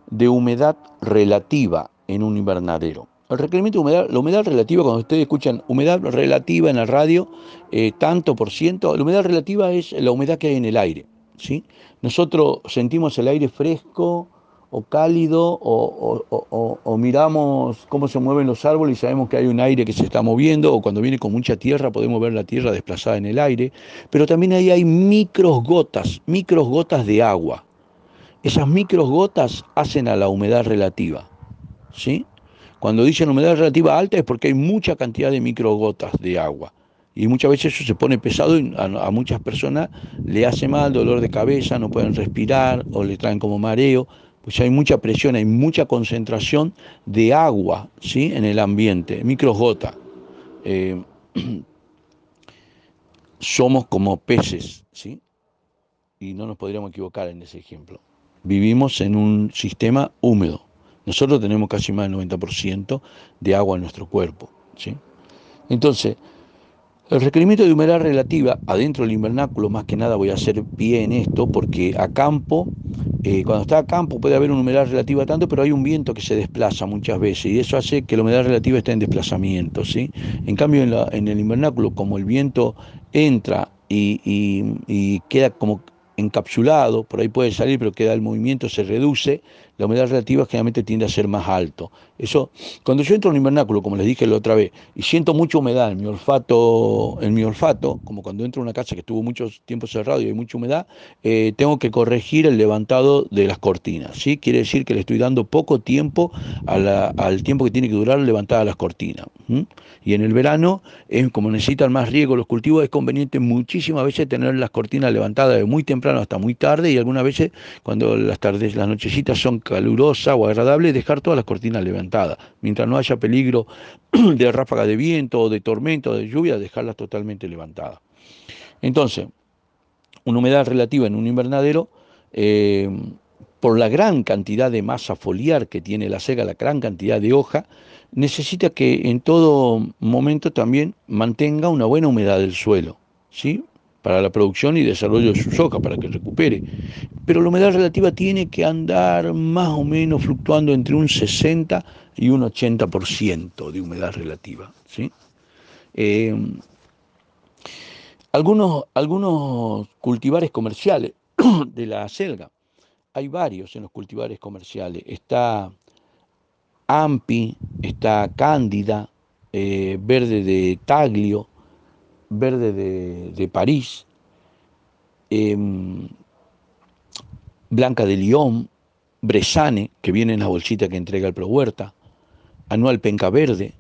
de 0.09 0.29
humedad 0.29 0.77
relativa 1.01 1.91
en 2.07 2.23
un 2.23 2.37
invernadero. 2.37 3.09
El 3.33 3.39
requerimiento 3.39 3.79
de 3.79 3.83
humedad, 3.83 4.07
la 4.11 4.19
humedad 4.19 4.45
relativa, 4.45 4.83
cuando 4.83 5.01
ustedes 5.01 5.23
escuchan 5.23 5.63
humedad 5.67 6.01
relativa 6.01 6.69
en 6.69 6.77
la 6.77 6.85
radio, 6.85 7.29
eh, 7.71 7.93
tanto 7.99 8.37
por 8.37 8.51
ciento, 8.51 8.95
la 8.95 9.03
humedad 9.03 9.25
relativa 9.25 9.73
es 9.73 9.93
la 9.93 10.11
humedad 10.11 10.37
que 10.39 10.49
hay 10.49 10.57
en 10.57 10.67
el 10.67 10.77
aire. 10.77 11.07
¿sí? 11.39 11.65
Nosotros 12.03 12.61
sentimos 12.67 13.19
el 13.19 13.29
aire 13.29 13.49
fresco 13.49 14.29
o 14.71 14.83
cálido 14.83 15.59
o, 15.63 16.97
miramos 16.99 17.87
cómo 17.89 18.09
se 18.09 18.19
mueven 18.19 18.47
los 18.47 18.65
árboles 18.65 18.99
y 18.99 19.01
sabemos 19.01 19.29
que 19.29 19.37
hay 19.37 19.47
un 19.47 19.61
aire 19.61 19.85
que 19.85 19.93
se 19.93 20.05
está 20.05 20.23
moviendo 20.23 20.75
o 20.75 20.81
cuando 20.81 21.01
viene 21.01 21.19
con 21.19 21.33
mucha 21.33 21.57
tierra 21.57 21.91
podemos 21.91 22.21
ver 22.21 22.33
la 22.33 22.45
tierra 22.45 22.71
desplazada 22.71 23.19
en 23.19 23.27
el 23.27 23.39
aire, 23.39 23.73
pero 24.11 24.27
también 24.27 24.53
ahí 24.55 24.71
hay 24.71 24.85
micros 24.85 25.63
gotas, 25.63 26.23
de 26.27 27.23
agua. 27.23 27.65
Esas 28.43 28.67
micros 28.67 29.09
gotas 29.09 29.65
hacen 29.75 30.09
a 30.09 30.17
la 30.17 30.29
humedad 30.29 30.65
relativa. 30.65 31.29
¿sí? 31.93 32.25
Cuando 32.83 33.05
dicen 33.05 33.29
humedad 33.29 33.55
relativa 33.55 33.97
alta 33.97 34.17
es 34.17 34.25
porque 34.25 34.49
hay 34.49 34.55
mucha 34.55 34.97
cantidad 34.97 35.31
de 35.31 35.41
microgotas 35.41 36.11
de 36.19 36.37
agua. 36.37 36.73
Y 37.15 37.29
muchas 37.29 37.53
veces 37.53 37.73
eso 37.73 37.85
se 37.85 37.95
pone 37.95 38.19
pesado 38.19 38.59
y 38.59 38.75
a, 38.77 39.09
muchas 39.13 39.41
personas 39.41 39.89
le 40.25 40.45
hace 40.45 40.67
mal, 40.67 40.93
dolor 40.93 41.21
de 41.21 41.31
cabeza, 41.31 41.79
no 41.79 41.93
pueden 41.93 42.13
respirar 42.13 42.85
o 42.91 43.05
le 43.05 43.17
traen 43.17 43.39
como 43.39 43.57
mareo. 43.57 44.09
Pues 44.43 44.59
hay 44.59 44.71
mucha 44.71 44.99
presión, 44.99 45.37
hay 45.37 45.45
mucha 45.45 45.87
concentración 45.87 46.75
de 47.07 47.33
agua 47.33 47.89
¿sí? 48.01 48.33
en 48.35 48.45
el 48.45 48.59
ambiente, 48.59 49.23
microgotas. 49.23 49.97
Eh, 50.65 51.01
somos 53.39 53.87
como 53.87 54.17
peces, 54.17 54.85
¿sí? 54.91 55.21
Y 56.19 56.35
no 56.35 56.49
nos 56.49 56.57
podríamos 56.57 56.91
equivocar 56.91 57.29
en 57.29 57.43
ese 57.43 57.61
ejemplo. 57.61 58.01
Vivimos 58.43 59.01
en 59.01 59.15
un 59.15 59.53
sistema 59.55 60.11
húmedo. 60.21 60.72
Nosotros 61.05 61.41
tenemos 61.41 61.69
casi 61.69 61.93
más 61.93 62.09
del 62.09 62.17
90% 62.17 63.01
de 63.41 63.55
agua 63.55 63.77
en 63.77 63.83
nuestro 63.83 64.07
cuerpo. 64.07 64.51
¿sí? 64.77 64.97
Entonces, 65.69 66.17
el 67.11 67.21
requerimiento 67.21 67.65
de 67.65 67.73
humedad 67.73 68.01
relativa 68.01 68.61
adentro 68.67 69.05
del 69.05 69.13
invernáculo, 69.13 69.69
más 69.69 69.85
que 69.85 69.97
nada 69.97 70.17
voy 70.17 70.31
a 70.31 70.35
hacer 70.35 70.63
pie 70.65 71.03
en 71.03 71.13
esto, 71.13 71.47
porque 71.47 71.95
a 71.99 72.09
campo, 72.09 72.69
eh, 73.25 73.45
cuando 73.45 73.63
está 73.63 73.79
a 73.79 73.87
campo 73.87 74.21
puede 74.21 74.35
haber 74.35 74.51
una 74.51 74.61
humedad 74.61 74.87
relativa 74.87 75.27
tanto, 75.27 75.49
pero 75.49 75.63
hay 75.63 75.73
un 75.73 75.83
viento 75.83 76.15
que 76.15 76.23
se 76.23 76.37
desplaza 76.37 76.87
muchas 76.87 77.19
veces 77.19 77.47
y 77.47 77.59
eso 77.59 77.77
hace 77.77 78.03
que 78.03 78.17
la 78.17 78.23
humedad 78.23 78.45
relativa 78.45 78.79
esté 78.79 78.93
en 78.93 79.01
desplazamiento. 79.01 79.85
¿sí? 79.85 80.11
En 80.47 80.57
cambio, 80.57 80.83
en, 80.83 81.29
el 81.29 81.41
invernáculo, 81.41 81.91
como 81.91 82.17
el 82.17 82.25
viento 82.25 82.75
entra 83.13 83.69
y 83.89 85.21
queda 85.29 85.51
como 85.51 85.83
encapsulado, 86.17 87.05
por 87.05 87.21
ahí 87.21 87.29
puede 87.29 87.53
salir, 87.53 87.79
pero 87.79 87.93
queda 87.93 88.13
el 88.13 88.21
movimiento, 88.21 88.69
se 88.69 88.85
reduce, 88.85 89.43
la 89.83 89.87
humedad 89.87 90.07
relativa 90.07 90.47
generalmente 90.47 90.85
tiende 90.85 91.07
a 91.07 91.09
ser 91.09 91.27
más 91.27 91.49
alto. 91.49 91.91
Eso, 92.23 92.53
cuando 92.85 93.03
yo 93.03 93.17
entro 93.17 93.31
en 93.31 93.33
un 93.33 93.39
invernáculo, 93.39 93.83
como 93.83 93.97
les 93.97 94.07
dije 94.07 94.29
la 94.29 94.37
otra 94.37 94.55
vez, 94.55 94.71
y 94.95 95.03
siento 95.03 95.35
mucha 95.35 95.59
humedad 95.59 95.91
en 95.91 96.01
mi 96.01 96.07
olfato, 96.07 97.19
en 97.21 97.35
mi 97.35 97.43
olfato, 97.43 98.01
como 98.05 98.23
cuando 98.23 98.45
entro 98.45 98.63
a 98.63 98.63
una 98.63 98.73
casa 98.73 98.95
que 98.95 99.01
estuvo 99.01 99.25
mucho 99.25 99.49
tiempo 99.65 99.89
cerrado 99.89 100.21
y 100.21 100.27
hay 100.27 100.33
mucha 100.33 100.57
humedad, 100.57 100.87
eh, 101.25 101.53
tengo 101.57 101.81
que 101.81 101.91
corregir 101.91 102.47
el 102.47 102.59
levantado 102.59 103.27
de 103.33 103.49
las 103.49 103.59
cortinas. 103.59 104.17
¿sí? 104.17 104.39
Quiere 104.39 104.61
decir 104.61 104.85
que 104.85 104.95
le 104.95 105.01
estoy 105.01 105.19
dando 105.19 105.43
poco 105.43 105.81
tiempo 105.81 106.31
al 106.65 107.43
tiempo 107.43 107.65
que 107.65 107.73
tiene 107.73 107.89
que 107.89 107.95
durar 107.95 108.21
levantada 108.21 108.65
las 108.65 108.77
cortinas. 108.77 109.27
Y 110.05 110.15
en 110.15 110.23
el 110.23 110.33
verano, 110.33 110.81
como 111.33 111.51
necesitan 111.51 111.91
más 111.91 112.09
riego 112.09 112.37
los 112.37 112.47
cultivos, 112.47 112.85
es 112.85 112.89
conveniente 112.89 113.41
muchísimas 113.41 114.05
veces 114.05 114.29
tener 114.29 114.55
las 114.55 114.71
cortinas 114.71 115.13
levantadas 115.13 115.57
de 115.57 115.65
muy 115.65 115.83
temprano 115.83 116.21
hasta 116.21 116.39
muy 116.39 116.55
tarde 116.55 116.93
y 116.93 116.99
algunas 116.99 117.25
veces 117.25 117.51
cuando 117.83 118.17
las 118.17 118.39
tardes, 118.39 118.77
las 118.77 118.87
nochecitas 118.87 119.41
son 119.41 119.59
calurosas 119.59 120.37
o 120.39 120.47
agradables, 120.47 120.95
dejar 120.95 121.21
todas 121.21 121.35
las 121.35 121.45
cortinas 121.45 121.83
levantadas. 121.83 122.12
Mientras 122.61 122.89
no 122.89 122.97
haya 122.97 123.17
peligro 123.17 123.67
de 124.13 124.53
ráfaga 124.53 124.87
de 124.87 124.97
viento 124.97 125.41
o 125.41 125.49
de 125.49 125.61
tormenta 125.61 126.11
o 126.11 126.15
de 126.15 126.29
lluvia, 126.29 126.59
dejarlas 126.59 126.97
totalmente 126.97 127.49
levantadas. 127.49 128.01
Entonces, 128.81 129.29
una 130.25 130.39
humedad 130.39 130.67
relativa 130.67 131.07
en 131.07 131.15
un 131.15 131.27
invernadero, 131.27 131.89
eh, 132.33 132.89
por 133.61 133.79
la 133.79 133.89
gran 133.89 134.25
cantidad 134.25 134.71
de 134.71 134.83
masa 134.83 135.15
foliar 135.15 135.69
que 135.69 135.81
tiene 135.81 136.09
la 136.09 136.19
sega, 136.19 136.45
la 136.45 136.55
gran 136.55 136.81
cantidad 136.81 137.21
de 137.21 137.33
hoja, 137.33 137.67
necesita 138.11 138.71
que 138.71 139.09
en 139.09 139.21
todo 139.21 139.87
momento 140.01 140.53
también 140.53 140.95
mantenga 141.07 141.69
una 141.69 141.87
buena 141.87 142.09
humedad 142.09 142.39
del 142.39 142.55
suelo, 142.55 142.99
¿sí? 143.31 143.65
Para 144.03 144.21
la 144.21 144.31
producción 144.31 144.77
y 144.77 144.83
desarrollo 144.83 145.33
de 145.33 145.41
sus 145.41 145.59
hojas, 145.61 145.81
para 145.81 145.97
que 145.97 146.09
recupere. 146.09 146.65
Pero 147.25 147.41
la 147.41 147.49
humedad 147.49 147.73
relativa 147.73 148.11
tiene 148.11 148.49
que 148.49 148.65
andar 148.65 149.33
más 149.33 149.69
o 149.69 149.85
menos 149.85 150.25
fluctuando 150.25 150.73
entre 150.73 150.95
un 150.97 151.09
60 151.09 151.85
y 152.17 152.29
un 152.29 152.43
80% 152.43 153.71
de 153.71 153.81
humedad 153.81 154.13
relativa. 154.13 154.73
¿sí? 154.87 155.11
Eh, 155.95 156.35
algunos, 158.33 158.85
algunos 158.95 159.89
cultivares 160.01 160.51
comerciales 160.51 161.13
de 161.67 161.87
la 161.87 162.09
selga, 162.09 162.51
hay 163.15 163.29
varios 163.29 163.77
en 163.77 163.83
los 163.83 163.91
cultivares 163.91 164.39
comerciales. 164.39 165.03
Está 165.07 165.71
Ampi, 166.87 167.57
está 167.81 168.33
Cándida, 168.35 169.09
eh, 169.53 169.99
verde 170.01 170.43
de 170.43 170.79
Taglio, 170.85 171.47
verde 172.39 172.73
de, 172.73 173.49
París, 173.49 174.07
em, 175.31 176.09
Blanca 177.71 178.05
de 178.05 178.17
Lyon, 178.17 178.69
Bresane, 179.21 179.91
que 180.01 180.13
viene 180.13 180.35
en 180.35 180.41
la 180.41 180.49
bolsita 180.49 180.89
que 180.89 180.97
entrega 180.97 181.29
el 181.29 181.35
Pro 181.35 181.47
Huerta, 181.47 181.95
Anual 182.69 183.01
Penca 183.01 183.31
Verde, 183.31 183.75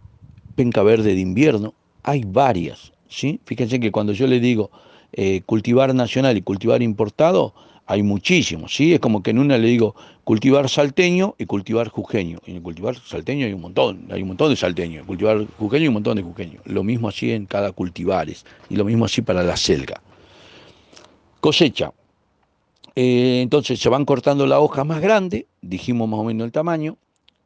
Penca 0.55 0.82
Verde 0.82 1.14
de 1.14 1.20
invierno, 1.20 1.74
hay 2.03 2.24
varias, 2.24 2.92
¿sí? 3.09 3.40
Fíjense 3.44 3.80
que 3.80 3.90
cuando 3.90 4.12
yo 4.12 4.26
le 4.26 4.40
digo 4.40 4.70
eh, 5.12 5.42
cultivar 5.44 5.94
nacional 5.94 6.36
y 6.36 6.42
cultivar 6.42 6.82
importado, 6.82 7.55
hay 7.87 8.03
muchísimos, 8.03 8.74
¿sí? 8.74 8.95
Es 8.95 9.01
como 9.01 9.22
que 9.22 9.30
en 9.30 9.39
una 9.39 9.59
le 9.59 9.68
digo 9.68 9.95
cultivar 10.24 10.68
salteño 10.68 11.35
y 11.39 11.47
cultivar 11.47 11.89
jujeño. 11.89 12.39
Y 12.47 12.53
en 12.53 12.62
cultivar 12.62 12.97
salteño 12.97 13.47
hay 13.47 13.53
un 13.53 13.61
montón, 13.61 14.07
hay 14.11 14.22
un 14.22 14.28
montón 14.28 14.51
de 14.51 14.57
salteño. 14.57 15.05
Cultivar 15.05 15.47
jujeño 15.59 15.85
y 15.85 15.89
un 15.89 15.95
montón 15.95 16.16
de 16.16 16.22
jujeño. 16.22 16.61
Lo 16.64 16.85
mismo 16.85 17.09
así 17.09 17.33
en 17.33 17.47
cada 17.47 17.72
cultivares 17.72 18.45
y 18.70 18.76
lo 18.76 18.85
mismo 18.85 19.05
así 19.05 19.22
para 19.22 19.43
la 19.43 19.57
selga. 19.57 20.01
Cosecha. 21.41 21.93
Eh, 22.95 23.41
entonces 23.43 23.80
se 23.80 23.89
van 23.89 24.05
cortando 24.05 24.47
la 24.47 24.61
hoja 24.61 24.85
más 24.85 25.01
grande, 25.01 25.47
dijimos 25.61 26.09
más 26.09 26.20
o 26.20 26.24
menos 26.24 26.45
el 26.45 26.53
tamaño. 26.53 26.97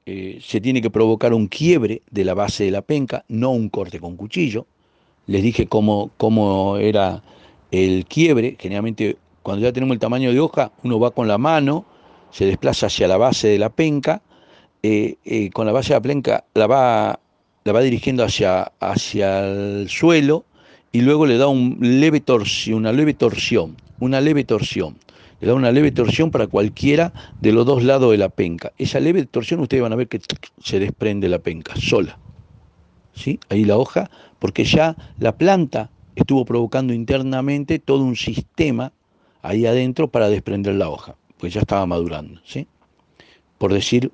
Eh, 0.04 0.38
se 0.40 0.60
tiene 0.60 0.82
que 0.82 0.90
provocar 0.90 1.34
un 1.34 1.48
quiebre 1.48 2.02
de 2.10 2.24
la 2.24 2.34
base 2.34 2.64
de 2.64 2.70
la 2.70 2.82
penca, 2.82 3.24
no 3.28 3.50
un 3.50 3.68
corte 3.68 3.98
con 3.98 4.16
cuchillo. 4.16 4.66
Les 5.26 5.42
dije 5.42 5.66
cómo, 5.66 6.10
cómo 6.16 6.76
era 6.76 7.22
el 7.72 8.04
quiebre, 8.06 8.56
generalmente 8.60 9.16
cuando 9.46 9.64
ya 9.64 9.72
tenemos 9.72 9.94
el 9.94 10.00
tamaño 10.00 10.32
de 10.32 10.40
hoja, 10.40 10.72
uno 10.82 10.98
va 10.98 11.12
con 11.12 11.28
la 11.28 11.38
mano, 11.38 11.84
se 12.32 12.46
desplaza 12.46 12.86
hacia 12.86 13.06
la 13.06 13.16
base 13.16 13.46
de 13.46 13.60
la 13.60 13.68
penca, 13.68 14.20
eh, 14.82 15.18
eh, 15.24 15.50
con 15.50 15.66
la 15.66 15.70
base 15.70 15.90
de 15.90 15.94
la 15.94 16.02
penca 16.02 16.44
la 16.54 16.66
va, 16.66 17.20
la 17.62 17.72
va 17.72 17.80
dirigiendo 17.80 18.24
hacia, 18.24 18.72
hacia 18.80 19.46
el 19.46 19.88
suelo 19.88 20.46
y 20.90 21.02
luego 21.02 21.26
le 21.26 21.38
da 21.38 21.46
un 21.46 21.78
leve 21.80 22.18
torsión, 22.18 22.78
una 22.78 22.90
leve 22.90 23.14
torsión, 23.14 23.76
una 24.00 24.20
leve 24.20 24.42
torsión. 24.42 24.98
Le 25.38 25.46
da 25.46 25.54
una 25.54 25.70
leve 25.70 25.92
torsión 25.92 26.32
para 26.32 26.48
cualquiera 26.48 27.12
de 27.40 27.52
los 27.52 27.64
dos 27.66 27.84
lados 27.84 28.10
de 28.10 28.18
la 28.18 28.30
penca. 28.30 28.72
Esa 28.78 28.98
leve 28.98 29.26
torsión 29.26 29.60
ustedes 29.60 29.80
van 29.80 29.92
a 29.92 29.96
ver 29.96 30.08
que 30.08 30.20
se 30.60 30.80
desprende 30.80 31.28
la 31.28 31.38
penca 31.38 31.76
sola. 31.76 32.18
¿sí? 33.14 33.38
ahí 33.48 33.64
la 33.64 33.76
hoja, 33.76 34.10
porque 34.40 34.64
ya 34.64 34.96
la 35.20 35.38
planta 35.38 35.92
estuvo 36.16 36.44
provocando 36.44 36.92
internamente 36.92 37.78
todo 37.78 38.02
un 38.02 38.16
sistema 38.16 38.92
ahí 39.42 39.66
adentro 39.66 40.08
para 40.08 40.28
desprender 40.28 40.74
la 40.74 40.88
hoja, 40.88 41.16
pues 41.38 41.52
ya 41.54 41.60
estaba 41.60 41.86
madurando, 41.86 42.40
¿sí? 42.44 42.66
por 43.58 43.72
decir 43.72 44.12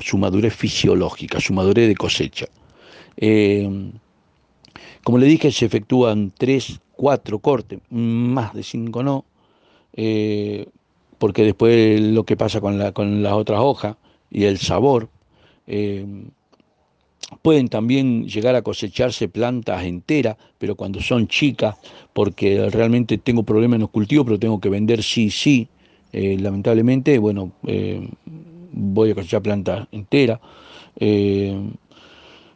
su 0.00 0.18
madurez 0.18 0.54
fisiológica, 0.54 1.40
su 1.40 1.52
madurez 1.52 1.88
de 1.88 1.94
cosecha. 1.94 2.46
Eh, 3.16 3.68
como 5.04 5.18
le 5.18 5.26
dije, 5.26 5.50
se 5.50 5.66
efectúan 5.66 6.32
tres, 6.36 6.80
cuatro 6.92 7.38
cortes, 7.38 7.80
más 7.90 8.54
de 8.54 8.62
cinco 8.62 9.02
no, 9.02 9.24
eh, 9.94 10.66
porque 11.18 11.44
después 11.44 12.00
lo 12.00 12.24
que 12.24 12.36
pasa 12.36 12.60
con, 12.60 12.78
la, 12.78 12.92
con 12.92 13.22
las 13.22 13.34
otras 13.34 13.60
hojas 13.60 13.96
y 14.30 14.44
el 14.44 14.58
sabor, 14.58 15.08
eh, 15.66 16.06
pueden 17.40 17.68
también 17.68 18.26
llegar 18.26 18.54
a 18.54 18.62
cosecharse 18.62 19.28
plantas 19.28 19.84
enteras, 19.84 20.36
pero 20.58 20.74
cuando 20.74 21.00
son 21.00 21.28
chicas, 21.28 21.76
porque 22.12 22.68
realmente 22.70 23.18
tengo 23.18 23.42
problemas 23.42 23.76
en 23.76 23.82
los 23.82 23.90
cultivos, 23.90 24.26
pero 24.26 24.38
tengo 24.38 24.60
que 24.60 24.68
vender 24.68 25.02
sí, 25.02 25.30
sí, 25.30 25.68
eh, 26.12 26.36
lamentablemente, 26.38 27.18
bueno, 27.18 27.52
voy 28.72 29.10
a 29.10 29.14
cosechar 29.14 29.42
plantas 29.42 29.88
enteras. 29.92 30.40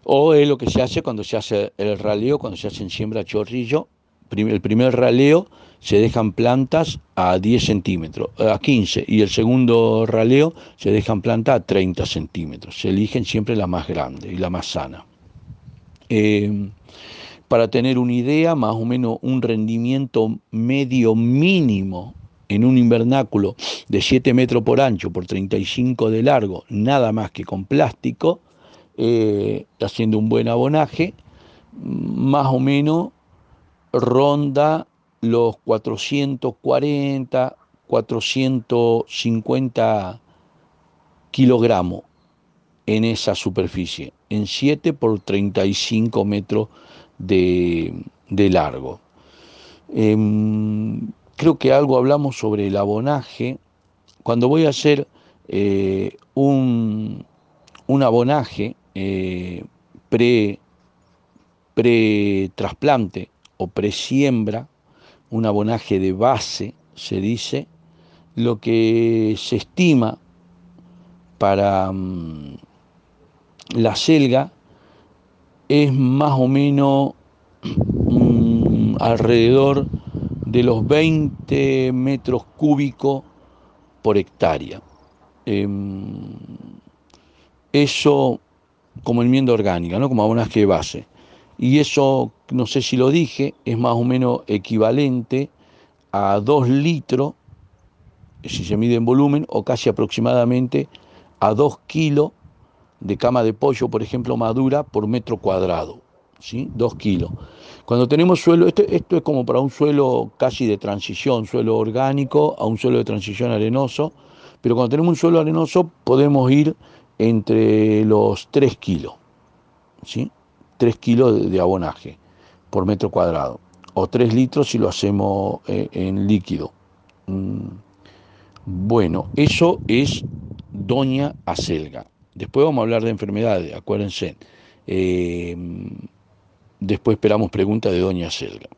o 0.05 0.35
es 0.35 0.49
lo 0.49 0.59
que 0.59 0.71
se 0.71 0.83
hace 0.83 1.03
cuando 1.03 1.25
se 1.25 1.37
hace 1.37 1.73
el 1.79 1.99
raleo, 1.99 2.39
cuando 2.39 2.57
se 2.57 2.69
hace 2.69 2.83
en 2.83 2.91
siembra 2.91 3.25
chorrillo, 3.25 3.89
el 4.31 4.61
primer 4.61 4.95
raleo 4.95 5.49
se 5.81 5.99
dejan 5.99 6.33
plantas 6.33 6.99
a 7.15 7.39
10 7.39 7.65
centímetros, 7.65 8.31
a 8.39 8.59
15, 8.59 9.05
y 9.07 9.21
el 9.21 9.29
segundo 9.29 10.07
raleo 10.07 10.55
se 10.77 10.91
dejan 10.91 11.23
plantas 11.23 11.57
a 11.57 11.61
30 11.61 12.07
centímetros. 12.07 12.81
Se 12.81 12.89
eligen 12.89 13.25
siempre 13.25 13.57
la 13.57 13.67
más 13.67 13.87
grande 13.87 14.33
y 14.33 14.37
la 14.37 14.51
más 14.51 14.67
sana. 14.67 15.05
Eh, 16.09 16.71
para 17.49 17.69
tener 17.69 17.99
una 17.99 18.13
idea, 18.13 18.55
más 18.55 18.75
o 18.75 18.85
menos 18.85 19.19
un 19.23 19.41
rendimiento 19.43 20.39
medio 20.51 21.15
mínimo 21.15 22.15
en 22.49 22.65
un 22.65 22.79
invernáculo 22.79 23.57
de 23.89 24.01
7 24.01 24.35
metros 24.35 24.63
por 24.63 24.81
ancho 24.81 25.11
por 25.11 25.27
35 25.27 26.11
de 26.11 26.23
largo, 26.23 26.65
nada 26.69 27.13
más 27.13 27.31
que 27.31 27.45
con 27.45 27.65
plástico, 27.65 28.41
eh, 28.97 29.67
haciendo 29.81 30.19
un 30.19 30.29
buen 30.29 30.49
abonaje, 30.49 31.15
más 31.73 32.47
o 32.47 32.59
menos 32.59 33.11
ronda 33.93 34.87
los 35.21 35.57
440, 35.59 37.57
450 37.87 40.21
kilogramos 41.31 42.03
en 42.87 43.05
esa 43.05 43.35
superficie, 43.35 44.13
en 44.31 44.47
7 44.47 44.93
por 44.93 45.19
35 45.21 46.25
metros 46.25 46.69
de, 47.19 47.93
largo. 48.29 49.01
Em, 49.93 51.09
creo 51.37 51.59
que 51.59 51.73
algo 51.73 51.97
hablamos 51.97 52.39
sobre 52.39 52.69
el 52.69 52.77
abonaje. 52.77 53.59
Cuando 54.23 54.49
voy 54.49 54.67
a 54.67 54.71
hacer 54.71 55.07
eh, 55.49 56.17
un, 56.35 57.25
un, 57.87 58.03
abonaje 58.03 58.77
eh, 58.95 59.65
pre, 60.09 60.61
pre-trasplante 61.75 63.31
o 63.57 63.67
presiembra, 63.67 64.69
un 65.37 65.45
abonaje 65.45 65.99
de 66.01 66.13
base, 66.13 66.75
se 66.95 67.21
dice, 67.21 67.67
lo 68.35 68.59
que 68.59 69.35
se 69.37 69.57
estima 69.57 70.19
para 71.39 71.93
mm, 71.93 72.57
la 73.77 73.95
selga 73.95 74.51
es 75.69 75.93
más 75.93 76.33
o 76.39 76.49
menos 76.49 77.13
mm, 78.09 78.97
alrededor 78.99 79.87
de 80.47 80.63
los 80.63 80.87
20 80.87 81.93
metros 81.93 82.45
cúbicos 82.57 83.25
por 84.01 84.17
hectárea. 84.17 84.81
Em, 85.45 86.33
eso 87.73 88.41
como 89.03 89.23
enmienda 89.23 89.53
orgánica, 89.53 89.99
¿no? 89.99 90.09
como 90.09 90.23
abonaje 90.23 90.61
de 90.61 90.67
base 90.67 91.16
y 91.59 91.79
eso, 91.79 92.33
no 92.51 92.67
sé 92.67 92.83
si 92.83 92.97
lo 92.97 93.11
dije, 93.11 93.55
es 93.65 93.79
más 93.79 93.95
o 93.95 94.05
menos 94.05 94.41
equivalente 94.47 95.49
a 96.13 96.41
2 96.41 96.69
litros, 96.69 97.35
si 98.45 98.65
se 98.65 98.77
mide 98.77 98.95
en 98.95 99.05
volumen, 99.05 99.47
o 99.49 99.65
casi 99.65 99.89
aproximadamente 99.89 100.89
a 101.41 101.55
2 101.55 101.79
kilos 101.87 102.33
de 103.01 103.17
cama 103.17 103.43
de 103.43 103.53
pollo, 103.53 103.89
por 103.89 104.03
ejemplo, 104.03 104.37
madura 104.37 104.83
por 104.83 105.07
metro 105.07 105.37
cuadrado. 105.37 105.99
¿sí? 106.39 106.71
2 106.75 106.95
kilos. 106.97 107.31
Cuando 107.85 108.09
tenemos 108.09 108.41
suelo, 108.41 108.67
esto, 108.67 108.83
esto 108.83 109.17
es 109.17 109.23
como 109.23 109.45
para 109.47 109.61
un 109.61 109.71
suelo 109.71 110.33
casi 110.37 110.67
de 110.67 110.77
transición, 110.77 111.47
suelo 111.47 111.77
orgánico 111.77 112.57
a 112.59 112.67
un 112.67 112.79
suelo 112.79 112.99
de 112.99 113.05
transición 113.05 113.51
arenoso, 113.51 114.13
pero 114.61 114.75
cuando 114.75 114.91
tenemos 114.91 115.11
un 115.11 115.17
suelo 115.17 115.41
arenoso 115.41 115.91
podemos 116.05 116.51
ir 116.51 116.77
entre 117.19 118.05
los 118.05 118.49
3 118.51 118.77
kilos. 118.77 119.15
¿sí? 120.05 120.31
3 120.77 120.97
kilos 120.97 121.51
de 121.51 121.61
abonaje 121.61 122.19
por 122.71 122.87
metro 122.87 123.11
cuadrado, 123.11 123.61
o 123.95 124.07
3 124.07 124.35
litros 124.35 124.69
si 124.71 124.79
lo 124.79 124.89
hacemos 124.89 125.61
eh, 125.67 125.89
en 125.93 126.27
líquido. 126.27 126.73
Mm, 127.27 127.69
bueno, 128.67 129.31
eso 129.37 129.81
es 129.87 130.25
doña 130.73 131.35
acelga. 131.47 132.07
Después 132.35 132.67
vamos 132.67 132.81
a 132.81 132.83
hablar 132.83 133.03
de 133.03 133.11
enfermedades, 133.11 133.75
acuérdense. 133.75 134.37
Eh, 134.87 135.57
después 136.81 137.17
esperamos 137.17 137.51
preguntas 137.51 137.93
de 137.93 138.01
doña 138.01 138.29
acelga. 138.29 138.69